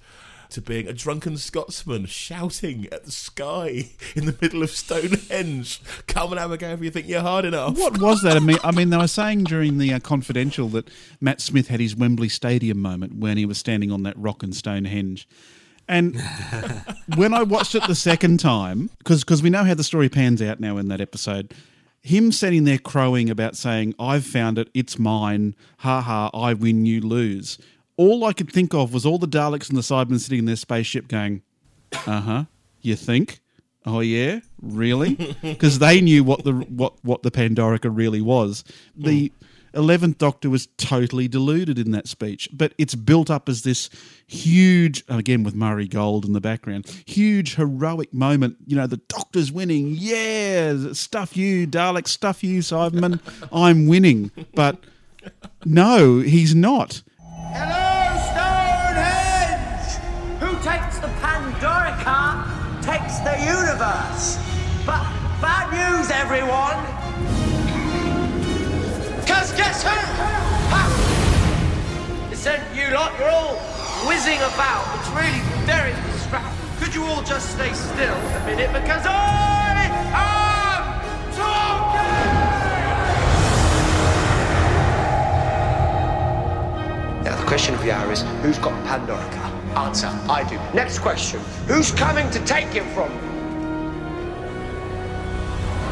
to 0.52 0.60
being 0.60 0.86
a 0.86 0.92
drunken 0.92 1.36
Scotsman 1.36 2.06
shouting 2.06 2.86
at 2.92 3.04
the 3.04 3.10
sky 3.10 3.90
in 4.14 4.26
the 4.26 4.36
middle 4.40 4.62
of 4.62 4.70
Stonehenge. 4.70 5.80
Come 6.06 6.32
and 6.32 6.38
have 6.38 6.52
a 6.52 6.56
go 6.56 6.70
if 6.70 6.82
you 6.82 6.90
think 6.90 7.08
you're 7.08 7.20
hard 7.22 7.44
enough. 7.44 7.76
What 7.78 7.98
was 7.98 8.22
that? 8.22 8.36
I 8.36 8.40
mean, 8.40 8.58
I 8.62 8.70
mean, 8.70 8.90
they 8.90 8.96
were 8.96 9.08
saying 9.08 9.44
during 9.44 9.78
the 9.78 9.92
uh, 9.92 10.00
confidential 10.00 10.68
that 10.68 10.88
Matt 11.20 11.40
Smith 11.40 11.68
had 11.68 11.80
his 11.80 11.96
Wembley 11.96 12.28
Stadium 12.28 12.80
moment 12.80 13.16
when 13.16 13.36
he 13.36 13.46
was 13.46 13.58
standing 13.58 13.90
on 13.90 14.02
that 14.04 14.16
rock 14.16 14.42
and 14.42 14.54
Stonehenge. 14.54 15.28
And 15.88 16.20
when 17.16 17.34
I 17.34 17.42
watched 17.42 17.74
it 17.74 17.86
the 17.86 17.94
second 17.94 18.40
time, 18.40 18.90
because 18.98 19.42
we 19.42 19.50
know 19.50 19.64
how 19.64 19.74
the 19.74 19.84
story 19.84 20.08
pans 20.08 20.40
out 20.40 20.60
now 20.60 20.76
in 20.76 20.88
that 20.88 21.00
episode, 21.00 21.52
him 22.02 22.32
sitting 22.32 22.64
there 22.64 22.78
crowing 22.78 23.30
about 23.30 23.56
saying, 23.56 23.94
I've 23.98 24.24
found 24.24 24.58
it, 24.58 24.68
it's 24.74 24.98
mine, 24.98 25.54
ha 25.78 26.00
ha, 26.00 26.30
I 26.34 26.52
win, 26.54 26.84
you 26.84 27.00
lose. 27.00 27.58
All 27.96 28.24
I 28.24 28.32
could 28.32 28.50
think 28.50 28.74
of 28.74 28.92
was 28.94 29.04
all 29.04 29.18
the 29.18 29.28
Daleks 29.28 29.68
and 29.68 29.76
the 29.76 29.82
Cybermen 29.82 30.18
sitting 30.18 30.40
in 30.40 30.44
their 30.46 30.56
spaceship 30.56 31.08
going, 31.08 31.42
uh 32.06 32.20
huh, 32.20 32.44
you 32.80 32.96
think? 32.96 33.40
Oh 33.84 34.00
yeah, 34.00 34.40
really? 34.60 35.14
Because 35.42 35.78
they 35.78 36.00
knew 36.00 36.24
what 36.24 36.44
the 36.44 36.52
what 36.52 36.94
what 37.04 37.22
the 37.22 37.30
Pandorica 37.30 37.90
really 37.92 38.20
was. 38.20 38.64
The 38.96 39.32
eleventh 39.74 40.18
Doctor 40.18 40.48
was 40.50 40.68
totally 40.76 41.28
deluded 41.28 41.78
in 41.78 41.90
that 41.92 42.06
speech, 42.08 42.48
but 42.52 42.74
it's 42.78 42.94
built 42.94 43.30
up 43.30 43.48
as 43.48 43.62
this 43.62 43.90
huge, 44.26 45.02
again 45.08 45.42
with 45.42 45.54
Murray 45.54 45.88
Gold 45.88 46.24
in 46.24 46.32
the 46.32 46.40
background, 46.40 46.86
huge 47.06 47.56
heroic 47.56 48.14
moment. 48.14 48.56
You 48.66 48.76
know, 48.76 48.86
the 48.86 48.98
Doctor's 49.08 49.50
winning. 49.50 49.94
Yeah, 49.98 50.92
stuff 50.92 51.36
you, 51.36 51.66
Dalek, 51.66 52.06
stuff 52.06 52.44
you, 52.44 52.60
Cyberman. 52.60 53.20
I'm 53.52 53.86
winning, 53.86 54.30
but 54.54 54.78
no, 55.64 56.20
he's 56.20 56.54
not. 56.54 57.02
Hello, 57.54 57.81
the 63.24 63.38
universe. 63.38 64.38
But 64.84 65.02
bad 65.40 65.70
news, 65.70 66.10
everyone! 66.10 66.78
Cause 69.26 69.52
guess 69.52 69.82
who? 69.82 69.90
Ha! 69.90 70.82
Listen, 72.30 72.60
you 72.74 72.90
lot, 72.92 73.16
you're 73.18 73.30
all 73.30 73.54
whizzing 74.08 74.38
about. 74.38 74.82
It's 74.98 75.08
really 75.10 75.40
very 75.66 75.92
distracting. 76.10 76.66
Could 76.80 76.94
you 76.94 77.04
all 77.04 77.22
just 77.22 77.52
stay 77.52 77.72
still 77.72 78.16
a 78.16 78.46
minute? 78.46 78.72
Because 78.72 79.06
I 79.06 79.86
am 80.18 80.82
talking! 81.36 82.22
Now, 87.24 87.36
the 87.36 87.46
question 87.46 87.74
of 87.74 87.82
the 87.82 87.92
hour 87.92 88.10
is 88.10 88.22
who's 88.42 88.58
got 88.58 88.72
Pandorica? 88.84 89.51
Answer 89.76 90.08
I 90.28 90.44
do. 90.48 90.56
Next 90.74 90.98
question 90.98 91.40
who's 91.66 91.90
coming 91.92 92.28
to 92.30 92.44
take 92.44 92.74
it 92.74 92.84
from 92.94 93.10
me? 93.10 93.32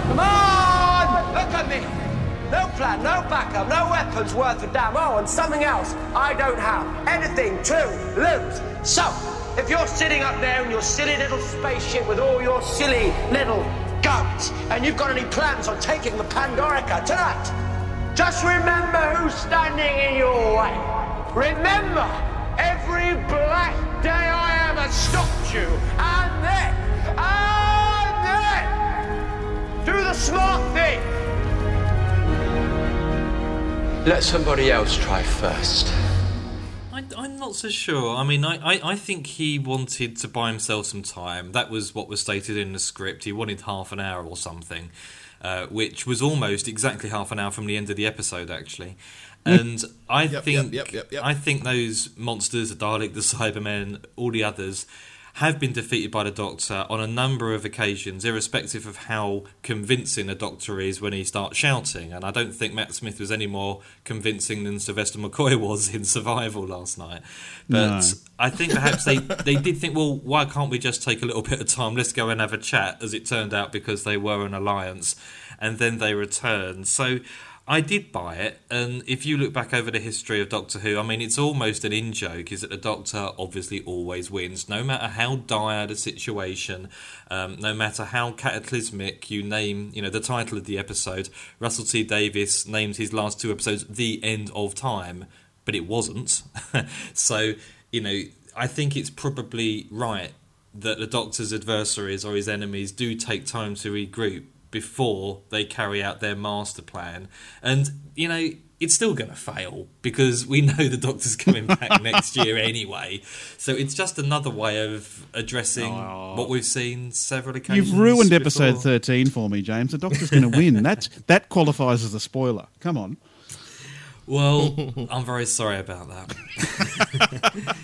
Come 0.09 0.19
on! 0.21 1.35
Look 1.35 1.55
at 1.55 1.69
me! 1.69 1.81
No 2.51 2.69
plan, 2.77 2.99
no 3.03 3.25
backup, 3.31 3.69
no 3.69 3.89
weapons 3.91 4.35
worth 4.35 4.63
a 4.63 4.67
damn. 4.67 4.97
Oh, 4.97 5.19
and 5.19 5.29
something 5.29 5.63
else 5.63 5.95
I 6.15 6.35
don't 6.35 6.59
have. 6.59 6.85
Anything 7.07 7.63
to 7.63 7.79
lose. 8.17 8.61
So, 8.89 9.07
if 9.57 9.71
you're 9.71 9.87
sitting 9.87 10.23
up 10.23 10.41
there 10.41 10.65
in 10.65 10.71
your 10.71 10.83
silly 10.83 11.17
little 11.17 11.39
spaceship 11.39 12.07
with 12.09 12.19
all 12.19 12.43
your 12.43 12.61
silly 12.61 13.13
little 13.31 13.63
guns, 14.03 14.51
and 14.71 14.85
you've 14.85 14.97
got 14.97 15.11
any 15.11 15.25
plans 15.31 15.69
on 15.69 15.79
taking 15.81 16.17
the 16.17 16.25
Pandorica 16.25 17.05
tonight, 17.05 18.17
just 18.17 18.43
remember 18.45 19.15
who's 19.15 19.35
standing 19.35 20.11
in 20.11 20.19
your 20.19 20.57
way. 20.57 20.75
Remember, 21.35 22.30
every 22.61 23.15
black 23.29 23.75
day 24.03 24.11
I 24.11 24.71
ever 24.71 24.89
stopped 24.93 25.55
you, 25.55 25.69
and 25.99 26.45
then, 26.45 26.75
and 27.19 28.17
then, 28.27 29.85
do 29.87 29.93
the 29.93 30.15
smart 30.15 30.63
thing. 30.75 31.01
Let 34.07 34.23
somebody 34.23 34.71
else 34.71 34.97
try 34.97 35.23
first. 35.23 35.93
I, 36.93 37.05
I'm 37.17 37.37
not 37.39 37.55
so 37.55 37.69
sure. 37.69 38.17
I 38.17 38.25
mean, 38.25 38.45
I, 38.45 38.57
I, 38.57 38.81
I 38.93 38.97
think 38.97 39.27
he 39.27 39.59
wanted 39.59 40.17
to 40.19 40.29
buy 40.29 40.51
himself 40.51 40.87
some 40.87 41.03
time. 41.03 41.53
That 41.53 41.71
was 41.71 41.95
what 41.95 42.09
was 42.09 42.21
stated 42.21 42.57
in 42.57 42.73
the 42.73 42.79
script. 42.79 43.25
He 43.25 43.33
wanted 43.33 43.63
half 43.63 43.93
an 43.93 44.01
hour 44.01 44.25
or 44.25 44.37
something, 44.37 44.91
uh, 45.43 45.67
which 45.67 46.07
was 46.07 46.21
almost 46.23 46.67
exactly 46.69 47.11
half 47.11 47.31
an 47.31 47.39
hour 47.39 47.51
from 47.51 47.67
the 47.67 47.77
end 47.77 47.91
of 47.91 47.97
the 47.97 48.07
episode, 48.07 48.51
actually. 48.51 48.97
And 49.45 49.83
I 50.09 50.25
Yep, 50.25 50.45
think 50.45 50.73
yep, 50.75 50.93
yep. 50.93 51.13
I 51.23 51.35
think 51.35 51.65
those 51.65 52.11
monsters, 52.17 52.69
the 52.75 52.77
Dalek, 52.77 53.15
the 53.15 53.21
Cybermen, 53.21 54.05
all 54.17 54.31
the 54.31 54.45
others, 54.45 54.87
have 55.35 55.59
been 55.61 55.73
defeated 55.73 56.11
by 56.11 56.25
the 56.25 56.31
Doctor 56.31 56.85
on 56.91 57.01
a 57.01 57.07
number 57.07 57.55
of 57.55 57.65
occasions, 57.65 58.25
irrespective 58.25 58.85
of 58.87 58.97
how 58.97 59.45
convincing 59.63 60.29
a 60.29 60.35
Doctor 60.35 60.81
is 60.81 61.01
when 61.01 61.13
he 61.13 61.23
starts 61.25 61.57
shouting. 61.57 62.13
And 62.13 62.25
I 62.25 62.31
don't 62.33 62.53
think 62.53 62.75
Matt 62.75 62.93
Smith 62.93 63.19
was 63.21 63.31
any 63.31 63.47
more 63.47 63.81
convincing 64.05 64.65
than 64.65 64.81
Sylvester 64.81 65.19
McCoy 65.19 65.55
was 65.69 65.95
in 65.95 66.05
Survival 66.05 66.67
last 66.67 66.99
night. 66.99 67.23
But 67.69 68.01
No. 68.01 68.01
I 68.41 68.51
think 68.51 68.73
perhaps 68.73 69.05
they, 69.05 69.19
they 69.19 69.55
did 69.55 69.79
think, 69.79 69.97
well, 69.97 70.17
why 70.17 70.45
can't 70.45 70.71
we 70.71 70.79
just 70.79 71.03
take 71.03 71.23
a 71.23 71.27
little 71.27 71.43
bit 71.43 71.61
of 71.61 71.69
time? 71.69 71.95
Let's 71.95 72.13
go 72.13 72.29
and 72.29 72.41
have 72.41 72.53
a 72.53 72.59
chat, 72.59 73.03
as 73.03 73.15
it 73.15 73.25
turned 73.25 73.55
out, 73.55 73.71
because 73.73 74.05
they 74.05 74.17
were 74.17 74.45
an 74.45 74.53
alliance. 74.53 75.15
And 75.61 75.79
then 75.79 75.99
they 75.99 76.15
returned. 76.15 76.89
So 76.89 77.21
I 77.71 77.81
did 77.81 78.11
buy 78.11 78.35
it. 78.35 78.59
And 78.69 79.05
if 79.07 79.25
you 79.25 79.39
look 79.39 79.53
back 79.53 79.73
over 79.73 79.93
the 79.93 80.01
history 80.01 80.41
of 80.41 80.49
Doctor 80.49 80.81
Who, 80.81 80.99
I 80.99 81.05
mean, 81.05 81.21
it's 81.21 81.39
almost 81.39 81.85
an 81.85 81.93
in 81.93 82.13
joke, 82.13 82.51
is 82.51 82.63
that 82.63 82.71
the 82.71 82.77
Doctor 82.77 83.31
obviously 83.39 83.81
always 83.85 84.29
wins, 84.29 84.69
no 84.69 84.83
matter 84.83 85.07
how 85.07 85.37
dire 85.37 85.87
the 85.87 85.95
situation, 85.95 86.89
um, 87.31 87.61
no 87.61 87.73
matter 87.73 88.07
how 88.07 88.33
cataclysmic 88.33 89.31
you 89.31 89.45
name, 89.45 89.93
you 89.95 90.03
know, 90.03 90.11
the 90.11 90.19
title 90.19 90.59
of 90.59 90.65
the 90.65 90.79
episode. 90.79 91.29
Russell 91.61 91.85
T 91.85 92.03
Davies 92.03 92.67
named 92.67 92.97
his 92.97 93.13
last 93.13 93.41
two 93.41 93.53
episodes 93.53 93.87
The 93.87 94.19
End 94.25 94.51
of 94.53 94.75
Time, 94.75 95.27
but 95.65 95.77
it 95.77 95.87
wasn't. 95.87 96.43
so, 97.15 97.53
you 97.93 98.01
know, 98.01 98.23
I 98.57 98.67
think 98.67 98.97
it's 98.97 99.11
probably 99.11 99.87
right 99.93 100.33
that 100.75 100.99
the 100.99 101.07
Doctor's 101.07 101.53
adversaries 101.53 102.25
or 102.25 102.35
his 102.35 102.49
enemies 102.49 102.91
do 102.91 103.15
take 103.15 103.47
time 103.47 103.77
to 103.77 103.93
regroup 103.93 104.47
before 104.71 105.43
they 105.51 105.65
carry 105.65 106.03
out 106.03 106.21
their 106.21 106.37
master 106.37 106.83
plan. 106.83 107.29
And, 107.63 107.91
you 108.15 108.29
know, 108.29 108.51
it's 108.81 108.95
still 108.95 109.15
going 109.15 109.31
to 109.31 109.37
fail 109.37 109.87
because 110.01 110.47
we 110.47 110.61
know 110.63 110.89
the 110.89 110.97
Doctor's 110.97 111.37
coming 111.37 111.67
back 111.67 112.03
next 112.03 112.37
year 112.37 112.57
anyway. 112.63 113.21
So 113.59 113.73
it's 113.73 113.95
just 113.95 114.19
another 114.19 114.51
way 114.51 114.83
of 114.95 115.27
addressing 115.35 115.93
oh. 115.93 116.35
what 116.37 116.49
we've 116.49 116.65
seen 116.65 117.13
several 117.13 117.55
occasions. 117.57 117.91
You've 117.91 117.99
ruined 117.99 118.33
episode 118.33 118.83
13 118.83 119.29
for 119.29 119.49
me, 119.51 119.63
James. 119.63 119.93
The 119.93 119.99
Doctor's 119.99 120.31
going 120.31 120.51
to 120.51 120.57
win. 120.57 120.83
That's, 120.83 121.09
that 121.27 121.51
qualifies 121.51 122.03
as 122.03 122.15
a 122.15 122.21
spoiler. 122.21 122.67
Come 122.81 122.97
on. 122.97 123.19
Well, 124.27 124.75
I'm 125.11 125.25
very 125.25 125.47
sorry 125.47 125.79
about 125.79 126.09
that. 126.09 127.77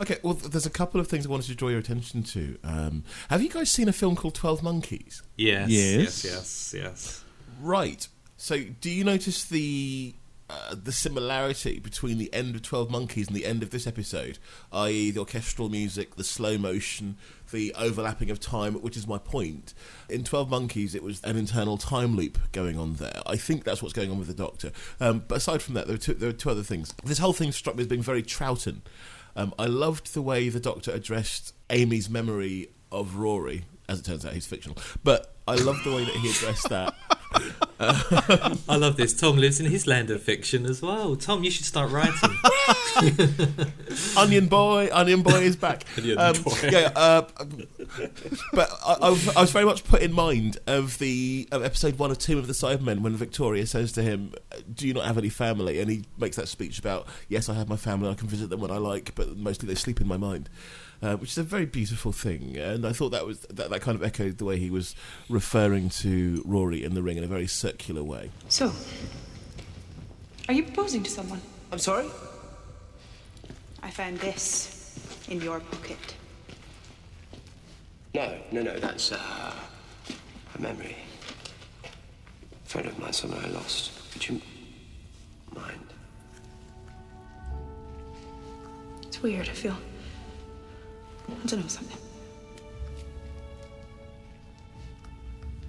Okay, 0.00 0.18
well, 0.22 0.34
there's 0.34 0.66
a 0.66 0.70
couple 0.70 1.00
of 1.00 1.08
things 1.08 1.26
I 1.26 1.30
wanted 1.30 1.46
to 1.46 1.54
draw 1.54 1.68
your 1.68 1.78
attention 1.78 2.22
to. 2.24 2.58
Um, 2.62 3.04
have 3.30 3.42
you 3.42 3.48
guys 3.48 3.70
seen 3.70 3.88
a 3.88 3.92
film 3.92 4.14
called 4.16 4.34
Twelve 4.34 4.62
Monkeys? 4.62 5.22
Yes, 5.36 5.70
Yes. 5.70 6.24
yes, 6.24 6.24
yes, 6.24 6.74
yes. 6.76 7.24
Right. 7.60 8.06
So, 8.36 8.62
do 8.80 8.90
you 8.90 9.04
notice 9.04 9.44
the 9.44 10.14
uh, 10.50 10.74
the 10.80 10.92
similarity 10.92 11.78
between 11.80 12.18
the 12.18 12.32
end 12.34 12.54
of 12.54 12.62
Twelve 12.62 12.90
Monkeys 12.90 13.28
and 13.28 13.36
the 13.36 13.46
end 13.46 13.62
of 13.62 13.70
this 13.70 13.86
episode, 13.86 14.38
i.e., 14.70 15.10
the 15.10 15.18
orchestral 15.20 15.70
music, 15.70 16.16
the 16.16 16.22
slow 16.24 16.58
motion, 16.58 17.16
the 17.50 17.74
overlapping 17.78 18.30
of 18.30 18.38
time? 18.38 18.74
Which 18.74 18.98
is 18.98 19.06
my 19.06 19.16
point. 19.16 19.72
In 20.10 20.24
Twelve 20.24 20.50
Monkeys, 20.50 20.94
it 20.94 21.02
was 21.02 21.22
an 21.24 21.38
internal 21.38 21.78
time 21.78 22.16
loop 22.16 22.38
going 22.52 22.78
on 22.78 22.96
there. 22.96 23.22
I 23.26 23.36
think 23.36 23.64
that's 23.64 23.82
what's 23.82 23.94
going 23.94 24.10
on 24.10 24.18
with 24.18 24.28
the 24.28 24.34
Doctor. 24.34 24.72
Um, 25.00 25.24
but 25.26 25.38
aside 25.38 25.62
from 25.62 25.72
that, 25.74 25.86
there 25.86 25.94
are, 25.96 25.98
two, 25.98 26.12
there 26.12 26.28
were 26.28 26.34
two 26.34 26.50
other 26.50 26.62
things. 26.62 26.92
This 27.02 27.16
whole 27.18 27.32
thing 27.32 27.50
struck 27.50 27.76
me 27.76 27.80
as 27.82 27.88
being 27.88 28.02
very 28.02 28.22
Troughton. 28.22 28.82
Um, 29.36 29.54
I 29.58 29.66
loved 29.66 30.14
the 30.14 30.22
way 30.22 30.48
the 30.48 30.60
Doctor 30.60 30.90
addressed 30.90 31.54
Amy's 31.70 32.08
memory 32.08 32.70
of 32.90 33.16
Rory. 33.16 33.64
As 33.88 34.00
it 34.00 34.04
turns 34.04 34.24
out, 34.24 34.32
he's 34.32 34.46
fictional. 34.46 34.78
But 35.04 35.36
I 35.46 35.54
loved 35.54 35.84
the 35.84 35.94
way 35.94 36.04
that 36.04 36.14
he 36.14 36.30
addressed 36.30 36.68
that. 36.70 36.94
I 37.80 38.76
love 38.76 38.96
this. 38.96 39.12
Tom 39.12 39.36
lives 39.36 39.60
in 39.60 39.66
his 39.66 39.86
land 39.86 40.10
of 40.10 40.22
fiction 40.22 40.64
as 40.64 40.80
well. 40.80 41.14
Tom, 41.14 41.44
you 41.44 41.50
should 41.50 41.66
start 41.66 41.90
writing. 41.90 42.30
Onion 44.16 44.46
Boy, 44.46 44.88
Onion 44.92 45.22
Boy 45.22 45.42
is 45.42 45.56
back. 45.56 45.84
Um, 46.16 46.34
Boy. 46.42 46.56
Yeah, 46.70 46.92
uh, 46.94 47.22
but 48.52 48.70
I, 48.86 48.96
I, 49.02 49.10
was, 49.10 49.36
I 49.36 49.40
was 49.40 49.50
very 49.50 49.64
much 49.64 49.84
put 49.84 50.02
in 50.02 50.12
mind 50.12 50.58
of 50.66 50.98
the 50.98 51.48
of 51.52 51.64
episode 51.64 51.98
one 51.98 52.10
or 52.10 52.14
two 52.14 52.38
of 52.38 52.46
the 52.46 52.52
Cybermen 52.52 53.00
when 53.00 53.14
Victoria 53.16 53.66
says 53.66 53.92
to 53.92 54.02
him, 54.02 54.32
"Do 54.72 54.86
you 54.86 54.94
not 54.94 55.04
have 55.04 55.18
any 55.18 55.28
family?" 55.28 55.80
And 55.80 55.90
he 55.90 56.04
makes 56.16 56.36
that 56.36 56.48
speech 56.48 56.78
about, 56.78 57.06
"Yes, 57.28 57.48
I 57.48 57.54
have 57.54 57.68
my 57.68 57.76
family. 57.76 58.08
I 58.08 58.14
can 58.14 58.28
visit 58.28 58.50
them 58.50 58.60
when 58.60 58.70
I 58.70 58.78
like, 58.78 59.14
but 59.14 59.36
mostly 59.36 59.66
they 59.68 59.74
sleep 59.74 60.00
in 60.00 60.06
my 60.06 60.16
mind." 60.16 60.48
Uh, 61.02 61.14
which 61.16 61.32
is 61.32 61.38
a 61.38 61.42
very 61.42 61.66
beautiful 61.66 62.10
thing, 62.10 62.56
and 62.56 62.86
I 62.86 62.92
thought 62.92 63.10
that 63.10 63.26
was 63.26 63.40
that, 63.50 63.68
that 63.68 63.80
kind 63.82 63.96
of 63.96 64.02
echoed 64.02 64.38
the 64.38 64.46
way 64.46 64.58
he 64.58 64.70
was 64.70 64.94
referring 65.28 65.90
to 65.90 66.42
Rory 66.46 66.82
in 66.82 66.94
the 66.94 67.02
ring 67.02 67.18
in 67.18 67.24
a 67.24 67.26
very 67.26 67.46
circular 67.46 68.02
way. 68.02 68.30
So, 68.48 68.72
are 70.48 70.54
you 70.54 70.62
proposing 70.62 71.02
to 71.02 71.10
someone? 71.10 71.42
I'm 71.70 71.78
sorry? 71.78 72.06
I 73.82 73.90
found 73.90 74.18
this 74.20 74.98
in 75.28 75.42
your 75.42 75.60
pocket. 75.60 76.14
No, 78.14 78.34
no, 78.50 78.62
no, 78.62 78.78
that's 78.78 79.12
uh, 79.12 79.52
a 80.54 80.60
memory. 80.60 80.96
A 81.84 82.68
friend 82.68 82.88
of 82.88 82.98
mine, 82.98 83.12
someone 83.12 83.44
I 83.44 83.48
lost. 83.48 83.92
Would 84.14 84.28
you 84.28 84.40
mind? 85.54 85.92
It's 89.02 89.22
weird. 89.22 89.48
I 89.50 89.52
feel. 89.52 89.76
I 91.28 91.46
don't 91.46 91.60
know 91.60 91.68
something. 91.68 91.98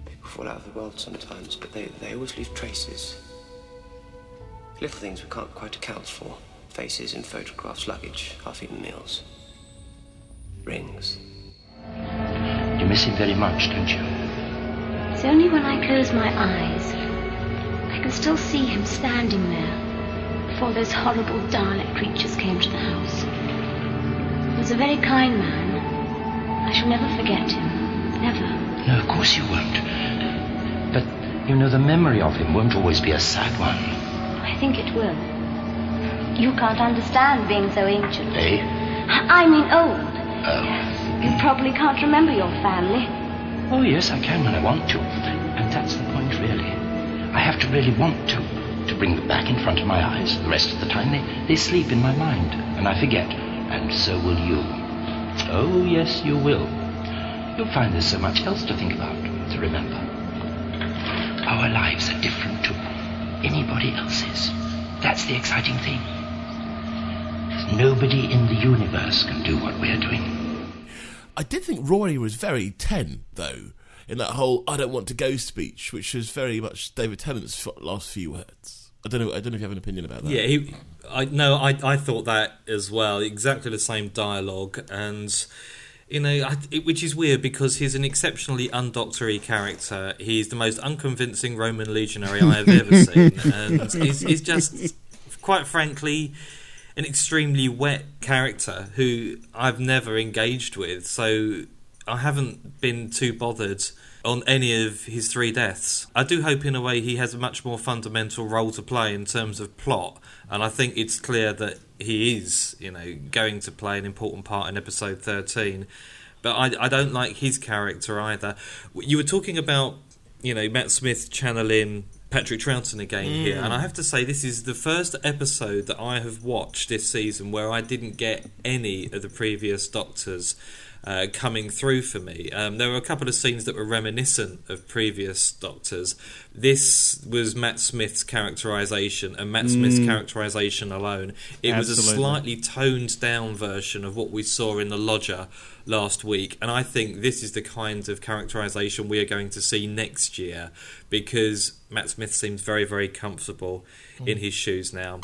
People 0.06 0.30
fall 0.30 0.48
out 0.48 0.58
of 0.58 0.66
the 0.66 0.80
world 0.80 1.00
sometimes, 1.00 1.56
but 1.56 1.72
they, 1.74 1.86
they 2.00 2.14
always 2.14 2.38
leave 2.38 2.54
traces. 2.54 3.20
Little 4.80 5.00
things 5.00 5.24
we 5.24 5.30
can't 5.30 5.54
quite 5.56 5.76
account 5.76 6.08
for. 6.08 6.38
Faces 6.70 7.14
in 7.14 7.24
photographs, 7.24 7.88
luggage, 7.88 8.36
half-eaten 8.44 8.82
meals. 8.82 9.24
Rings. 10.64 11.18
You 12.80 12.86
miss 12.86 13.04
him 13.04 13.16
very 13.18 13.34
much, 13.34 13.70
don't 13.70 13.88
you? 13.88 14.02
It's 15.14 15.26
only 15.26 15.50
when 15.50 15.66
I 15.66 15.84
close 15.88 16.14
my 16.14 16.28
eyes. 16.28 16.94
I 17.92 18.00
can 18.00 18.12
still 18.12 18.38
see 18.38 18.66
him 18.66 18.86
standing 18.86 19.50
there 19.50 20.48
before 20.52 20.74
those 20.74 20.92
horrible 20.92 21.40
Dalek 21.50 21.96
creatures 21.98 22.36
came 22.36 22.60
to 22.60 22.70
the 22.70 22.78
house. 22.78 23.37
He 24.58 24.62
was 24.62 24.72
a 24.72 24.76
very 24.76 24.98
kind 24.98 25.38
man. 25.38 26.66
I 26.66 26.72
shall 26.74 26.90
never 26.90 27.08
forget 27.16 27.52
him. 27.52 27.62
Never. 28.24 28.42
No, 28.88 29.00
of 29.00 29.08
course 29.08 29.38
you 29.38 29.44
won't. 29.44 29.78
But, 30.92 31.06
you 31.48 31.56
know, 31.56 31.70
the 31.70 31.78
memory 31.78 32.24
of 32.24 32.36
him 32.36 32.56
won't 32.56 32.74
always 32.74 33.00
be 33.00 33.12
a 33.12 33.20
sad 33.20 33.54
one. 33.60 33.78
I 34.42 34.58
think 34.60 34.80
it 34.80 34.96
will. 34.96 35.14
You 36.42 36.54
can't 36.58 36.82
understand 36.82 37.48
being 37.48 37.72
so 37.72 37.86
ancient. 37.86 38.36
Eh? 38.36 38.58
I 39.30 39.46
mean 39.46 39.70
old. 39.70 40.02
Oh. 40.50 41.22
You 41.22 41.40
probably 41.40 41.72
can't 41.72 42.02
remember 42.02 42.32
your 42.32 42.50
family. 42.66 43.06
Oh, 43.70 43.84
yes, 43.84 44.10
I 44.10 44.20
can 44.20 44.44
when 44.44 44.56
I 44.56 44.64
want 44.64 44.90
to. 44.90 45.00
And 45.00 45.72
that's 45.72 45.96
the 45.96 46.04
point, 46.06 46.34
really. 46.40 46.72
I 47.32 47.40
have 47.42 47.60
to 47.60 47.68
really 47.68 47.96
want 47.96 48.28
to, 48.30 48.38
to 48.88 48.96
bring 48.98 49.18
them 49.18 49.28
back 49.28 49.52
in 49.52 49.62
front 49.64 49.80
of 49.80 49.86
my 49.86 50.04
eyes. 50.04 50.42
The 50.42 50.50
rest 50.50 50.74
of 50.74 50.80
the 50.80 50.88
time, 50.88 51.12
they, 51.12 51.48
they 51.48 51.56
sleep 51.56 51.92
in 51.92 52.02
my 52.02 52.16
mind, 52.16 52.56
and 52.80 52.88
I 52.88 53.00
forget. 53.00 53.47
And 53.70 53.94
so 53.94 54.16
will 54.20 54.40
you. 54.40 54.64
Oh, 55.50 55.84
yes, 55.86 56.24
you 56.24 56.38
will. 56.38 56.68
You'll 57.58 57.74
find 57.74 57.94
there's 57.94 58.06
so 58.06 58.20
much 58.20 58.42
else 58.42 58.64
to 58.66 58.76
think 58.76 58.94
about, 58.94 59.16
to 59.52 59.60
remember. 59.60 59.96
Our 61.46 61.70
lives 61.70 62.10
are 62.10 62.22
different 62.22 62.64
to 62.66 62.74
anybody 63.44 63.94
else's. 63.94 64.50
That's 65.02 65.26
the 65.26 65.36
exciting 65.36 65.78
thing. 65.80 66.00
Nobody 67.78 68.32
in 68.32 68.48
the 68.48 68.56
universe 68.56 69.24
can 69.24 69.44
do 69.44 69.58
what 69.58 69.80
we're 69.80 70.00
doing. 70.00 70.86
I 71.36 71.44
did 71.44 71.64
think 71.64 71.82
Rory 71.84 72.18
was 72.18 72.36
very 72.36 72.72
ten 72.72 73.26
though 73.34 73.72
in 74.08 74.18
that 74.18 74.32
whole 74.32 74.64
"I 74.68 74.78
don't 74.78 74.92
want 74.92 75.08
to 75.10 75.14
go" 75.14 75.36
speech, 75.36 75.94
which 75.94 76.14
was 76.14 76.30
very 76.30 76.60
much 76.60 76.96
David 76.96 77.20
Tennant's 77.20 77.68
last 77.80 78.10
few 78.10 78.32
words. 78.32 78.92
I 79.06 79.10
don't 79.10 79.22
know. 79.22 79.34
I 79.34 79.40
don't 79.40 79.52
know 79.52 79.56
if 79.56 79.62
you 79.62 79.66
have 79.66 79.72
an 79.72 79.78
opinion 79.78 80.06
about 80.06 80.24
that. 80.24 80.32
Yeah, 80.32 80.44
he, 80.44 80.74
I 81.10 81.26
no, 81.26 81.56
I 81.56 81.78
I 81.84 81.98
thought 81.98 82.26
that 82.26 82.60
as 82.68 82.92
well. 82.92 83.20
Exactly 83.20 83.72
the 83.72 83.80
same 83.80 84.10
dialogue, 84.10 84.86
and 84.90 85.46
you 86.10 86.20
know, 86.22 86.30
I, 86.30 86.56
it, 86.72 86.86
which 86.86 87.04
is 87.04 87.16
weird 87.16 87.42
because 87.42 87.78
he's 87.78 87.96
an 87.96 88.06
exceptionally 88.06 88.70
undoctory 88.70 89.42
character. 89.42 90.14
He's 90.18 90.48
the 90.50 90.56
most 90.56 90.80
unconvincing 90.80 91.58
Roman 91.58 91.94
legionary 91.94 92.42
I 92.42 92.54
have 92.56 92.70
ever 92.70 93.04
seen, 93.04 93.40
and 93.54 93.94
he's, 93.94 94.22
he's 94.22 94.42
just, 94.42 94.96
quite 95.42 95.68
frankly, 95.68 96.34
an 96.96 97.06
extremely 97.06 97.68
wet 97.68 98.06
character 98.22 98.88
who 98.96 99.38
I've 99.54 99.80
never 99.80 100.18
engaged 100.18 100.78
with. 100.78 101.06
So 101.06 101.64
I 102.08 102.18
haven't 102.18 102.80
been 102.80 103.10
too 103.10 103.34
bothered 103.34 103.84
on 104.28 104.44
any 104.46 104.86
of 104.86 105.06
his 105.06 105.32
three 105.32 105.54
deaths. 105.54 106.06
I 106.14 106.24
do 106.26 106.42
hope, 106.42 106.66
in 106.66 106.76
a 106.76 106.82
way, 106.82 107.00
he 107.00 107.16
has 107.16 107.34
a 107.34 107.38
much 107.38 107.64
more 107.64 107.80
fundamental 107.80 108.46
role 108.46 108.72
to 108.72 108.82
play 108.82 109.16
in 109.16 109.24
terms 109.24 109.62
of 109.62 109.78
plot, 109.78 110.20
and 110.52 110.62
I 110.62 110.70
think 110.70 110.98
it's 110.98 111.20
clear 111.20 111.54
that 111.54 111.80
he 111.98 112.36
is, 112.36 112.76
you 112.78 112.92
know, 112.92 113.16
going 113.32 113.62
to 113.62 113.72
play 113.72 113.98
an 113.98 114.06
important 114.06 114.44
part 114.44 114.68
in 114.70 114.78
episode 114.78 115.22
thirteen. 115.22 115.88
But 116.42 116.56
I, 116.56 116.86
I 116.86 116.90
don't 116.90 117.14
like 117.14 117.38
his 117.38 117.58
character 117.58 118.20
either. 118.20 118.56
You 118.94 119.18
were 119.18 119.24
talking 119.24 119.58
about, 119.58 119.96
you 120.42 120.54
know, 120.54 120.70
Matt 120.70 120.92
Smith 120.92 121.32
channeling 121.32 122.06
Patrick 122.30 122.60
Troughton 122.60 123.00
again 123.00 123.24
here, 123.24 123.56
mm. 123.56 123.64
and 123.64 123.74
I 123.74 123.80
have 123.80 123.94
to 123.94 124.04
say 124.04 124.26
this 124.26 124.44
is 124.44 124.64
the 124.64 124.76
first 124.76 125.16
episode 125.24 125.88
that 125.88 126.00
I 126.00 126.20
have 126.20 126.44
watched 126.44 126.90
this 126.90 127.10
season 127.10 127.52
where 127.52 127.72
I 127.72 127.80
didn't 127.80 128.18
get 128.18 128.46
any 128.66 129.06
of 129.12 129.22
the 129.22 129.30
previous 129.30 129.88
Doctors 129.88 130.56
uh, 131.08 131.26
coming 131.32 131.70
through 131.70 132.02
for 132.02 132.20
me. 132.20 132.50
Um, 132.52 132.78
there 132.78 132.90
were 132.90 132.98
a 132.98 133.02
couple 133.02 133.30
of 133.30 133.36
scenes 133.36 133.64
that 133.64 133.78
were 133.78 133.86
reminiscent 133.86 134.70
of 134.70 134.90
previous 134.90 135.54
Doctors. 135.54 136.16
This 136.54 137.26
was 137.26 137.56
Matt 137.56 137.80
Smith's 137.80 138.26
characterization, 138.26 139.34
and 139.38 139.50
Matt 139.50 139.70
Smith's 139.70 140.00
characterization 140.00 140.92
alone. 140.92 141.32
It 141.64 141.78
was 141.78 141.90
a 141.90 141.96
slightly 141.96 142.58
toned 142.58 143.22
down 143.22 143.56
version 143.56 144.04
of 144.04 144.18
what 144.18 144.32
we 144.32 144.44
saw 144.44 144.80
in 144.80 144.90
The 144.90 144.98
Lodger 144.98 145.48
last 145.86 146.26
week, 146.26 146.58
and 146.62 146.70
I 146.70 146.84
think 146.84 147.22
this 147.22 147.42
is 147.42 147.54
the 147.54 147.62
kind 147.62 148.10
of 148.10 148.20
characterization 148.20 149.08
we 149.08 149.22
are 149.22 149.26
going 149.26 149.50
to 149.52 149.62
see 149.62 149.88
next 149.88 150.38
year 150.38 150.72
because 151.10 151.72
Matt 151.90 152.10
Smith 152.10 152.36
seems 152.36 152.62
very, 152.62 152.84
very 152.84 153.08
comfortable 153.08 153.86
in 154.26 154.40
his 154.40 154.54
shoes 154.54 154.92
now. 154.92 155.22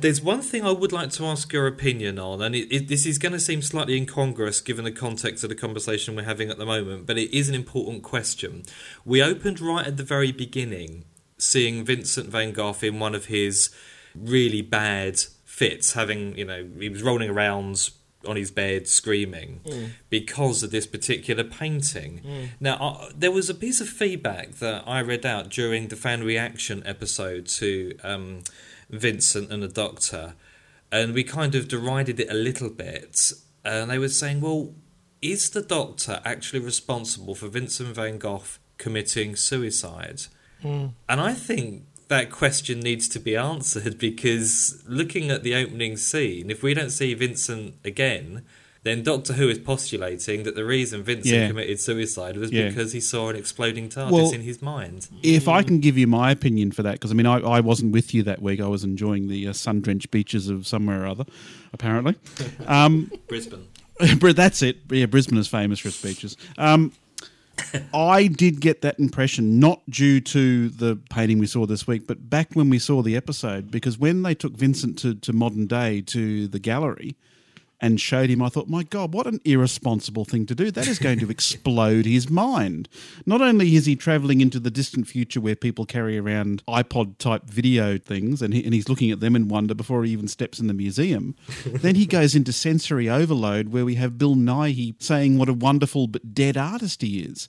There's 0.00 0.20
one 0.20 0.42
thing 0.42 0.64
I 0.64 0.72
would 0.72 0.92
like 0.92 1.10
to 1.12 1.24
ask 1.26 1.52
your 1.52 1.66
opinion 1.66 2.18
on, 2.18 2.42
and 2.42 2.54
it, 2.54 2.74
it, 2.74 2.88
this 2.88 3.06
is 3.06 3.18
going 3.18 3.32
to 3.32 3.40
seem 3.40 3.62
slightly 3.62 3.96
incongruous 3.96 4.60
given 4.60 4.84
the 4.84 4.92
context 4.92 5.42
of 5.42 5.48
the 5.48 5.56
conversation 5.56 6.14
we're 6.14 6.22
having 6.24 6.50
at 6.50 6.58
the 6.58 6.66
moment, 6.66 7.06
but 7.06 7.18
it 7.18 7.36
is 7.36 7.48
an 7.48 7.54
important 7.54 8.02
question. 8.02 8.62
We 9.04 9.22
opened 9.22 9.60
right 9.60 9.86
at 9.86 9.96
the 9.96 10.02
very 10.04 10.32
beginning 10.32 11.04
seeing 11.38 11.84
Vincent 11.84 12.28
van 12.30 12.52
Gogh 12.52 12.76
in 12.82 12.98
one 12.98 13.14
of 13.14 13.26
his 13.26 13.70
really 14.14 14.62
bad 14.62 15.18
fits, 15.44 15.92
having, 15.94 16.36
you 16.36 16.44
know, 16.44 16.66
he 16.78 16.88
was 16.88 17.02
rolling 17.02 17.30
around 17.30 17.90
on 18.26 18.36
his 18.36 18.50
bed 18.50 18.88
screaming 18.88 19.60
because 20.10 20.62
of 20.62 20.70
this 20.70 20.86
particular 20.86 21.44
painting. 21.44 22.20
Now, 22.58 22.74
uh, 22.76 23.10
there 23.14 23.30
was 23.30 23.48
a 23.48 23.54
piece 23.54 23.80
of 23.80 23.88
feedback 23.88 24.52
that 24.56 24.82
I 24.86 25.00
read 25.00 25.24
out 25.24 25.48
during 25.48 25.88
the 25.88 25.96
fan 25.96 26.24
reaction 26.24 26.82
episode 26.84 27.46
to 27.46 27.96
um, 28.02 28.42
Vincent 28.90 29.50
and 29.52 29.62
the 29.62 29.68
Doctor, 29.68 30.34
and 30.92 31.14
we 31.14 31.24
kind 31.24 31.54
of 31.54 31.68
derided 31.68 32.20
it 32.20 32.30
a 32.30 32.34
little 32.34 32.70
bit. 32.70 33.32
And 33.64 33.90
they 33.90 33.98
were 33.98 34.08
saying, 34.08 34.40
well, 34.40 34.74
is 35.20 35.50
the 35.50 35.62
Doctor 35.62 36.20
actually 36.24 36.60
responsible 36.60 37.34
for 37.34 37.48
Vincent 37.48 37.94
van 37.94 38.18
Gogh 38.18 38.44
committing 38.78 39.36
suicide? 39.36 40.22
Hmm. 40.62 40.88
And 41.08 41.20
I 41.20 41.34
think 41.34 41.84
that 42.08 42.30
question 42.30 42.80
needs 42.80 43.08
to 43.08 43.18
be 43.18 43.36
answered 43.36 43.98
because 43.98 44.82
looking 44.86 45.30
at 45.30 45.42
the 45.42 45.54
opening 45.54 45.96
scene, 45.96 46.50
if 46.50 46.62
we 46.62 46.74
don't 46.74 46.90
see 46.90 47.14
Vincent 47.14 47.74
again, 47.84 48.44
then 48.86 49.02
Doctor 49.02 49.32
Who 49.34 49.48
is 49.48 49.58
postulating 49.58 50.44
that 50.44 50.54
the 50.54 50.64
reason 50.64 51.02
Vincent 51.02 51.34
Yeah. 51.34 51.48
committed 51.48 51.80
suicide 51.80 52.36
was 52.36 52.50
Yeah. 52.52 52.68
because 52.68 52.92
he 52.92 53.00
saw 53.00 53.28
an 53.30 53.36
exploding 53.36 53.88
TARDIS 53.88 54.10
Well- 54.12 54.32
in 54.32 54.42
his 54.42 54.62
mind. 54.62 55.08
If 55.22 55.48
I 55.48 55.62
can 55.62 55.80
give 55.80 55.98
you 55.98 56.06
my 56.06 56.30
opinion 56.30 56.72
for 56.72 56.82
that, 56.82 56.92
because 56.92 57.10
I 57.10 57.14
mean, 57.14 57.26
I, 57.26 57.38
I 57.40 57.60
wasn't 57.60 57.92
with 57.92 58.14
you 58.14 58.22
that 58.24 58.40
week. 58.42 58.60
I 58.60 58.68
was 58.68 58.84
enjoying 58.84 59.28
the 59.28 59.48
uh, 59.48 59.52
sun 59.52 59.80
drenched 59.80 60.10
beaches 60.10 60.48
of 60.48 60.66
somewhere 60.66 61.02
or 61.02 61.06
other, 61.06 61.24
apparently. 61.72 62.14
Um, 62.66 63.10
Brisbane. 63.28 63.66
Br- 64.18 64.32
That's 64.32 64.62
it. 64.62 64.78
Yeah, 64.90 65.06
Brisbane 65.06 65.38
is 65.38 65.48
famous 65.48 65.78
for 65.80 65.88
its 65.88 66.00
beaches. 66.02 66.36
Um, 66.58 66.92
I 67.94 68.26
did 68.26 68.60
get 68.60 68.82
that 68.82 68.98
impression, 68.98 69.58
not 69.58 69.80
due 69.88 70.20
to 70.20 70.68
the 70.68 70.96
painting 71.10 71.38
we 71.38 71.46
saw 71.46 71.64
this 71.66 71.86
week, 71.86 72.06
but 72.06 72.28
back 72.28 72.48
when 72.52 72.68
we 72.68 72.78
saw 72.78 73.02
the 73.02 73.16
episode, 73.16 73.70
because 73.70 73.98
when 73.98 74.22
they 74.22 74.34
took 74.34 74.52
Vincent 74.52 74.98
to, 74.98 75.14
to 75.14 75.32
modern 75.32 75.66
day 75.66 76.02
to 76.02 76.48
the 76.48 76.58
gallery 76.58 77.16
and 77.80 78.00
showed 78.00 78.30
him, 78.30 78.40
I 78.42 78.48
thought, 78.48 78.68
my 78.68 78.82
God, 78.82 79.12
what 79.12 79.26
an 79.26 79.40
irresponsible 79.44 80.24
thing 80.24 80.46
to 80.46 80.54
do. 80.54 80.70
That 80.70 80.88
is 80.88 80.98
going 80.98 81.18
to 81.20 81.30
explode 81.30 82.06
his 82.06 82.30
mind. 82.30 82.88
Not 83.26 83.42
only 83.42 83.74
is 83.74 83.86
he 83.86 83.96
traveling 83.96 84.40
into 84.40 84.58
the 84.58 84.70
distant 84.70 85.06
future 85.08 85.40
where 85.40 85.56
people 85.56 85.84
carry 85.84 86.18
around 86.18 86.62
iPod 86.66 87.18
type 87.18 87.44
video 87.44 87.98
things 87.98 88.40
and, 88.40 88.54
he, 88.54 88.64
and 88.64 88.72
he's 88.72 88.88
looking 88.88 89.10
at 89.10 89.20
them 89.20 89.36
in 89.36 89.48
wonder 89.48 89.74
before 89.74 90.04
he 90.04 90.12
even 90.12 90.28
steps 90.28 90.58
in 90.58 90.66
the 90.68 90.74
museum, 90.74 91.34
then 91.66 91.94
he 91.94 92.06
goes 92.06 92.34
into 92.34 92.52
sensory 92.52 93.08
overload 93.08 93.68
where 93.68 93.84
we 93.84 93.96
have 93.96 94.18
Bill 94.18 94.34
Nighy 94.34 94.94
saying 95.02 95.38
what 95.38 95.48
a 95.48 95.54
wonderful 95.54 96.06
but 96.06 96.34
dead 96.34 96.56
artist 96.56 97.02
he 97.02 97.20
is. 97.20 97.48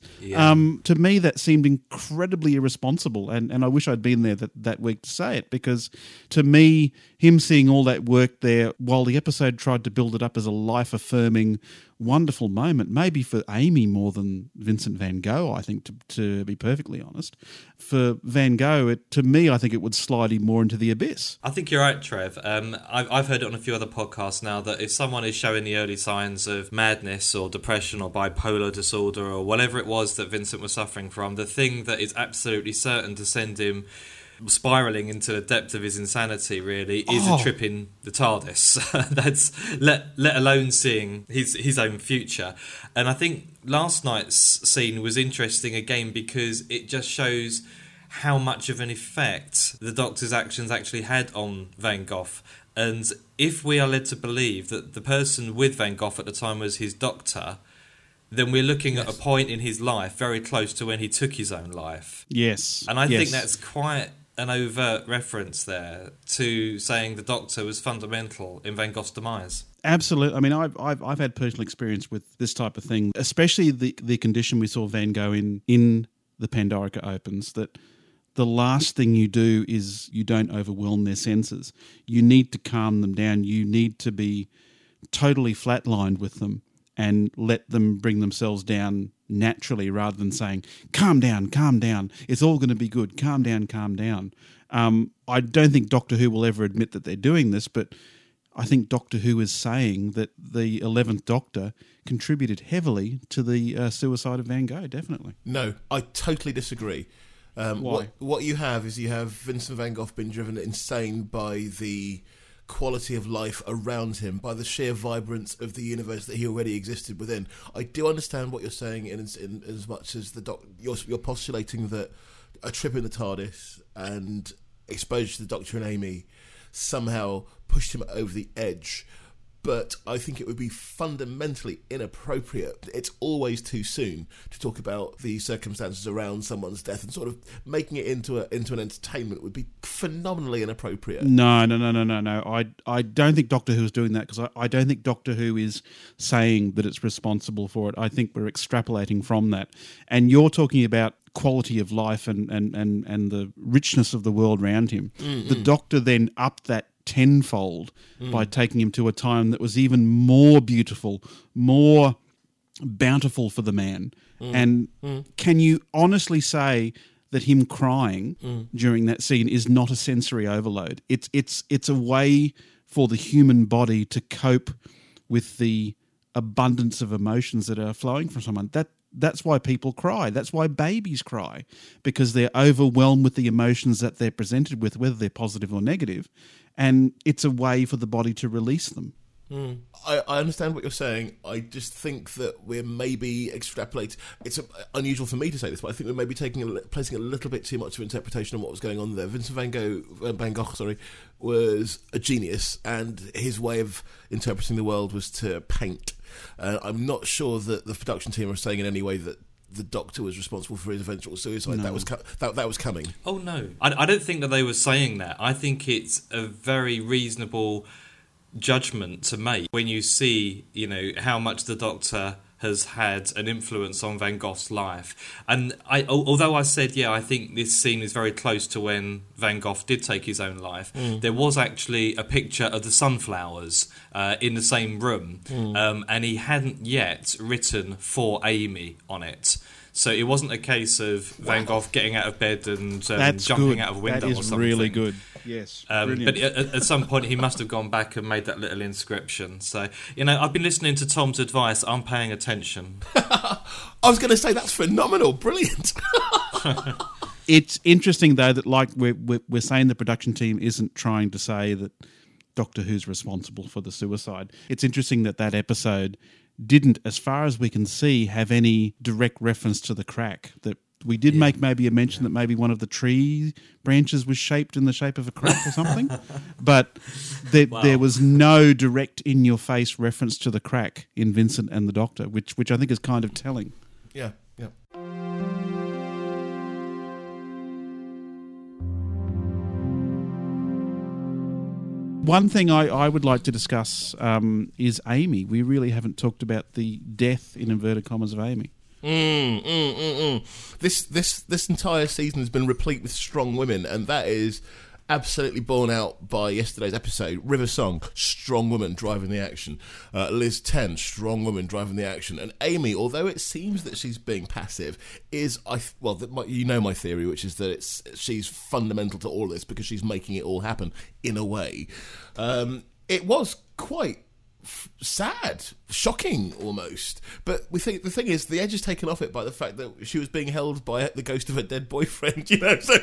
Um, 0.51 0.81
to 0.83 0.95
me, 0.95 1.19
that 1.19 1.39
seemed 1.39 1.65
incredibly 1.65 2.55
irresponsible, 2.55 3.29
and, 3.29 3.51
and 3.51 3.63
I 3.63 3.67
wish 3.67 3.87
I'd 3.87 4.01
been 4.01 4.23
there 4.23 4.35
that, 4.35 4.51
that 4.55 4.79
week 4.79 5.03
to 5.03 5.09
say 5.09 5.37
it 5.37 5.49
because 5.49 5.89
to 6.29 6.43
me, 6.43 6.93
him 7.17 7.39
seeing 7.39 7.67
all 7.67 7.83
that 7.83 8.05
work 8.05 8.41
there 8.41 8.73
while 8.77 9.03
the 9.03 9.17
episode 9.17 9.57
tried 9.57 9.83
to 9.83 9.91
build 9.91 10.13
it 10.13 10.21
up 10.21 10.37
as 10.37 10.45
a 10.45 10.51
life 10.51 10.93
affirming, 10.93 11.59
wonderful 11.97 12.47
moment, 12.47 12.91
maybe 12.91 13.23
for 13.23 13.43
Amy 13.49 13.87
more 13.87 14.11
than 14.11 14.51
Vincent 14.55 14.97
van 14.97 15.19
Gogh, 15.19 15.51
I 15.51 15.61
think, 15.61 15.83
to, 15.85 15.95
to 16.09 16.45
be 16.45 16.55
perfectly 16.55 17.01
honest. 17.01 17.35
For 17.75 18.17
Van 18.21 18.55
Gogh, 18.55 18.89
it, 18.89 19.09
to 19.11 19.23
me, 19.23 19.49
I 19.49 19.57
think 19.57 19.73
it 19.73 19.81
would 19.81 19.95
slide 19.95 20.31
him 20.31 20.45
more 20.45 20.61
into 20.61 20.77
the 20.77 20.91
abyss. 20.91 21.39
I 21.41 21.49
think 21.49 21.71
you're 21.71 21.81
right, 21.81 21.99
Trev. 21.99 22.37
Um, 22.43 22.77
I've, 22.87 23.11
I've 23.11 23.27
heard 23.27 23.41
it 23.41 23.47
on 23.47 23.55
a 23.55 23.59
few 23.59 23.73
other 23.73 23.87
podcasts 23.87 24.43
now 24.43 24.61
that 24.61 24.79
if 24.79 24.91
someone 24.91 25.25
is 25.25 25.33
showing 25.33 25.63
the 25.63 25.75
early 25.75 25.97
signs 25.97 26.45
of 26.45 26.71
madness 26.71 27.33
or 27.33 27.49
depression 27.49 27.99
or 27.99 28.11
bipolar 28.11 28.71
disorder 28.71 29.25
or 29.25 29.43
whatever 29.43 29.79
it 29.79 29.87
was 29.87 30.17
that 30.17 30.29
Vincent 30.29 30.61
was 30.61 30.73
suffering 30.73 31.09
from, 31.09 31.33
the 31.33 31.45
thing 31.45 31.85
that 31.85 31.99
is 31.99 32.13
absolutely 32.15 32.73
certain 32.73 33.15
to 33.15 33.25
send 33.25 33.59
him 33.59 33.85
spiraling 34.45 35.09
into 35.09 35.33
the 35.33 35.41
depth 35.41 35.73
of 35.73 35.81
his 35.81 35.97
insanity 35.97 36.61
really 36.61 36.99
is 37.01 37.27
Oh. 37.27 37.39
a 37.39 37.41
trip 37.41 37.61
in 37.63 37.89
the 38.03 38.11
TARDIS. 38.11 39.09
That's 39.09 39.51
let 39.79 40.07
let 40.17 40.35
alone 40.35 40.71
seeing 40.71 41.25
his 41.29 41.55
his 41.55 41.79
own 41.79 41.97
future. 41.99 42.53
And 42.95 43.09
I 43.09 43.13
think 43.13 43.47
last 43.65 44.05
night's 44.05 44.35
scene 44.69 45.01
was 45.01 45.17
interesting 45.17 45.75
again 45.75 46.11
because 46.11 46.63
it 46.69 46.87
just 46.87 47.09
shows 47.09 47.61
how 48.09 48.37
much 48.37 48.69
of 48.69 48.79
an 48.79 48.89
effect 48.89 49.79
the 49.81 49.91
Doctor's 49.91 50.31
actions 50.31 50.71
actually 50.71 51.01
had 51.03 51.31
on 51.33 51.69
Van 51.77 52.05
Gogh. 52.05 52.27
And 52.75 53.11
if 53.37 53.65
we 53.65 53.79
are 53.79 53.87
led 53.87 54.05
to 54.05 54.15
believe 54.15 54.69
that 54.69 54.93
the 54.93 55.01
person 55.01 55.55
with 55.55 55.75
Van 55.75 55.95
Gogh 55.95 56.13
at 56.17 56.25
the 56.25 56.31
time 56.31 56.59
was 56.59 56.77
his 56.77 56.93
doctor, 56.93 57.57
then 58.29 58.51
we're 58.51 58.63
looking 58.63 58.97
at 58.97 59.09
a 59.09 59.13
point 59.13 59.49
in 59.49 59.59
his 59.61 59.81
life 59.81 60.15
very 60.17 60.39
close 60.39 60.73
to 60.73 60.85
when 60.85 60.99
he 60.99 61.09
took 61.09 61.33
his 61.33 61.51
own 61.51 61.71
life. 61.71 62.25
Yes. 62.29 62.85
And 62.87 62.99
I 62.99 63.05
yes. 63.05 63.19
think 63.19 63.31
that's 63.31 63.55
quite 63.55 64.09
an 64.37 64.49
overt 64.49 65.07
reference 65.07 65.63
there 65.63 66.11
to 66.25 66.77
saying 66.79 67.15
the 67.15 67.21
Doctor 67.21 67.65
was 67.65 67.79
fundamental 67.79 68.61
in 68.63 68.75
Van 68.75 68.91
Gogh's 68.91 69.11
demise. 69.11 69.65
Absolutely. 69.83 70.37
I 70.37 70.39
mean, 70.39 70.53
I've, 70.53 70.77
I've 70.79 71.01
I've 71.01 71.19
had 71.19 71.35
personal 71.35 71.63
experience 71.63 72.11
with 72.11 72.37
this 72.37 72.53
type 72.53 72.77
of 72.77 72.83
thing, 72.83 73.11
especially 73.15 73.71
the 73.71 73.97
the 74.01 74.17
condition 74.17 74.59
we 74.59 74.67
saw 74.67 74.87
Van 74.87 75.11
Gogh 75.11 75.33
in 75.33 75.61
in 75.67 76.07
the 76.39 76.47
Pandorica 76.47 77.05
Opens. 77.05 77.53
That 77.53 77.77
the 78.35 78.45
last 78.45 78.95
thing 78.95 79.15
you 79.15 79.27
do 79.27 79.65
is 79.67 80.09
you 80.11 80.23
don't 80.23 80.51
overwhelm 80.51 81.03
their 81.03 81.15
senses. 81.15 81.73
You 82.05 82.21
need 82.21 82.51
to 82.51 82.59
calm 82.59 83.01
them 83.01 83.15
down. 83.15 83.43
You 83.43 83.65
need 83.65 83.97
to 83.99 84.11
be 84.11 84.49
totally 85.11 85.53
flatlined 85.53 86.19
with 86.19 86.35
them 86.35 86.61
and 86.95 87.31
let 87.37 87.69
them 87.69 87.97
bring 87.97 88.19
themselves 88.19 88.63
down 88.63 89.11
naturally 89.29 89.89
rather 89.89 90.17
than 90.17 90.31
saying, 90.31 90.63
calm 90.93 91.19
down, 91.19 91.47
calm 91.47 91.79
down. 91.79 92.11
It's 92.27 92.41
all 92.41 92.57
going 92.57 92.69
to 92.69 92.75
be 92.75 92.89
good. 92.89 93.17
Calm 93.17 93.43
down, 93.43 93.67
calm 93.67 93.95
down. 93.95 94.33
Um, 94.69 95.11
I 95.27 95.41
don't 95.41 95.71
think 95.71 95.89
Doctor 95.89 96.15
Who 96.17 96.29
will 96.29 96.45
ever 96.45 96.63
admit 96.63 96.91
that 96.91 97.03
they're 97.03 97.15
doing 97.15 97.51
this, 97.51 97.67
but 97.67 97.93
I 98.55 98.65
think 98.65 98.89
Doctor 98.89 99.19
Who 99.19 99.39
is 99.39 99.51
saying 99.51 100.11
that 100.11 100.31
the 100.37 100.79
11th 100.79 101.25
Doctor 101.25 101.73
contributed 102.05 102.61
heavily 102.61 103.19
to 103.29 103.43
the 103.43 103.77
uh, 103.77 103.89
suicide 103.89 104.39
of 104.39 104.47
Van 104.47 104.65
Gogh, 104.65 104.87
definitely. 104.87 105.35
No, 105.45 105.75
I 105.91 106.01
totally 106.01 106.53
disagree. 106.53 107.07
Um, 107.55 107.81
Why? 107.81 107.91
What, 107.91 108.09
what 108.19 108.43
you 108.43 108.55
have 108.55 108.85
is 108.85 108.99
you 108.99 109.09
have 109.09 109.29
Vincent 109.29 109.77
van 109.77 109.93
Gogh 109.93 110.09
being 110.15 110.29
driven 110.29 110.57
insane 110.57 111.23
by 111.23 111.69
the 111.79 112.21
quality 112.67 113.15
of 113.15 113.25
life 113.27 113.61
around 113.67 114.17
him, 114.17 114.37
by 114.37 114.53
the 114.53 114.63
sheer 114.63 114.93
vibrance 114.93 115.55
of 115.59 115.73
the 115.73 115.83
universe 115.83 116.25
that 116.25 116.35
he 116.35 116.47
already 116.47 116.75
existed 116.75 117.19
within. 117.19 117.47
I 117.75 117.83
do 117.83 118.07
understand 118.07 118.51
what 118.51 118.61
you're 118.61 118.71
saying 118.71 119.07
in, 119.07 119.19
in 119.19 119.63
as 119.67 119.87
much 119.87 120.15
as 120.15 120.31
the 120.31 120.41
doc, 120.41 120.63
you're, 120.79 120.97
you're 121.07 121.17
postulating 121.17 121.87
that 121.89 122.11
a 122.63 122.71
trip 122.71 122.95
in 122.95 123.03
the 123.03 123.09
TARDIS 123.09 123.81
and 123.95 124.51
exposure 124.87 125.37
to 125.37 125.43
the 125.43 125.47
Doctor 125.47 125.77
and 125.77 125.85
Amy 125.85 126.25
somehow 126.71 127.45
pushed 127.67 127.93
him 127.93 128.03
over 128.09 128.31
the 128.31 128.49
edge. 128.55 129.05
But 129.67 129.97
I 130.07 130.17
think 130.17 130.39
it 130.39 130.47
would 130.47 130.55
be 130.55 130.69
fundamentally 130.69 131.81
inappropriate. 131.89 132.87
It's 132.93 133.11
always 133.19 133.61
too 133.61 133.83
soon 133.83 134.27
to 134.49 134.57
talk 134.57 134.79
about 134.79 135.17
the 135.17 135.39
circumstances 135.39 136.07
around 136.07 136.45
someone's 136.45 136.81
death 136.81 137.03
and 137.03 137.13
sort 137.13 137.27
of 137.27 137.37
making 137.65 137.97
it 137.97 138.05
into 138.05 138.39
a 138.39 138.47
into 138.49 138.71
an 138.71 138.79
entertainment 138.79 139.43
would 139.43 139.51
be 139.51 139.65
phenomenally 139.83 140.63
inappropriate. 140.63 141.25
No, 141.25 141.65
no, 141.65 141.75
no, 141.75 141.91
no, 141.91 142.05
no, 142.05 142.21
no. 142.21 142.43
I, 142.45 142.67
I 142.85 143.01
don't 143.01 143.35
think 143.35 143.49
Doctor 143.49 143.73
Who 143.73 143.83
is 143.83 143.91
doing 143.91 144.13
that 144.13 144.21
because 144.21 144.39
I, 144.39 144.47
I 144.55 144.69
don't 144.69 144.87
think 144.87 145.03
Doctor 145.03 145.33
Who 145.33 145.57
is 145.57 145.83
saying 146.15 146.71
that 146.75 146.85
it's 146.85 147.03
responsible 147.03 147.67
for 147.67 147.89
it. 147.89 147.95
I 147.97 148.07
think 148.07 148.31
we're 148.33 148.49
extrapolating 148.49 149.21
from 149.21 149.49
that. 149.49 149.71
And 150.07 150.31
you're 150.31 150.49
talking 150.49 150.85
about 150.85 151.15
quality 151.33 151.77
of 151.79 151.91
life 151.91 152.29
and, 152.29 152.49
and, 152.49 152.73
and, 152.73 153.05
and 153.05 153.31
the 153.31 153.51
richness 153.57 154.13
of 154.13 154.23
the 154.23 154.31
world 154.31 154.61
around 154.63 154.91
him. 154.91 155.11
Mm-hmm. 155.17 155.49
The 155.49 155.55
Doctor 155.55 155.99
then 155.99 156.31
upped 156.37 156.67
that 156.67 156.87
tenfold 157.07 157.91
mm. 158.21 158.29
by 158.31 158.45
taking 158.45 158.79
him 158.81 158.91
to 158.91 159.07
a 159.07 159.11
time 159.11 159.49
that 159.51 159.61
was 159.61 159.77
even 159.77 160.05
more 160.05 160.61
beautiful, 160.61 161.23
more 161.55 162.17
bountiful 162.81 163.49
for 163.49 163.63
the 163.63 163.71
man. 163.71 164.11
Mm. 164.39 164.53
And 164.53 164.87
mm. 165.03 165.37
can 165.37 165.59
you 165.59 165.79
honestly 165.93 166.41
say 166.41 166.93
that 167.31 167.43
him 167.43 167.65
crying 167.65 168.67
during 168.75 169.05
that 169.05 169.23
scene 169.23 169.47
is 169.47 169.67
not 169.67 169.89
a 169.89 169.95
sensory 169.95 170.45
overload? 170.45 171.01
It's 171.09 171.29
it's 171.33 171.63
it's 171.69 171.89
a 171.89 171.95
way 171.95 172.53
for 172.85 173.07
the 173.07 173.15
human 173.15 173.65
body 173.65 174.05
to 174.05 174.21
cope 174.21 174.69
with 175.27 175.57
the 175.57 175.95
abundance 176.35 177.01
of 177.01 177.11
emotions 177.11 177.67
that 177.67 177.79
are 177.79 177.93
flowing 177.93 178.29
from 178.29 178.41
someone. 178.41 178.69
That 178.73 178.89
that's 179.11 179.43
why 179.43 179.57
people 179.57 179.93
cry. 179.93 180.29
That's 180.29 180.53
why 180.53 180.67
babies 180.67 181.21
cry 181.21 181.65
because 182.03 182.33
they're 182.33 182.51
overwhelmed 182.55 183.23
with 183.23 183.35
the 183.35 183.47
emotions 183.47 183.99
that 183.99 184.17
they're 184.17 184.31
presented 184.31 184.81
with, 184.81 184.97
whether 184.97 185.15
they're 185.15 185.29
positive 185.29 185.73
or 185.73 185.81
negative, 185.81 186.29
and 186.77 187.13
it's 187.25 187.43
a 187.43 187.51
way 187.51 187.85
for 187.85 187.97
the 187.97 188.07
body 188.07 188.33
to 188.35 188.49
release 188.49 188.89
them. 188.89 189.13
I, 190.05 190.21
I 190.27 190.39
understand 190.39 190.75
what 190.75 190.83
you're 190.83 190.91
saying. 190.91 191.37
I 191.45 191.61
just 191.61 191.93
think 191.93 192.33
that 192.33 192.65
we're 192.65 192.83
maybe 192.83 193.49
extrapolating. 193.53 194.17
It's 194.43 194.59
uh 194.59 194.63
unusual 194.93 195.25
for 195.25 195.37
me 195.37 195.51
to 195.51 195.57
say 195.57 195.69
this, 195.69 195.79
but 195.79 195.89
I 195.89 195.93
think 195.93 196.09
we're 196.09 196.15
maybe 196.15 196.35
taking 196.35 196.63
a, 196.63 196.81
placing 196.81 197.15
a 197.17 197.21
little 197.21 197.49
bit 197.49 197.63
too 197.63 197.77
much 197.77 197.97
of 197.97 198.03
interpretation 198.03 198.57
on 198.57 198.61
what 198.61 198.71
was 198.71 198.81
going 198.81 198.99
on 198.99 199.15
there. 199.15 199.25
Vincent 199.25 199.55
Van 199.55 199.71
Gogh, 199.71 200.03
uh, 200.21 200.33
Van 200.33 200.51
Gogh, 200.51 200.65
sorry, 200.73 200.97
was 201.39 201.99
a 202.11 202.19
genius, 202.19 202.79
and 202.83 203.31
his 203.33 203.57
way 203.57 203.79
of 203.79 204.03
interpreting 204.29 204.75
the 204.75 204.83
world 204.83 205.13
was 205.13 205.31
to 205.31 205.61
paint. 205.61 206.11
Uh, 206.59 206.79
I'm 206.83 207.05
not 207.05 207.25
sure 207.25 207.59
that 207.59 207.85
the 207.85 207.93
production 207.93 208.33
team 208.33 208.51
are 208.51 208.57
saying 208.57 208.79
in 208.79 208.85
any 208.85 209.01
way 209.01 209.15
that 209.15 209.39
the 209.71 209.83
doctor 209.83 210.23
was 210.23 210.37
responsible 210.37 210.77
for 210.77 210.91
his 210.91 211.01
eventual 211.01 211.35
suicide. 211.35 211.79
That 211.79 211.93
was 211.93 212.03
co- 212.03 212.21
that, 212.39 212.55
that 212.55 212.67
was 212.67 212.77
coming. 212.77 213.13
Oh 213.25 213.37
no, 213.37 213.69
I, 213.81 214.03
I 214.03 214.05
don't 214.05 214.21
think 214.21 214.41
that 214.41 214.47
they 214.47 214.63
were 214.63 214.73
saying 214.73 215.17
that. 215.19 215.35
I 215.39 215.53
think 215.53 215.87
it's 215.87 216.21
a 216.31 216.47
very 216.47 216.99
reasonable 216.99 217.85
judgment 218.57 219.23
to 219.25 219.37
make 219.37 219.67
when 219.71 219.87
you 219.87 220.01
see, 220.01 220.65
you 220.73 220.87
know, 220.87 221.11
how 221.17 221.37
much 221.37 221.65
the 221.65 221.75
Doctor 221.75 222.37
has 222.57 222.85
had 222.85 223.31
an 223.35 223.47
influence 223.47 224.03
on 224.03 224.17
Van 224.17 224.37
Gogh's 224.37 224.71
life. 224.71 225.15
And 225.47 225.73
I, 225.89 226.05
although 226.05 226.55
I 226.55 226.63
said, 226.63 226.95
yeah, 226.95 227.11
I 227.11 227.21
think 227.21 227.55
this 227.55 227.77
scene 227.77 228.01
is 228.01 228.13
very 228.13 228.31
close 228.31 228.65
to 228.67 228.79
when 228.79 229.23
Van 229.35 229.59
Gogh 229.59 229.77
did 229.85 230.01
take 230.03 230.25
his 230.25 230.39
own 230.39 230.57
life, 230.57 230.91
there 230.93 231.33
was 231.33 231.57
actually 231.57 232.15
a 232.15 232.23
picture 232.23 232.65
of 232.65 232.81
the 232.83 232.91
sunflowers 232.91 233.91
uh, 234.13 234.35
in 234.41 234.55
the 234.55 234.61
same 234.61 234.99
room, 234.99 235.41
um, 235.75 236.03
and 236.09 236.23
he 236.23 236.37
hadn't 236.37 236.85
yet 236.85 237.35
written 237.39 237.95
for 237.97 238.39
Amy 238.43 238.97
on 239.07 239.21
it. 239.23 239.57
So 239.97 240.11
it 240.11 240.23
wasn't 240.23 240.51
a 240.51 240.59
case 240.59 240.99
of 240.99 241.23
Van 241.39 241.65
Gogh 241.65 241.83
getting 241.91 242.15
out 242.15 242.27
of 242.27 242.37
bed 242.37 242.67
and 242.67 243.09
um, 243.09 243.37
jumping 243.39 243.67
good. 243.69 243.79
out 243.79 243.89
of 243.89 243.97
a 243.97 243.99
window 243.99 244.19
that 244.19 244.29
is 244.29 244.39
or 244.39 244.43
something. 244.43 244.59
really 244.59 244.89
good. 244.89 245.15
Yes, 245.43 245.85
Um, 245.89 246.09
brilliant. 246.09 246.35
but 246.35 246.43
at, 246.43 246.75
at 246.75 246.83
some 246.83 247.07
point, 247.07 247.25
he 247.25 247.35
must 247.35 247.57
have 247.57 247.67
gone 247.67 247.89
back 247.89 248.15
and 248.15 248.29
made 248.29 248.45
that 248.45 248.59
little 248.59 248.81
inscription. 248.81 249.59
So, 249.59 249.87
you 250.15 250.23
know, 250.23 250.39
I've 250.39 250.53
been 250.53 250.61
listening 250.61 250.93
to 250.95 251.07
Tom's 251.07 251.39
advice. 251.39 251.83
I'm 251.87 252.03
paying 252.03 252.31
attention. 252.31 252.99
I 253.15 253.59
was 254.03 254.19
going 254.19 254.29
to 254.29 254.37
say 254.37 254.53
that's 254.53 254.71
phenomenal, 254.73 255.33
brilliant. 255.33 255.93
It's 257.47 257.79
interesting 257.85 258.35
though 258.35 258.51
that 258.51 258.65
like 258.65 258.89
we're, 258.97 259.13
we're 259.13 259.39
we're 259.47 259.61
saying 259.61 259.87
the 259.87 259.95
production 259.95 260.33
team 260.33 260.59
isn't 260.59 260.95
trying 260.95 261.31
to 261.31 261.39
say 261.39 261.73
that 261.75 261.93
Doctor 262.55 262.81
Who's 262.81 263.07
responsible 263.07 263.69
for 263.69 263.79
the 263.79 263.89
suicide. 263.91 264.51
It's 264.67 264.83
interesting 264.83 265.23
that 265.23 265.37
that 265.37 265.53
episode 265.55 266.17
didn't, 266.63 266.99
as 267.05 267.17
far 267.17 267.45
as 267.45 267.59
we 267.59 267.69
can 267.69 267.85
see, 267.85 268.25
have 268.27 268.51
any 268.51 268.95
direct 269.01 269.37
reference 269.39 269.81
to 269.81 269.93
the 269.93 270.03
crack. 270.03 270.53
That 270.61 270.77
we 271.05 271.17
did 271.17 271.35
make 271.35 271.59
maybe 271.59 271.85
a 271.87 271.91
mention 271.91 272.23
that 272.23 272.31
maybe 272.31 272.55
one 272.55 272.71
of 272.71 272.79
the 272.79 272.87
tree 272.87 273.53
branches 273.83 274.25
was 274.25 274.37
shaped 274.37 274.75
in 274.75 274.85
the 274.85 274.93
shape 274.93 275.17
of 275.17 275.27
a 275.27 275.31
crack 275.31 275.65
or 275.67 275.71
something, 275.71 276.09
but 276.61 276.97
there, 277.51 277.67
there 277.83 277.99
was 277.99 278.19
no 278.19 278.73
direct 278.73 279.21
in 279.21 279.45
your 279.45 279.57
face 279.57 279.99
reference 279.99 280.37
to 280.39 280.51
the 280.51 280.59
crack 280.59 281.07
in 281.15 281.31
Vincent 281.33 281.69
and 281.71 281.87
the 281.87 281.93
Doctor, 281.93 282.27
which 282.27 282.57
which 282.57 282.71
I 282.71 282.77
think 282.77 282.91
is 282.91 282.99
kind 282.99 283.23
of 283.23 283.33
telling. 283.33 283.73
yeah, 284.13 284.31
One 292.27 292.49
thing 292.49 292.69
I, 292.69 292.87
I 292.87 293.07
would 293.07 293.23
like 293.23 293.43
to 293.43 293.51
discuss 293.51 294.13
um, 294.19 294.73
is 294.77 295.01
Amy. 295.07 295.45
We 295.45 295.61
really 295.61 295.91
haven't 295.91 296.17
talked 296.17 296.43
about 296.43 296.73
the 296.73 296.97
death 296.97 297.55
in 297.55 297.71
inverted 297.71 298.03
commas 298.03 298.33
of 298.33 298.39
Amy. 298.39 298.71
Mm, 299.01 299.63
mm, 299.63 299.95
mm, 299.95 300.17
mm. 300.17 300.77
This 300.79 301.03
this 301.03 301.39
this 301.41 301.69
entire 301.69 302.07
season 302.07 302.39
has 302.39 302.49
been 302.49 302.67
replete 302.67 303.01
with 303.01 303.11
strong 303.11 303.55
women, 303.55 303.85
and 303.85 304.07
that 304.07 304.27
is 304.27 304.61
absolutely 305.09 305.59
borne 305.59 305.89
out 305.89 306.27
by 306.27 306.49
yesterday's 306.49 306.93
episode. 306.93 307.41
River 307.43 307.67
Song, 307.67 308.01
strong 308.13 308.69
woman 308.69 308.93
driving 308.93 309.29
the 309.29 309.39
action. 309.39 309.79
Uh, 310.13 310.29
Liz 310.29 310.59
Ten, 310.59 310.97
strong 310.97 311.45
woman 311.45 311.65
driving 311.65 311.95
the 311.95 312.05
action. 312.05 312.39
And 312.39 312.53
Amy, 312.61 312.93
although 312.93 313.27
it 313.27 313.41
seems 313.41 313.83
that 313.83 313.97
she's 313.97 314.17
being 314.17 314.45
passive, 314.45 314.97
is 315.31 315.59
I 315.65 315.81
well, 315.99 316.15
that 316.15 316.31
my, 316.31 316.45
you 316.45 316.65
know 316.65 316.81
my 316.81 316.93
theory, 316.93 317.25
which 317.25 317.45
is 317.45 317.55
that 317.55 317.71
it's 317.71 318.03
she's 318.15 318.47
fundamental 318.47 319.19
to 319.19 319.29
all 319.29 319.47
this 319.47 319.63
because 319.63 319.85
she's 319.85 320.03
making 320.03 320.35
it 320.35 320.43
all 320.43 320.61
happen 320.61 320.93
in 321.23 321.37
a 321.37 321.45
way. 321.45 321.87
Um, 322.35 322.83
it 323.07 323.25
was 323.25 323.55
quite 323.77 324.23
f- 324.67 324.89
sad, 325.01 325.65
shocking 325.89 326.53
almost. 326.61 327.21
But 327.45 327.67
we 327.71 327.79
think 327.79 328.03
the 328.03 328.09
thing 328.09 328.27
is, 328.27 328.45
the 328.45 328.59
edge 328.59 328.73
is 328.73 328.81
taken 328.81 329.09
off 329.09 329.21
it 329.21 329.31
by 329.31 329.43
the 329.43 329.51
fact 329.51 329.77
that 329.77 330.05
she 330.05 330.19
was 330.19 330.27
being 330.27 330.49
held 330.49 330.83
by 330.85 331.09
the 331.15 331.23
ghost 331.23 331.49
of 331.49 331.55
her 331.55 331.63
dead 331.63 331.89
boyfriend. 331.89 332.49
You 332.57 332.59
know, 332.59 332.79
so 332.79 332.97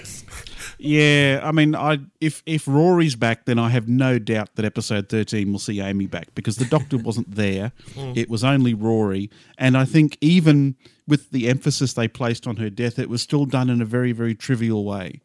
Yeah, 0.79 1.41
I 1.43 1.53
mean, 1.53 1.75
I 1.75 1.99
if 2.21 2.43
if 2.47 2.67
Rory's 2.67 3.15
back, 3.15 3.45
then 3.45 3.59
I 3.59 3.69
have 3.71 3.89
no 3.89 4.19
doubt 4.19 4.55
that 4.57 4.65
episode 4.65 5.09
thirteen 5.09 5.53
will 5.53 5.59
see 5.59 5.81
Amy 5.81 6.07
back 6.07 6.35
because 6.35 6.57
the 6.57 6.65
Doctor 6.65 6.97
wasn't 6.97 7.35
there; 7.35 7.73
hmm. 7.95 8.13
it 8.15 8.29
was 8.31 8.43
only 8.43 8.75
Rory, 8.75 9.31
and 9.59 9.77
I 9.77 9.85
think 9.85 10.17
even 10.21 10.77
with 11.07 11.31
the 11.31 11.49
emphasis 11.49 11.93
they 11.93 12.09
placed 12.09 12.47
on 12.47 12.57
her 12.57 12.71
death, 12.71 12.99
it 12.99 13.09
was 13.09 13.23
still 13.23 13.45
done 13.45 13.71
in 13.71 13.83
a 13.83 13.85
very 13.85 14.13
very 14.13 14.35
trivial 14.35 14.85
way. 14.85 15.21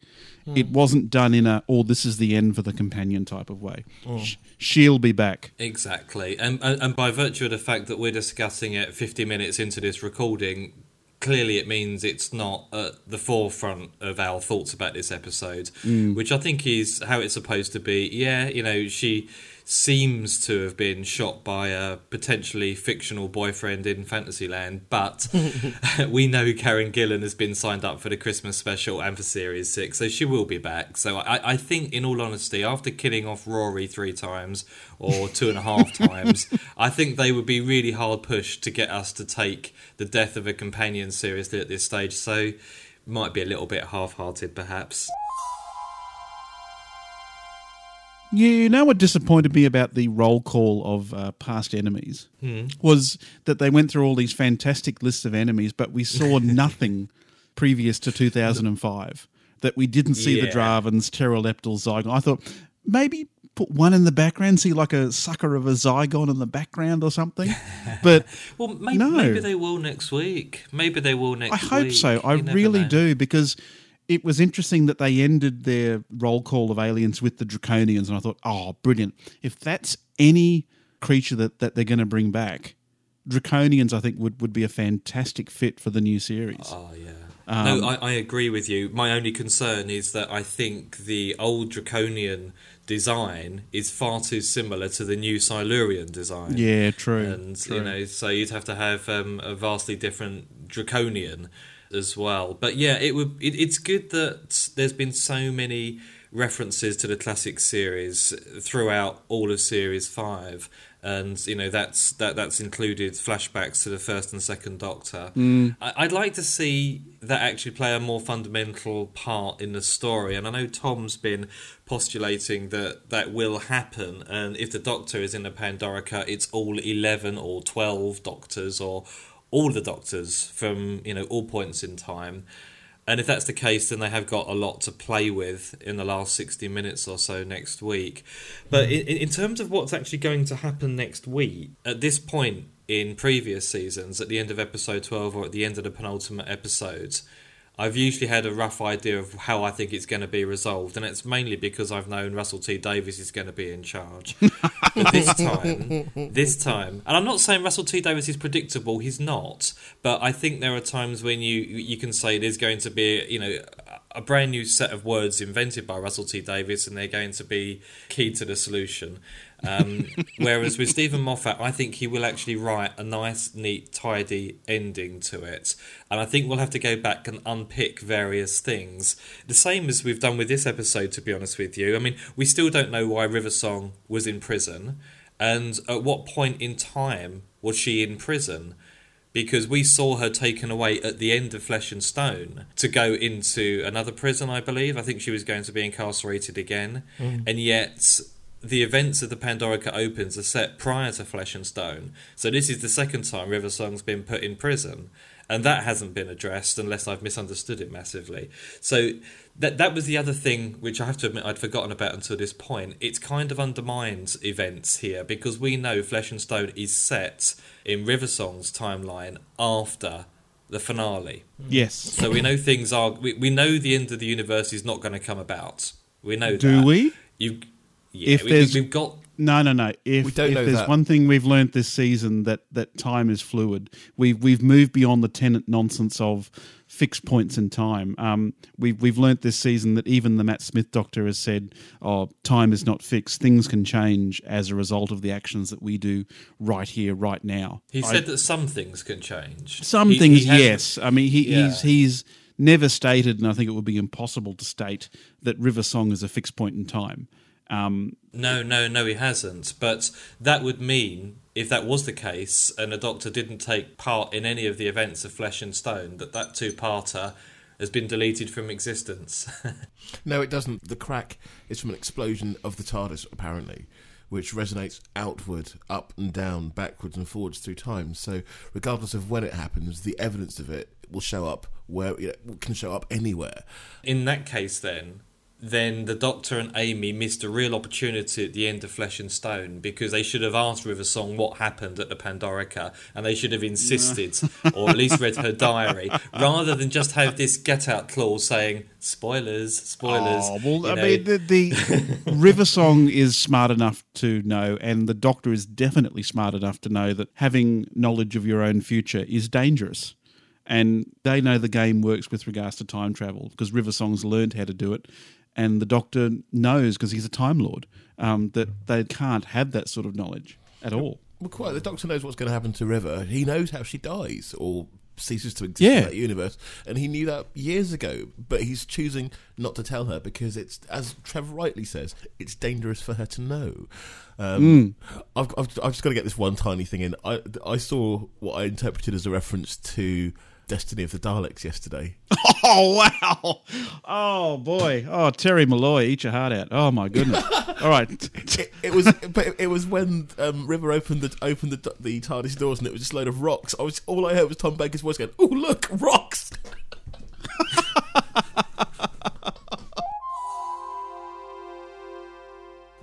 Hmm. 0.50 0.56
It 0.56 0.68
wasn't 0.70 1.10
done 1.10 1.34
in 1.34 1.46
a 1.46 1.62
"oh, 1.68 1.82
this 1.82 2.04
is 2.04 2.16
the 2.16 2.36
end 2.36 2.56
for 2.56 2.62
the 2.62 2.72
companion" 2.72 3.24
type 3.24 3.50
of 3.50 3.62
way. 3.62 3.84
Hmm. 4.04 4.18
Sh- 4.18 4.36
she'll 4.58 4.98
be 4.98 5.12
back. 5.12 5.52
Exactly. 5.58 6.38
And, 6.38 6.58
and, 6.62 6.82
and 6.82 6.96
by 6.96 7.10
virtue 7.10 7.46
of 7.46 7.50
the 7.50 7.58
fact 7.58 7.86
that 7.86 7.98
we're 7.98 8.12
discussing 8.12 8.74
it 8.74 8.94
50 8.94 9.24
minutes 9.24 9.58
into 9.58 9.80
this 9.80 10.02
recording, 10.02 10.72
clearly 11.20 11.58
it 11.58 11.68
means 11.68 12.02
it's 12.02 12.32
not 12.32 12.66
at 12.72 12.92
the 13.06 13.18
forefront 13.18 13.90
of 14.00 14.18
our 14.18 14.40
thoughts 14.40 14.72
about 14.72 14.94
this 14.94 15.12
episode, 15.12 15.70
hmm. 15.82 16.14
which 16.14 16.32
I 16.32 16.38
think 16.38 16.66
is 16.66 17.02
how 17.06 17.20
it's 17.20 17.34
supposed 17.34 17.72
to 17.72 17.80
be. 17.80 18.08
Yeah, 18.12 18.48
you 18.48 18.62
know, 18.62 18.88
she 18.88 19.28
seems 19.70 20.44
to 20.44 20.64
have 20.64 20.76
been 20.76 21.04
shot 21.04 21.44
by 21.44 21.68
a 21.68 21.96
potentially 21.96 22.74
fictional 22.74 23.28
boyfriend 23.28 23.86
in 23.86 24.04
Fantasyland, 24.04 24.84
but 24.90 25.28
we 26.08 26.26
know 26.26 26.52
Karen 26.52 26.90
Gillan 26.90 27.22
has 27.22 27.36
been 27.36 27.54
signed 27.54 27.84
up 27.84 28.00
for 28.00 28.08
the 28.08 28.16
Christmas 28.16 28.56
special 28.56 29.00
and 29.00 29.16
for 29.16 29.22
Series 29.22 29.72
6, 29.72 29.96
so 29.96 30.08
she 30.08 30.24
will 30.24 30.44
be 30.44 30.58
back. 30.58 30.96
So 30.96 31.18
I, 31.18 31.52
I 31.52 31.56
think, 31.56 31.92
in 31.92 32.04
all 32.04 32.20
honesty, 32.20 32.64
after 32.64 32.90
killing 32.90 33.28
off 33.28 33.46
Rory 33.46 33.86
three 33.86 34.12
times 34.12 34.64
or 34.98 35.28
two 35.28 35.48
and 35.48 35.58
a 35.58 35.62
half 35.62 35.92
times, 35.96 36.52
I 36.76 36.90
think 36.90 37.16
they 37.16 37.30
would 37.30 37.46
be 37.46 37.60
really 37.60 37.92
hard 37.92 38.24
pushed 38.24 38.64
to 38.64 38.72
get 38.72 38.90
us 38.90 39.12
to 39.12 39.24
take 39.24 39.72
the 39.98 40.04
death 40.04 40.36
of 40.36 40.48
a 40.48 40.52
companion 40.52 41.12
seriously 41.12 41.60
at 41.60 41.68
this 41.68 41.84
stage, 41.84 42.14
so 42.14 42.50
might 43.06 43.32
be 43.32 43.42
a 43.42 43.46
little 43.46 43.66
bit 43.66 43.84
half 43.84 44.14
hearted 44.14 44.56
perhaps. 44.56 45.08
You 48.32 48.68
know 48.68 48.84
what 48.84 48.98
disappointed 48.98 49.54
me 49.54 49.64
about 49.64 49.94
the 49.94 50.06
roll 50.08 50.40
call 50.40 50.84
of 50.94 51.12
uh, 51.12 51.32
past 51.32 51.74
enemies 51.74 52.28
was 52.80 53.18
that 53.44 53.58
they 53.58 53.70
went 53.70 53.90
through 53.90 54.04
all 54.06 54.14
these 54.14 54.32
fantastic 54.32 55.02
lists 55.02 55.24
of 55.24 55.34
enemies, 55.34 55.72
but 55.72 55.90
we 55.90 56.04
saw 56.04 56.38
nothing 56.42 57.10
previous 57.56 57.98
to 58.00 58.12
2005. 58.12 59.26
That 59.62 59.76
we 59.76 59.86
didn't 59.86 60.14
see 60.14 60.40
the 60.40 60.46
Yeah. 60.46 60.52
Drahvins, 60.52 61.10
Terileptil, 61.10 61.76
Zygon. 61.78 62.10
I 62.10 62.20
thought 62.20 62.40
maybe 62.86 63.26
put 63.56 63.70
one 63.70 63.92
in 63.92 64.04
the 64.04 64.12
background, 64.12 64.58
see 64.60 64.72
like 64.72 64.92
a 64.94 65.10
sucker 65.12 65.54
of 65.56 65.66
a 65.66 65.72
Zygon 65.72 66.30
in 66.30 66.38
the 66.38 66.46
background 66.46 67.02
or 67.04 67.10
something. 67.10 67.50
But 68.02 68.24
Well, 68.56 68.68
maybe, 68.68 68.96
No. 68.98 69.10
maybe 69.10 69.40
they 69.40 69.54
will 69.56 69.76
next 69.78 70.12
week. 70.12 70.64
Maybe 70.72 71.00
they 71.00 71.14
will 71.14 71.34
next 71.36 71.52
I 71.52 71.56
week. 71.80 71.84
hope 71.88 71.92
so. 71.92 72.20
I 72.24 72.34
You 72.36 72.42
never 72.42 72.56
really 72.56 72.82
know. 72.82 72.88
do 72.88 73.14
because 73.16 73.56
it 74.10 74.24
was 74.24 74.40
interesting 74.40 74.86
that 74.86 74.98
they 74.98 75.20
ended 75.20 75.62
their 75.62 76.02
roll 76.18 76.42
call 76.42 76.72
of 76.72 76.80
aliens 76.80 77.22
with 77.22 77.38
the 77.38 77.44
Draconians, 77.44 78.08
and 78.08 78.16
I 78.16 78.18
thought, 78.18 78.40
oh, 78.44 78.76
brilliant! 78.82 79.14
If 79.40 79.56
that's 79.58 79.96
any 80.18 80.66
creature 81.00 81.36
that, 81.36 81.60
that 81.60 81.76
they're 81.76 81.84
going 81.84 82.00
to 82.00 82.06
bring 82.06 82.32
back, 82.32 82.74
Draconians, 83.28 83.92
I 83.92 84.00
think 84.00 84.18
would, 84.18 84.40
would 84.40 84.52
be 84.52 84.64
a 84.64 84.68
fantastic 84.68 85.48
fit 85.48 85.78
for 85.78 85.90
the 85.90 86.00
new 86.00 86.18
series. 86.18 86.66
Oh 86.70 86.90
yeah. 86.96 87.12
Um, 87.46 87.80
no, 87.80 87.88
I, 87.88 87.94
I 87.94 88.10
agree 88.12 88.50
with 88.50 88.68
you. 88.68 88.88
My 88.90 89.12
only 89.12 89.32
concern 89.32 89.90
is 89.90 90.12
that 90.12 90.30
I 90.30 90.42
think 90.42 90.98
the 90.98 91.36
old 91.38 91.70
draconian 91.70 92.52
design 92.86 93.62
is 93.72 93.90
far 93.90 94.20
too 94.20 94.40
similar 94.40 94.88
to 94.90 95.04
the 95.04 95.16
new 95.16 95.38
Silurian 95.38 96.10
design. 96.10 96.56
Yeah, 96.56 96.90
true, 96.90 97.24
And 97.24 97.60
true. 97.60 97.76
you 97.76 97.84
know, 97.84 98.04
so 98.04 98.28
you'd 98.28 98.50
have 98.50 98.64
to 98.66 98.74
have 98.74 99.08
um, 99.08 99.40
a 99.42 99.54
vastly 99.54 99.96
different 99.96 100.68
draconian 100.68 101.48
as 101.92 102.16
well. 102.16 102.54
But 102.54 102.76
yeah, 102.76 102.98
it 102.98 103.14
would. 103.14 103.36
It, 103.40 103.54
it's 103.54 103.78
good 103.78 104.10
that 104.10 104.70
there's 104.76 104.92
been 104.92 105.12
so 105.12 105.50
many 105.52 106.00
references 106.32 106.96
to 106.98 107.06
the 107.06 107.16
classic 107.16 107.58
series 107.58 108.32
throughout 108.60 109.24
all 109.28 109.50
of 109.50 109.60
series 109.60 110.06
five 110.06 110.68
and 111.02 111.46
you 111.46 111.54
know 111.54 111.70
that's 111.70 112.12
that 112.12 112.36
that's 112.36 112.60
included 112.60 113.14
flashbacks 113.14 113.82
to 113.82 113.88
the 113.88 113.98
first 113.98 114.32
and 114.32 114.42
second 114.42 114.78
Doctor. 114.78 115.32
Mm. 115.34 115.76
I, 115.80 115.92
I'd 115.96 116.12
like 116.12 116.34
to 116.34 116.42
see 116.42 117.02
that 117.22 117.40
actually 117.40 117.72
play 117.72 117.94
a 117.94 118.00
more 118.00 118.20
fundamental 118.20 119.06
part 119.06 119.60
in 119.60 119.72
the 119.72 119.82
story, 119.82 120.34
and 120.34 120.46
I 120.46 120.50
know 120.50 120.66
Tom's 120.66 121.16
been 121.16 121.48
postulating 121.86 122.68
that 122.68 123.08
that 123.10 123.32
will 123.32 123.60
happen, 123.60 124.24
and 124.28 124.56
if 124.56 124.70
the 124.70 124.78
Doctor 124.78 125.18
is 125.18 125.34
in 125.34 125.42
the 125.42 125.50
Pandorica, 125.50 126.24
it's 126.28 126.48
all 126.52 126.78
eleven 126.78 127.38
or 127.38 127.62
twelve 127.62 128.22
Doctors 128.22 128.80
or 128.80 129.04
all 129.50 129.70
the 129.70 129.80
Doctors 129.80 130.44
from 130.50 131.02
you 131.04 131.14
know 131.14 131.24
all 131.24 131.44
points 131.44 131.82
in 131.82 131.96
time. 131.96 132.44
And 133.06 133.18
if 133.18 133.26
that's 133.26 133.46
the 133.46 133.52
case, 133.52 133.88
then 133.88 133.98
they 133.98 134.10
have 134.10 134.28
got 134.28 134.46
a 134.46 134.52
lot 134.52 134.82
to 134.82 134.92
play 134.92 135.30
with 135.30 135.74
in 135.82 135.96
the 135.96 136.04
last 136.04 136.34
60 136.34 136.68
minutes 136.68 137.08
or 137.08 137.18
so 137.18 137.42
next 137.42 137.82
week. 137.82 138.24
But 138.68 138.84
in, 138.84 139.04
in 139.06 139.28
terms 139.30 139.58
of 139.58 139.68
what's 139.68 139.92
actually 139.92 140.18
going 140.18 140.44
to 140.44 140.56
happen 140.56 140.94
next 140.94 141.26
week, 141.26 141.70
at 141.84 142.00
this 142.00 142.20
point 142.20 142.66
in 142.86 143.16
previous 143.16 143.66
seasons, 143.66 144.20
at 144.20 144.28
the 144.28 144.38
end 144.38 144.50
of 144.52 144.60
episode 144.60 145.02
12 145.02 145.34
or 145.34 145.44
at 145.46 145.52
the 145.52 145.64
end 145.64 145.76
of 145.76 145.84
the 145.84 145.90
penultimate 145.90 146.48
episodes, 146.48 147.24
I've 147.80 147.96
usually 147.96 148.26
had 148.26 148.44
a 148.44 148.52
rough 148.52 148.82
idea 148.82 149.18
of 149.18 149.32
how 149.32 149.64
I 149.64 149.70
think 149.70 149.94
it's 149.94 150.04
going 150.04 150.20
to 150.20 150.28
be 150.28 150.44
resolved, 150.44 150.98
and 150.98 151.06
it's 151.06 151.24
mainly 151.24 151.56
because 151.56 151.90
I've 151.90 152.08
known 152.08 152.34
Russell 152.34 152.58
T 152.58 152.76
Davies 152.76 153.18
is 153.18 153.30
going 153.30 153.46
to 153.46 153.54
be 153.54 153.72
in 153.72 153.82
charge. 153.82 154.36
but 154.94 155.10
this 155.12 155.32
time, 155.32 156.10
this 156.14 156.62
time, 156.62 157.00
and 157.06 157.16
I'm 157.16 157.24
not 157.24 157.40
saying 157.40 157.62
Russell 157.62 157.84
T 157.84 158.02
Davies 158.02 158.28
is 158.28 158.36
predictable; 158.36 158.98
he's 158.98 159.18
not. 159.18 159.72
But 160.02 160.22
I 160.22 160.30
think 160.30 160.60
there 160.60 160.76
are 160.76 160.80
times 160.80 161.22
when 161.22 161.40
you 161.40 161.62
you 161.62 161.96
can 161.96 162.12
say 162.12 162.36
there's 162.36 162.58
going 162.58 162.78
to 162.80 162.90
be, 162.90 163.24
you 163.30 163.38
know, 163.38 163.58
a 164.14 164.20
brand 164.20 164.50
new 164.50 164.66
set 164.66 164.90
of 164.90 165.06
words 165.06 165.40
invented 165.40 165.86
by 165.86 165.98
Russell 165.98 166.24
T 166.24 166.42
Davies, 166.42 166.86
and 166.86 166.98
they're 166.98 167.06
going 167.06 167.30
to 167.30 167.44
be 167.44 167.80
key 168.10 168.30
to 168.32 168.44
the 168.44 168.56
solution. 168.56 169.20
Um, 169.66 170.06
whereas 170.38 170.78
with 170.78 170.88
Steven 170.88 171.20
Moffat, 171.20 171.56
I 171.60 171.70
think 171.70 171.96
he 171.96 172.06
will 172.06 172.24
actually 172.24 172.56
write 172.56 172.98
a 172.98 173.02
nice, 173.02 173.54
neat, 173.54 173.92
tidy 173.92 174.58
ending 174.66 175.20
to 175.20 175.42
it. 175.42 175.74
And 176.10 176.20
I 176.20 176.24
think 176.24 176.48
we'll 176.48 176.58
have 176.58 176.70
to 176.70 176.78
go 176.78 176.96
back 176.96 177.28
and 177.28 177.40
unpick 177.44 178.00
various 178.00 178.60
things. 178.60 179.16
The 179.46 179.54
same 179.54 179.88
as 179.88 180.04
we've 180.04 180.20
done 180.20 180.36
with 180.36 180.48
this 180.48 180.66
episode, 180.66 181.12
to 181.12 181.20
be 181.20 181.32
honest 181.32 181.58
with 181.58 181.76
you. 181.76 181.96
I 181.96 181.98
mean, 181.98 182.16
we 182.36 182.44
still 182.44 182.70
don't 182.70 182.90
know 182.90 183.06
why 183.06 183.24
River 183.24 183.50
Song 183.50 183.92
was 184.08 184.26
in 184.26 184.40
prison, 184.40 184.98
and 185.38 185.78
at 185.88 186.02
what 186.02 186.26
point 186.26 186.60
in 186.60 186.76
time 186.76 187.42
was 187.62 187.76
she 187.76 188.02
in 188.02 188.16
prison 188.16 188.74
because 189.32 189.68
we 189.68 189.84
saw 189.84 190.16
her 190.16 190.28
taken 190.28 190.70
away 190.70 191.00
at 191.02 191.18
the 191.18 191.32
end 191.32 191.54
of 191.54 191.62
Flesh 191.62 191.92
and 191.92 192.02
Stone 192.02 192.66
to 192.76 192.88
go 192.88 193.12
into 193.14 193.82
another 193.86 194.12
prison, 194.12 194.50
I 194.50 194.60
believe. 194.60 194.96
I 194.96 195.02
think 195.02 195.20
she 195.20 195.30
was 195.30 195.44
going 195.44 195.62
to 195.62 195.72
be 195.72 195.84
incarcerated 195.84 196.58
again. 196.58 197.04
Mm. 197.18 197.44
And 197.46 197.60
yet, 197.60 198.20
the 198.62 198.82
events 198.82 199.22
of 199.22 199.30
the 199.30 199.36
Pandorica 199.36 199.90
Opens 199.94 200.36
are 200.36 200.42
set 200.42 200.78
prior 200.78 201.12
to 201.12 201.24
Flesh 201.24 201.54
and 201.54 201.66
Stone. 201.66 202.12
So, 202.36 202.50
this 202.50 202.68
is 202.68 202.82
the 202.82 202.88
second 202.88 203.22
time 203.22 203.48
River 203.48 203.70
Song's 203.70 204.02
been 204.02 204.22
put 204.22 204.42
in 204.42 204.56
prison. 204.56 205.10
And 205.48 205.64
that 205.64 205.82
hasn't 205.82 206.14
been 206.14 206.28
addressed 206.28 206.78
unless 206.78 207.08
I've 207.08 207.22
misunderstood 207.22 207.80
it 207.80 207.90
massively. 207.90 208.50
So, 208.80 209.10
that 209.58 209.78
that 209.78 209.94
was 209.94 210.06
the 210.06 210.16
other 210.16 210.32
thing 210.32 210.74
which 210.80 211.00
I 211.00 211.06
have 211.06 211.16
to 211.18 211.26
admit 211.26 211.44
I'd 211.44 211.58
forgotten 211.58 211.90
about 211.90 212.14
until 212.14 212.36
this 212.36 212.52
point. 212.52 212.96
It's 213.00 213.18
kind 213.18 213.50
of 213.50 213.58
undermines 213.58 214.42
events 214.44 214.98
here 214.98 215.24
because 215.24 215.58
we 215.58 215.76
know 215.76 216.02
Flesh 216.02 216.30
and 216.30 216.40
Stone 216.40 216.72
is 216.76 216.94
set 216.94 217.54
in 217.84 218.04
River 218.04 218.26
Song's 218.28 218.70
timeline 218.70 219.38
after 219.58 220.26
the 220.68 220.78
finale. 220.78 221.42
Mm. 221.60 221.66
Yes. 221.70 221.94
So 221.94 222.30
we 222.30 222.40
know 222.40 222.56
things 222.56 222.92
are. 222.92 223.10
We, 223.10 223.34
we 223.34 223.50
know 223.50 223.78
the 223.78 223.94
end 223.94 224.12
of 224.12 224.20
the 224.20 224.26
universe 224.26 224.72
is 224.72 224.84
not 224.84 225.00
going 225.00 225.14
to 225.14 225.18
come 225.18 225.38
about. 225.38 225.92
We 226.22 226.36
know 226.36 226.56
Do 226.56 226.76
that. 226.76 226.84
we? 226.84 227.12
You. 227.38 227.60
Yeah, 228.12 228.34
if 228.34 228.44
we, 228.44 228.50
there's 228.50 228.74
we've 228.74 228.90
got. 228.90 229.16
no, 229.38 229.62
no, 229.62 229.72
no. 229.72 229.92
If, 230.04 230.24
We 230.26 230.30
don't 230.32 230.48
if 230.48 230.54
know 230.54 230.64
there's 230.64 230.78
that. 230.78 230.88
one 230.88 231.04
thing 231.04 231.28
we've 231.28 231.44
learned 231.44 231.72
this 231.72 231.88
season 231.88 232.42
that 232.44 232.60
that 232.72 232.98
time 232.98 233.30
is 233.30 233.40
fluid. 233.40 233.90
We've 234.16 234.42
we've 234.42 234.62
moved 234.62 234.92
beyond 234.92 235.22
the 235.22 235.28
Tennant 235.28 235.68
nonsense 235.68 236.20
of 236.20 236.50
fixed 236.88 237.24
points 237.24 237.56
in 237.56 237.70
time. 237.70 238.16
Um, 238.18 238.52
we've 238.76 239.00
we've 239.00 239.16
learnt 239.16 239.42
this 239.42 239.56
season 239.56 239.94
that 239.94 240.08
even 240.08 240.38
the 240.38 240.44
Matt 240.44 240.60
Smith 240.60 240.90
Doctor 240.90 241.24
has 241.26 241.38
said, 241.38 241.72
"Oh, 242.02 242.30
time 242.42 242.72
is 242.72 242.84
not 242.84 243.00
fixed. 243.00 243.40
Things 243.40 243.68
can 243.68 243.84
change 243.84 244.42
as 244.44 244.70
a 244.70 244.74
result 244.74 245.12
of 245.12 245.22
the 245.22 245.30
actions 245.30 245.70
that 245.70 245.80
we 245.82 245.96
do 245.98 246.24
right 246.58 246.88
here, 246.88 247.14
right 247.14 247.44
now." 247.44 247.82
He 247.92 248.02
I- 248.02 248.10
said 248.12 248.26
that 248.26 248.38
some 248.38 248.66
things 248.66 249.02
can 249.04 249.20
change. 249.20 249.84
Some 249.84 250.10
He- 250.10 250.18
things, 250.18 250.38
he 250.40 250.46
yes. 250.46 250.98
I 251.00 251.10
mean, 251.10 251.30
he, 251.30 251.48
Yeah. 251.48 251.66
he's 251.68 251.82
he's 251.82 252.24
never 252.58 252.88
stated, 252.88 253.38
and 253.38 253.46
I 253.46 253.52
think 253.52 253.68
it 253.68 253.72
would 253.72 253.84
be 253.84 253.96
impossible 253.96 254.54
to 254.54 254.64
state 254.64 255.08
that 255.42 255.56
River 255.58 255.82
Song 255.84 256.10
is 256.12 256.22
a 256.24 256.28
fixed 256.28 256.56
point 256.56 256.74
in 256.74 256.84
time. 256.84 257.28
Um, 257.70 258.16
No, 258.32 258.62
no, 258.62 258.86
no, 258.88 259.06
he 259.06 259.14
hasn't. 259.14 259.72
But 259.80 260.10
that 260.40 260.62
would 260.62 260.80
mean, 260.80 261.36
if 261.54 261.68
that 261.70 261.86
was 261.86 262.04
the 262.04 262.12
case, 262.12 262.70
and 262.76 262.92
the 262.92 262.98
Doctor 262.98 263.30
didn't 263.30 263.58
take 263.58 263.96
part 263.96 264.34
in 264.34 264.44
any 264.44 264.66
of 264.66 264.76
the 264.76 264.88
events 264.88 265.24
of 265.24 265.32
Flesh 265.32 265.62
and 265.62 265.74
Stone, 265.74 266.18
that 266.18 266.32
that 266.32 266.54
two-parter 266.54 267.34
has 267.78 267.88
been 267.90 268.06
deleted 268.06 268.50
from 268.50 268.68
existence. 268.70 269.48
No, 270.24 270.42
it 270.42 270.50
doesn't. 270.50 270.88
The 270.88 270.96
crack 270.96 271.38
is 271.68 271.78
from 271.80 271.90
an 271.90 271.96
explosion 271.96 272.56
of 272.64 272.76
the 272.76 272.82
TARDIS, 272.82 273.26
apparently, 273.32 273.86
which 274.28 274.52
resonates 274.52 275.00
outward, 275.14 275.72
up 275.88 276.12
and 276.16 276.32
down, 276.32 276.70
backwards 276.70 277.16
and 277.16 277.28
forwards 277.28 277.60
through 277.60 277.76
time. 277.76 278.14
So, 278.14 278.42
regardless 278.74 279.14
of 279.14 279.30
when 279.30 279.44
it 279.44 279.54
happens, 279.54 280.00
the 280.02 280.18
evidence 280.18 280.58
of 280.58 280.68
it 280.68 280.88
will 281.08 281.20
show 281.20 281.46
up 281.46 281.68
where 281.86 282.18
you 282.20 282.34
know, 282.44 282.56
can 282.60 282.74
show 282.74 282.92
up 282.92 283.06
anywhere. 283.10 283.62
in 284.02 284.24
that 284.24 284.46
case, 284.46 284.80
then, 284.80 285.20
then 285.62 286.06
the 286.06 286.14
Doctor 286.14 286.58
and 286.58 286.72
Amy 286.74 287.12
missed 287.12 287.44
a 287.44 287.50
real 287.50 287.74
opportunity 287.74 288.44
at 288.44 288.52
the 288.52 288.66
end 288.66 288.82
of 288.82 288.90
Flesh 288.90 289.20
and 289.20 289.30
Stone 289.30 289.80
because 289.80 290.12
they 290.12 290.22
should 290.22 290.42
have 290.42 290.54
asked 290.54 290.84
River 290.84 291.04
Song 291.04 291.36
what 291.36 291.58
happened 291.58 291.98
at 291.98 292.08
the 292.08 292.16
Pandorica, 292.16 292.94
and 293.14 293.26
they 293.26 293.34
should 293.34 293.52
have 293.52 293.62
insisted, 293.62 294.38
or 294.74 294.90
at 294.90 294.96
least 294.96 295.20
read 295.20 295.36
her 295.36 295.52
diary, 295.52 296.10
rather 296.38 296.74
than 296.74 296.90
just 296.90 297.12
have 297.12 297.36
this 297.36 297.56
get-out 297.56 298.08
clause 298.08 298.46
saying 298.46 298.84
"spoilers, 298.98 299.78
spoilers." 299.78 300.44
Oh, 300.46 300.58
well, 300.64 300.80
you 300.80 300.88
I 300.88 300.94
mean, 300.94 301.24
the, 301.24 301.36
the 301.38 302.18
River 302.32 302.64
Song 302.64 303.08
is 303.08 303.36
smart 303.36 303.70
enough 303.70 304.04
to 304.14 304.42
know, 304.42 304.78
and 304.80 305.08
the 305.08 305.14
Doctor 305.14 305.52
is 305.52 305.66
definitely 305.66 306.22
smart 306.22 306.54
enough 306.54 306.80
to 306.82 306.88
know 306.88 307.12
that 307.12 307.28
having 307.34 307.86
knowledge 307.94 308.36
of 308.36 308.46
your 308.46 308.62
own 308.62 308.80
future 308.80 309.24
is 309.28 309.48
dangerous. 309.48 310.14
And 310.66 311.16
they 311.24 311.40
know 311.40 311.58
the 311.58 311.68
game 311.68 312.00
works 312.00 312.30
with 312.30 312.46
regards 312.46 312.76
to 312.76 312.84
time 312.84 313.12
travel 313.12 313.48
because 313.50 313.72
River 313.72 313.90
Song's 313.90 314.24
learned 314.24 314.52
how 314.54 314.64
to 314.64 314.74
do 314.74 314.92
it, 314.92 315.08
and 315.56 315.80
the 315.80 315.86
Doctor 315.86 316.30
knows 316.52 316.96
because 316.96 317.10
he's 317.12 317.24
a 317.24 317.28
Time 317.30 317.58
Lord 317.58 317.86
um, 318.18 318.50
that 318.50 318.86
they 318.86 319.04
can't 319.04 319.46
have 319.46 319.72
that 319.72 319.88
sort 319.88 320.06
of 320.06 320.14
knowledge 320.16 320.58
at 320.82 320.92
all. 320.92 321.20
Well, 321.40 321.48
quite. 321.50 321.72
The 321.72 321.80
Doctor 321.80 322.06
knows 322.06 322.22
what's 322.22 322.36
going 322.36 322.48
to 322.48 322.52
happen 322.52 322.72
to 322.74 322.86
River. 322.86 323.24
He 323.24 323.44
knows 323.44 323.70
how 323.70 323.82
she 323.82 323.96
dies 323.98 324.54
or 324.58 324.86
ceases 325.16 325.52
to 325.54 325.64
exist 325.64 325.80
Yeah. 325.80 325.98
in 325.98 326.04
that 326.04 326.14
universe, 326.16 326.56
and 326.86 326.96
he 326.96 327.06
knew 327.08 327.26
that 327.26 327.46
years 327.54 327.92
ago. 327.92 328.28
But 328.48 328.62
he's 328.62 328.84
choosing 328.86 329.30
not 329.58 329.74
to 329.76 329.82
tell 329.82 330.06
her 330.06 330.18
because 330.20 330.56
it's, 330.56 330.80
as 330.90 331.14
Trevor 331.24 331.54
rightly 331.54 331.84
says, 331.84 332.14
it's 332.38 332.54
dangerous 332.54 333.02
for 333.02 333.14
her 333.14 333.26
to 333.26 333.40
know. 333.42 333.86
Um, 334.38 334.94
I've, 335.36 335.54
I've, 335.58 335.78
I've 335.82 335.92
just 335.92 336.02
got 336.02 336.10
to 336.10 336.14
get 336.14 336.24
this 336.24 336.38
one 336.38 336.56
tiny 336.56 336.84
thing 336.84 337.02
in. 337.02 337.14
I, 337.24 337.40
I 337.66 337.76
saw 337.76 338.26
what 338.38 338.54
I 338.54 338.64
interpreted 338.64 339.12
as 339.14 339.26
a 339.26 339.30
reference 339.30 339.76
to 339.76 340.32
Destiny 340.70 341.02
of 341.02 341.10
the 341.10 341.18
Daleks 341.18 341.64
yesterday. 341.64 342.14
Oh 342.62 342.94
wow! 342.94 343.62
Oh 344.04 344.58
boy! 344.58 345.06
Oh 345.08 345.30
Terry 345.30 345.64
Malloy, 345.66 346.02
eat 346.04 346.24
your 346.24 346.32
heart 346.32 346.52
out. 346.52 346.68
Oh 346.70 346.90
my 346.90 347.08
goodness! 347.08 347.42
All 347.80 347.88
right, 347.88 348.08
it, 348.10 348.70
it 348.82 348.92
was, 348.92 349.10
but 349.12 349.46
it, 349.48 349.56
it 349.58 349.66
was 349.68 349.86
when 349.86 350.28
um, 350.38 350.66
River 350.66 350.92
opened 350.92 351.22
the 351.22 351.34
opened 351.42 351.72
the, 351.72 351.94
the 351.98 352.20
TARDIS 352.20 352.56
doors, 352.56 352.78
and 352.78 352.86
it 352.86 352.92
was 352.92 353.00
just 353.00 353.12
a 353.14 353.16
load 353.16 353.28
of 353.28 353.40
rocks. 353.40 353.74
I 353.80 353.82
was 353.82 354.02
all 354.06 354.26
I 354.26 354.34
heard 354.34 354.48
was 354.48 354.58
Tom 354.58 354.76
Baker's 354.76 355.00
voice 355.00 355.16
going, 355.16 355.30
"Oh 355.38 355.46
look, 355.46 355.88
rocks!" 355.90 356.50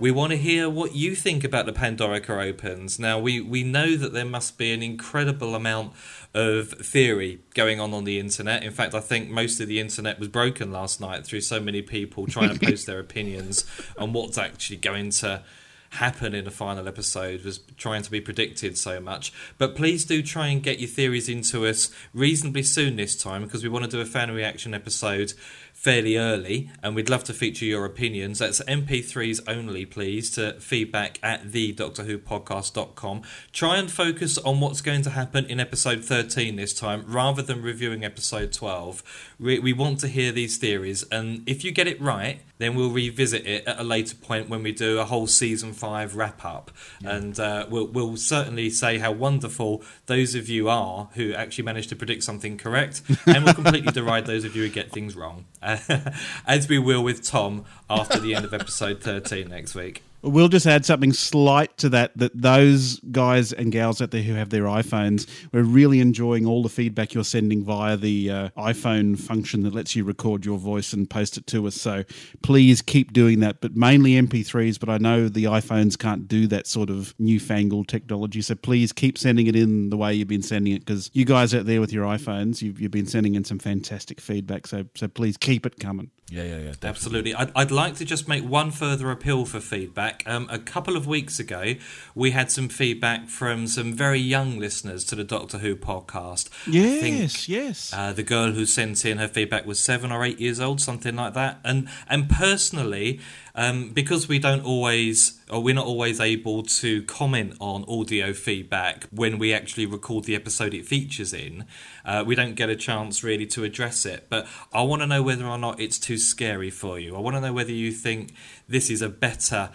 We 0.00 0.12
want 0.12 0.30
to 0.30 0.36
hear 0.36 0.70
what 0.70 0.94
you 0.94 1.16
think 1.16 1.42
about 1.42 1.66
the 1.66 1.72
Pandorica 1.72 2.30
Opens. 2.30 3.00
Now, 3.00 3.18
we, 3.18 3.40
we 3.40 3.64
know 3.64 3.96
that 3.96 4.12
there 4.12 4.24
must 4.24 4.56
be 4.56 4.72
an 4.72 4.80
incredible 4.80 5.56
amount 5.56 5.92
of 6.32 6.68
theory 6.70 7.40
going 7.54 7.80
on 7.80 7.92
on 7.92 8.04
the 8.04 8.20
internet. 8.20 8.62
In 8.62 8.70
fact, 8.70 8.94
I 8.94 9.00
think 9.00 9.28
most 9.28 9.58
of 9.58 9.66
the 9.66 9.80
internet 9.80 10.20
was 10.20 10.28
broken 10.28 10.70
last 10.70 11.00
night 11.00 11.26
through 11.26 11.40
so 11.40 11.58
many 11.58 11.82
people 11.82 12.28
trying 12.28 12.56
to 12.56 12.64
post 12.64 12.86
their 12.86 13.00
opinions 13.00 13.64
on 13.98 14.12
what's 14.12 14.38
actually 14.38 14.76
going 14.76 15.10
to 15.10 15.42
happen 15.90 16.34
in 16.34 16.44
the 16.44 16.50
final 16.50 16.86
episode 16.86 17.44
was 17.44 17.58
trying 17.76 18.02
to 18.02 18.10
be 18.10 18.20
predicted 18.20 18.76
so 18.76 19.00
much. 19.00 19.32
But 19.56 19.74
please 19.74 20.04
do 20.04 20.22
try 20.22 20.48
and 20.48 20.62
get 20.62 20.78
your 20.78 20.88
theories 20.88 21.28
into 21.28 21.66
us 21.66 21.90
reasonably 22.12 22.62
soon 22.62 22.96
this 22.96 23.16
time 23.16 23.42
because 23.42 23.62
we 23.62 23.68
want 23.68 23.84
to 23.84 23.90
do 23.90 24.00
a 24.00 24.04
fan 24.04 24.30
reaction 24.30 24.74
episode 24.74 25.32
fairly 25.78 26.16
early, 26.16 26.68
and 26.82 26.96
we'd 26.96 27.08
love 27.08 27.22
to 27.22 27.32
feature 27.32 27.64
your 27.64 27.84
opinions. 27.84 28.40
That's 28.40 28.60
MP3s 28.62 29.40
only, 29.46 29.86
please, 29.86 30.28
to 30.32 30.54
feedback 30.58 31.20
at 31.22 31.52
the 31.52 31.70
Doctor 31.70 32.02
Who 32.02 32.18
podcast.com. 32.18 33.22
Try 33.52 33.76
and 33.76 33.88
focus 33.88 34.38
on 34.38 34.58
what's 34.58 34.80
going 34.80 35.02
to 35.02 35.10
happen 35.10 35.46
in 35.46 35.60
episode 35.60 36.04
13 36.04 36.56
this 36.56 36.74
time 36.74 37.04
rather 37.06 37.42
than 37.42 37.62
reviewing 37.62 38.04
episode 38.04 38.52
12. 38.52 39.34
We, 39.38 39.60
we 39.60 39.72
want 39.72 40.00
to 40.00 40.08
hear 40.08 40.32
these 40.32 40.56
theories, 40.56 41.04
and 41.12 41.48
if 41.48 41.62
you 41.62 41.70
get 41.70 41.86
it 41.86 42.00
right, 42.00 42.40
then 42.58 42.74
we'll 42.74 42.90
revisit 42.90 43.46
it 43.46 43.64
at 43.66 43.78
a 43.78 43.84
later 43.84 44.16
point 44.16 44.48
when 44.48 44.64
we 44.64 44.72
do 44.72 44.98
a 44.98 45.04
whole 45.04 45.28
season 45.28 45.72
5 45.72 46.16
wrap 46.16 46.44
up. 46.44 46.72
And 47.04 47.38
uh, 47.38 47.66
we'll, 47.70 47.86
we'll 47.86 48.16
certainly 48.16 48.68
say 48.68 48.98
how 48.98 49.12
wonderful 49.12 49.84
those 50.06 50.34
of 50.34 50.48
you 50.48 50.68
are 50.68 51.08
who 51.14 51.32
actually 51.34 51.64
managed 51.64 51.88
to 51.90 51.96
predict 51.96 52.24
something 52.24 52.58
correct, 52.58 53.02
and 53.26 53.44
we'll 53.44 53.54
completely 53.54 53.92
deride 53.94 54.26
those 54.26 54.44
of 54.44 54.56
you 54.56 54.64
who 54.64 54.68
get 54.68 54.90
things 54.90 55.14
wrong. 55.14 55.44
as 56.46 56.68
we 56.68 56.78
will 56.78 57.02
with 57.02 57.22
Tom 57.22 57.64
after 57.90 58.18
the 58.18 58.34
end 58.34 58.44
of 58.44 58.54
episode 58.54 59.02
13 59.02 59.48
next 59.48 59.74
week. 59.74 60.02
We'll 60.22 60.48
just 60.48 60.66
add 60.66 60.84
something 60.84 61.12
slight 61.12 61.76
to 61.78 61.88
that 61.90 62.16
that 62.18 62.32
those 62.40 62.98
guys 63.12 63.52
and 63.52 63.70
gals 63.70 64.02
out 64.02 64.10
there 64.10 64.22
who 64.22 64.34
have 64.34 64.50
their 64.50 64.64
iPhones, 64.64 65.28
we're 65.52 65.62
really 65.62 66.00
enjoying 66.00 66.44
all 66.44 66.62
the 66.62 66.68
feedback 66.68 67.14
you're 67.14 67.22
sending 67.22 67.62
via 67.62 67.96
the 67.96 68.30
uh, 68.30 68.48
iPhone 68.56 69.18
function 69.18 69.62
that 69.62 69.74
lets 69.74 69.94
you 69.94 70.02
record 70.02 70.44
your 70.44 70.58
voice 70.58 70.92
and 70.92 71.08
post 71.08 71.36
it 71.36 71.46
to 71.48 71.66
us. 71.68 71.76
So 71.76 72.04
please 72.42 72.82
keep 72.82 73.12
doing 73.12 73.38
that, 73.40 73.60
but 73.60 73.76
mainly 73.76 74.12
MP3s. 74.12 74.80
But 74.80 74.88
I 74.88 74.98
know 74.98 75.28
the 75.28 75.44
iPhones 75.44 75.96
can't 75.96 76.26
do 76.26 76.48
that 76.48 76.66
sort 76.66 76.90
of 76.90 77.14
newfangled 77.20 77.86
technology. 77.86 78.42
So 78.42 78.56
please 78.56 78.92
keep 78.92 79.18
sending 79.18 79.46
it 79.46 79.54
in 79.54 79.90
the 79.90 79.96
way 79.96 80.14
you've 80.14 80.26
been 80.26 80.42
sending 80.42 80.72
it 80.72 80.80
because 80.80 81.10
you 81.12 81.24
guys 81.24 81.54
out 81.54 81.66
there 81.66 81.80
with 81.80 81.92
your 81.92 82.04
iPhones, 82.04 82.60
you've, 82.60 82.80
you've 82.80 82.90
been 82.90 83.06
sending 83.06 83.36
in 83.36 83.44
some 83.44 83.60
fantastic 83.60 84.20
feedback. 84.20 84.66
So, 84.66 84.84
so 84.96 85.06
please 85.06 85.36
keep 85.36 85.64
it 85.64 85.78
coming. 85.78 86.10
Yeah, 86.30 86.42
yeah, 86.42 86.58
yeah. 86.58 86.72
Absolutely. 86.82 87.34
I'd, 87.34 87.50
I'd 87.54 87.70
like 87.70 87.94
to 87.96 88.04
just 88.04 88.28
make 88.28 88.44
one 88.44 88.70
further 88.70 89.10
appeal 89.10 89.46
for 89.46 89.60
feedback. 89.60 90.07
Um, 90.26 90.48
a 90.50 90.58
couple 90.58 90.96
of 90.96 91.06
weeks 91.06 91.38
ago, 91.38 91.74
we 92.14 92.30
had 92.32 92.50
some 92.50 92.68
feedback 92.68 93.28
from 93.28 93.66
some 93.66 93.92
very 93.92 94.18
young 94.18 94.58
listeners 94.58 95.04
to 95.04 95.16
the 95.16 95.24
Doctor 95.24 95.58
Who 95.58 95.76
podcast. 95.76 96.48
Yes, 96.66 97.00
think, 97.00 97.48
yes. 97.48 97.92
Uh, 97.92 98.12
the 98.12 98.22
girl 98.22 98.52
who 98.52 98.66
sent 98.66 99.04
in 99.04 99.18
her 99.18 99.28
feedback 99.28 99.66
was 99.66 99.78
seven 99.80 100.12
or 100.12 100.24
eight 100.24 100.40
years 100.40 100.60
old, 100.60 100.80
something 100.80 101.16
like 101.16 101.34
that. 101.34 101.60
And 101.64 101.88
and 102.08 102.28
personally, 102.28 103.20
um, 103.58 103.90
because 103.90 104.28
we 104.28 104.38
don't 104.38 104.64
always, 104.64 105.40
or 105.50 105.60
we're 105.60 105.74
not 105.74 105.86
always 105.86 106.20
able 106.20 106.62
to 106.62 107.02
comment 107.02 107.54
on 107.58 107.84
audio 107.88 108.32
feedback 108.32 109.08
when 109.10 109.36
we 109.36 109.52
actually 109.52 109.84
record 109.84 110.24
the 110.24 110.36
episode 110.36 110.74
it 110.74 110.86
features 110.86 111.32
in, 111.32 111.64
uh, 112.04 112.22
we 112.24 112.36
don't 112.36 112.54
get 112.54 112.68
a 112.68 112.76
chance 112.76 113.24
really 113.24 113.46
to 113.46 113.64
address 113.64 114.06
it. 114.06 114.26
But 114.28 114.46
I 114.72 114.82
want 114.82 115.02
to 115.02 115.06
know 115.06 115.24
whether 115.24 115.44
or 115.44 115.58
not 115.58 115.80
it's 115.80 115.98
too 115.98 116.18
scary 116.18 116.70
for 116.70 117.00
you. 117.00 117.16
I 117.16 117.20
want 117.20 117.34
to 117.34 117.40
know 117.40 117.52
whether 117.52 117.72
you 117.72 117.90
think 117.90 118.32
this 118.68 118.90
is 118.90 119.02
a 119.02 119.08
better 119.08 119.70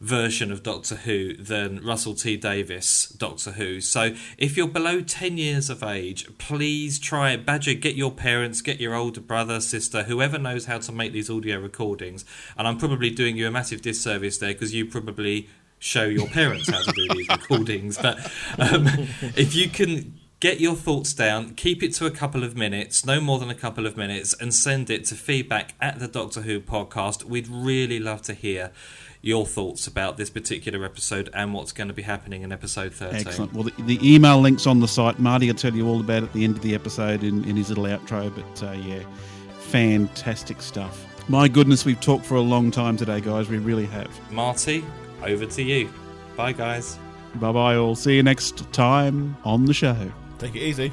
version 0.00 0.52
of 0.52 0.62
Doctor 0.62 0.96
Who 0.96 1.34
than 1.34 1.84
Russell 1.84 2.14
T 2.14 2.36
Davies 2.36 3.14
Doctor 3.16 3.52
Who. 3.52 3.80
So 3.80 4.14
if 4.38 4.56
you're 4.56 4.68
below 4.68 5.00
10 5.00 5.38
years 5.38 5.70
of 5.70 5.82
age, 5.82 6.26
please 6.38 6.98
try 6.98 7.32
it. 7.32 7.46
Badger, 7.46 7.74
get 7.74 7.96
your 7.96 8.10
parents, 8.10 8.60
get 8.60 8.80
your 8.80 8.94
older 8.94 9.20
brother, 9.20 9.60
sister, 9.60 10.04
whoever 10.04 10.38
knows 10.38 10.66
how 10.66 10.78
to 10.78 10.92
make 10.92 11.12
these 11.12 11.30
audio 11.30 11.58
recordings. 11.58 12.24
And 12.56 12.66
I'm 12.66 12.78
probably 12.78 13.10
doing 13.10 13.36
you 13.36 13.46
a 13.46 13.50
massive 13.50 13.82
disservice 13.82 14.38
there 14.38 14.52
because 14.52 14.74
you 14.74 14.86
probably 14.86 15.48
show 15.78 16.04
your 16.04 16.26
parents 16.28 16.70
how 16.70 16.82
to 16.82 16.92
do 16.92 17.08
these 17.14 17.28
recordings. 17.30 17.98
But 17.98 18.18
um, 18.58 18.86
if 19.36 19.54
you 19.54 19.68
can 19.68 20.18
get 20.40 20.60
your 20.60 20.74
thoughts 20.74 21.12
down, 21.12 21.54
keep 21.54 21.82
it 21.82 21.94
to 21.94 22.06
a 22.06 22.10
couple 22.10 22.44
of 22.44 22.56
minutes, 22.56 23.06
no 23.06 23.20
more 23.20 23.38
than 23.38 23.48
a 23.48 23.54
couple 23.54 23.86
of 23.86 23.96
minutes, 23.96 24.34
and 24.34 24.52
send 24.52 24.90
it 24.90 25.04
to 25.06 25.14
feedback 25.14 25.74
at 25.80 25.98
the 25.98 26.08
Doctor 26.08 26.42
Who 26.42 26.60
podcast. 26.60 27.24
We'd 27.24 27.48
really 27.48 27.98
love 27.98 28.22
to 28.22 28.34
hear 28.34 28.70
your 29.24 29.46
thoughts 29.46 29.86
about 29.86 30.16
this 30.16 30.30
particular 30.30 30.84
episode 30.84 31.30
and 31.32 31.54
what's 31.54 31.72
going 31.72 31.88
to 31.88 31.94
be 31.94 32.02
happening 32.02 32.42
in 32.42 32.52
episode 32.52 32.92
13. 32.92 33.26
Excellent. 33.26 33.52
Well, 33.52 33.64
the, 33.64 33.82
the 33.82 34.14
email 34.14 34.40
link's 34.40 34.66
on 34.66 34.80
the 34.80 34.88
site. 34.88 35.18
Marty 35.18 35.46
will 35.46 35.54
tell 35.54 35.74
you 35.74 35.88
all 35.88 36.00
about 36.00 36.22
it 36.22 36.26
at 36.26 36.32
the 36.32 36.44
end 36.44 36.56
of 36.56 36.62
the 36.62 36.74
episode 36.74 37.24
in, 37.24 37.44
in 37.44 37.56
his 37.56 37.70
little 37.70 37.84
outro. 37.84 38.34
But 38.34 38.62
uh, 38.62 38.72
yeah, 38.72 39.02
fantastic 39.60 40.60
stuff. 40.60 41.06
My 41.28 41.48
goodness, 41.48 41.84
we've 41.84 42.00
talked 42.00 42.26
for 42.26 42.34
a 42.34 42.42
long 42.42 42.70
time 42.70 42.96
today, 42.96 43.20
guys. 43.20 43.48
We 43.48 43.58
really 43.58 43.86
have. 43.86 44.10
Marty, 44.30 44.84
over 45.22 45.46
to 45.46 45.62
you. 45.62 45.88
Bye, 46.36 46.52
guys. 46.52 46.98
Bye 47.36 47.52
bye, 47.52 47.76
all. 47.76 47.96
See 47.96 48.16
you 48.16 48.22
next 48.22 48.70
time 48.72 49.36
on 49.44 49.64
the 49.64 49.74
show. 49.74 49.96
Take 50.38 50.54
it 50.54 50.60
easy. 50.60 50.92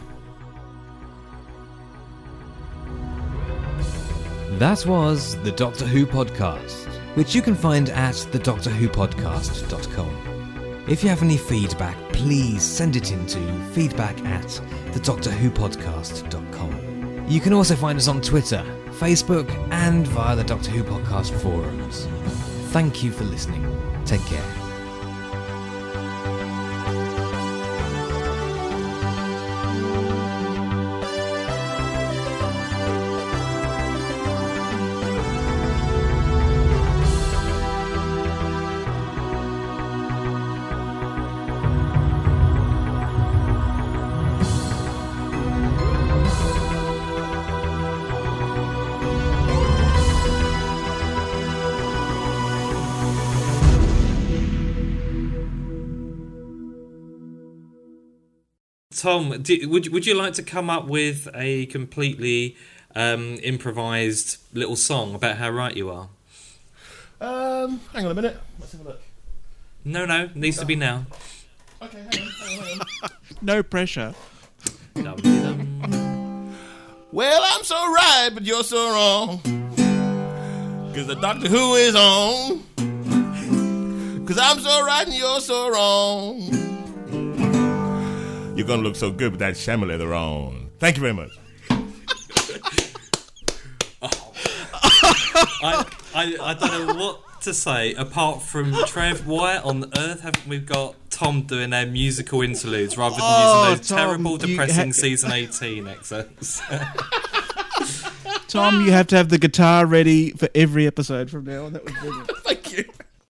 That 4.51 4.85
was 4.85 5.35
the 5.43 5.51
Doctor 5.51 5.85
Who 5.85 6.05
podcast, 6.05 6.87
which 7.15 7.35
you 7.35 7.41
can 7.41 7.55
find 7.55 7.89
at 7.89 8.15
thedoctorwhopodcast.com. 8.15 10.85
If 10.87 11.03
you 11.03 11.09
have 11.09 11.21
any 11.21 11.37
feedback, 11.37 11.95
please 12.11 12.63
send 12.63 12.95
it 12.95 13.11
in 13.11 13.27
to 13.27 13.39
feedback 13.71 14.19
at 14.25 14.45
thedoctorwhopodcast.com. 14.93 17.27
You 17.27 17.39
can 17.39 17.53
also 17.53 17.75
find 17.75 17.97
us 17.97 18.07
on 18.07 18.21
Twitter, 18.21 18.63
Facebook, 18.91 19.49
and 19.71 20.07
via 20.07 20.35
the 20.35 20.43
Doctor 20.43 20.71
Who 20.71 20.83
podcast 20.83 21.39
forums. 21.41 22.07
Thank 22.71 23.03
you 23.03 23.11
for 23.11 23.23
listening. 23.23 23.63
Take 24.05 24.25
care. 24.25 24.60
Tom, 59.01 59.41
do, 59.41 59.67
would, 59.67 59.91
would 59.91 60.05
you 60.05 60.13
like 60.13 60.33
to 60.33 60.43
come 60.43 60.69
up 60.69 60.85
with 60.85 61.27
a 61.33 61.65
completely 61.65 62.55
um, 62.93 63.39
improvised 63.41 64.37
little 64.53 64.75
song 64.75 65.15
about 65.15 65.37
how 65.37 65.49
right 65.49 65.75
you 65.75 65.89
are? 65.89 66.07
Um, 67.19 67.81
hang 67.93 68.05
on 68.05 68.11
a 68.11 68.13
minute. 68.13 68.37
Let's 68.59 68.73
have 68.73 68.81
a 68.81 68.83
look. 68.83 69.01
No, 69.83 70.05
no, 70.05 70.29
needs 70.35 70.59
to 70.59 70.67
be 70.67 70.75
now. 70.75 71.07
Okay, 71.81 71.97
hang 71.97 72.21
on, 72.21 72.29
hang 72.29 72.59
on, 72.59 72.65
hang 72.67 72.79
on. 72.79 73.11
No 73.41 73.63
pressure. 73.63 74.13
Well, 77.11 77.41
I'm 77.43 77.63
so 77.63 77.75
right, 77.75 78.29
but 78.31 78.43
you're 78.43 78.63
so 78.63 78.91
wrong. 78.93 79.39
Cause 80.93 81.07
the 81.07 81.17
Doctor 81.19 81.47
Who 81.47 81.73
is 81.73 81.95
on. 81.95 82.63
Cause 84.27 84.37
I'm 84.37 84.59
so 84.59 84.85
right 84.85 85.07
and 85.07 85.15
you're 85.15 85.41
so 85.41 85.71
wrong. 85.71 86.70
You're 88.55 88.67
gonna 88.67 88.81
look 88.83 88.95
so 88.95 89.11
good 89.11 89.31
with 89.31 89.39
that 89.39 89.55
chamois 89.55 89.87
leather 89.87 90.13
on. 90.13 90.69
Thank 90.79 90.97
you 90.97 91.01
very 91.01 91.13
much. 91.13 91.31
I, 95.63 95.85
I, 96.13 96.35
I 96.41 96.53
don't 96.55 96.87
know 96.87 96.95
what 96.95 97.41
to 97.41 97.53
say 97.53 97.93
apart 97.93 98.41
from 98.41 98.73
Trev. 98.85 99.25
Why 99.27 99.57
on 99.57 99.85
earth 99.97 100.21
haven't 100.21 100.47
we 100.47 100.59
got 100.59 100.95
Tom 101.09 101.43
doing 101.43 101.69
their 101.71 101.85
musical 101.85 102.41
interludes 102.41 102.97
rather 102.97 103.15
than 103.15 103.23
Oh, 103.23 103.63
using 103.63 103.77
those 103.77 103.87
Tom, 103.87 103.97
terrible, 103.97 104.37
depressing 104.37 104.87
ha- 104.87 104.93
season 104.93 105.31
18 105.31 105.87
excerpts? 105.87 106.61
Tom, 108.47 108.85
you 108.85 108.91
have 108.91 109.07
to 109.07 109.15
have 109.15 109.29
the 109.29 109.37
guitar 109.37 109.85
ready 109.85 110.31
for 110.31 110.49
every 110.53 110.85
episode 110.85 111.29
from 111.31 111.45
now 111.45 111.65
on. 111.65 111.73
That 111.73 111.85
was 111.85 111.93
brilliant. 112.01 112.31
Thank 112.43 112.60
you. 112.60 112.60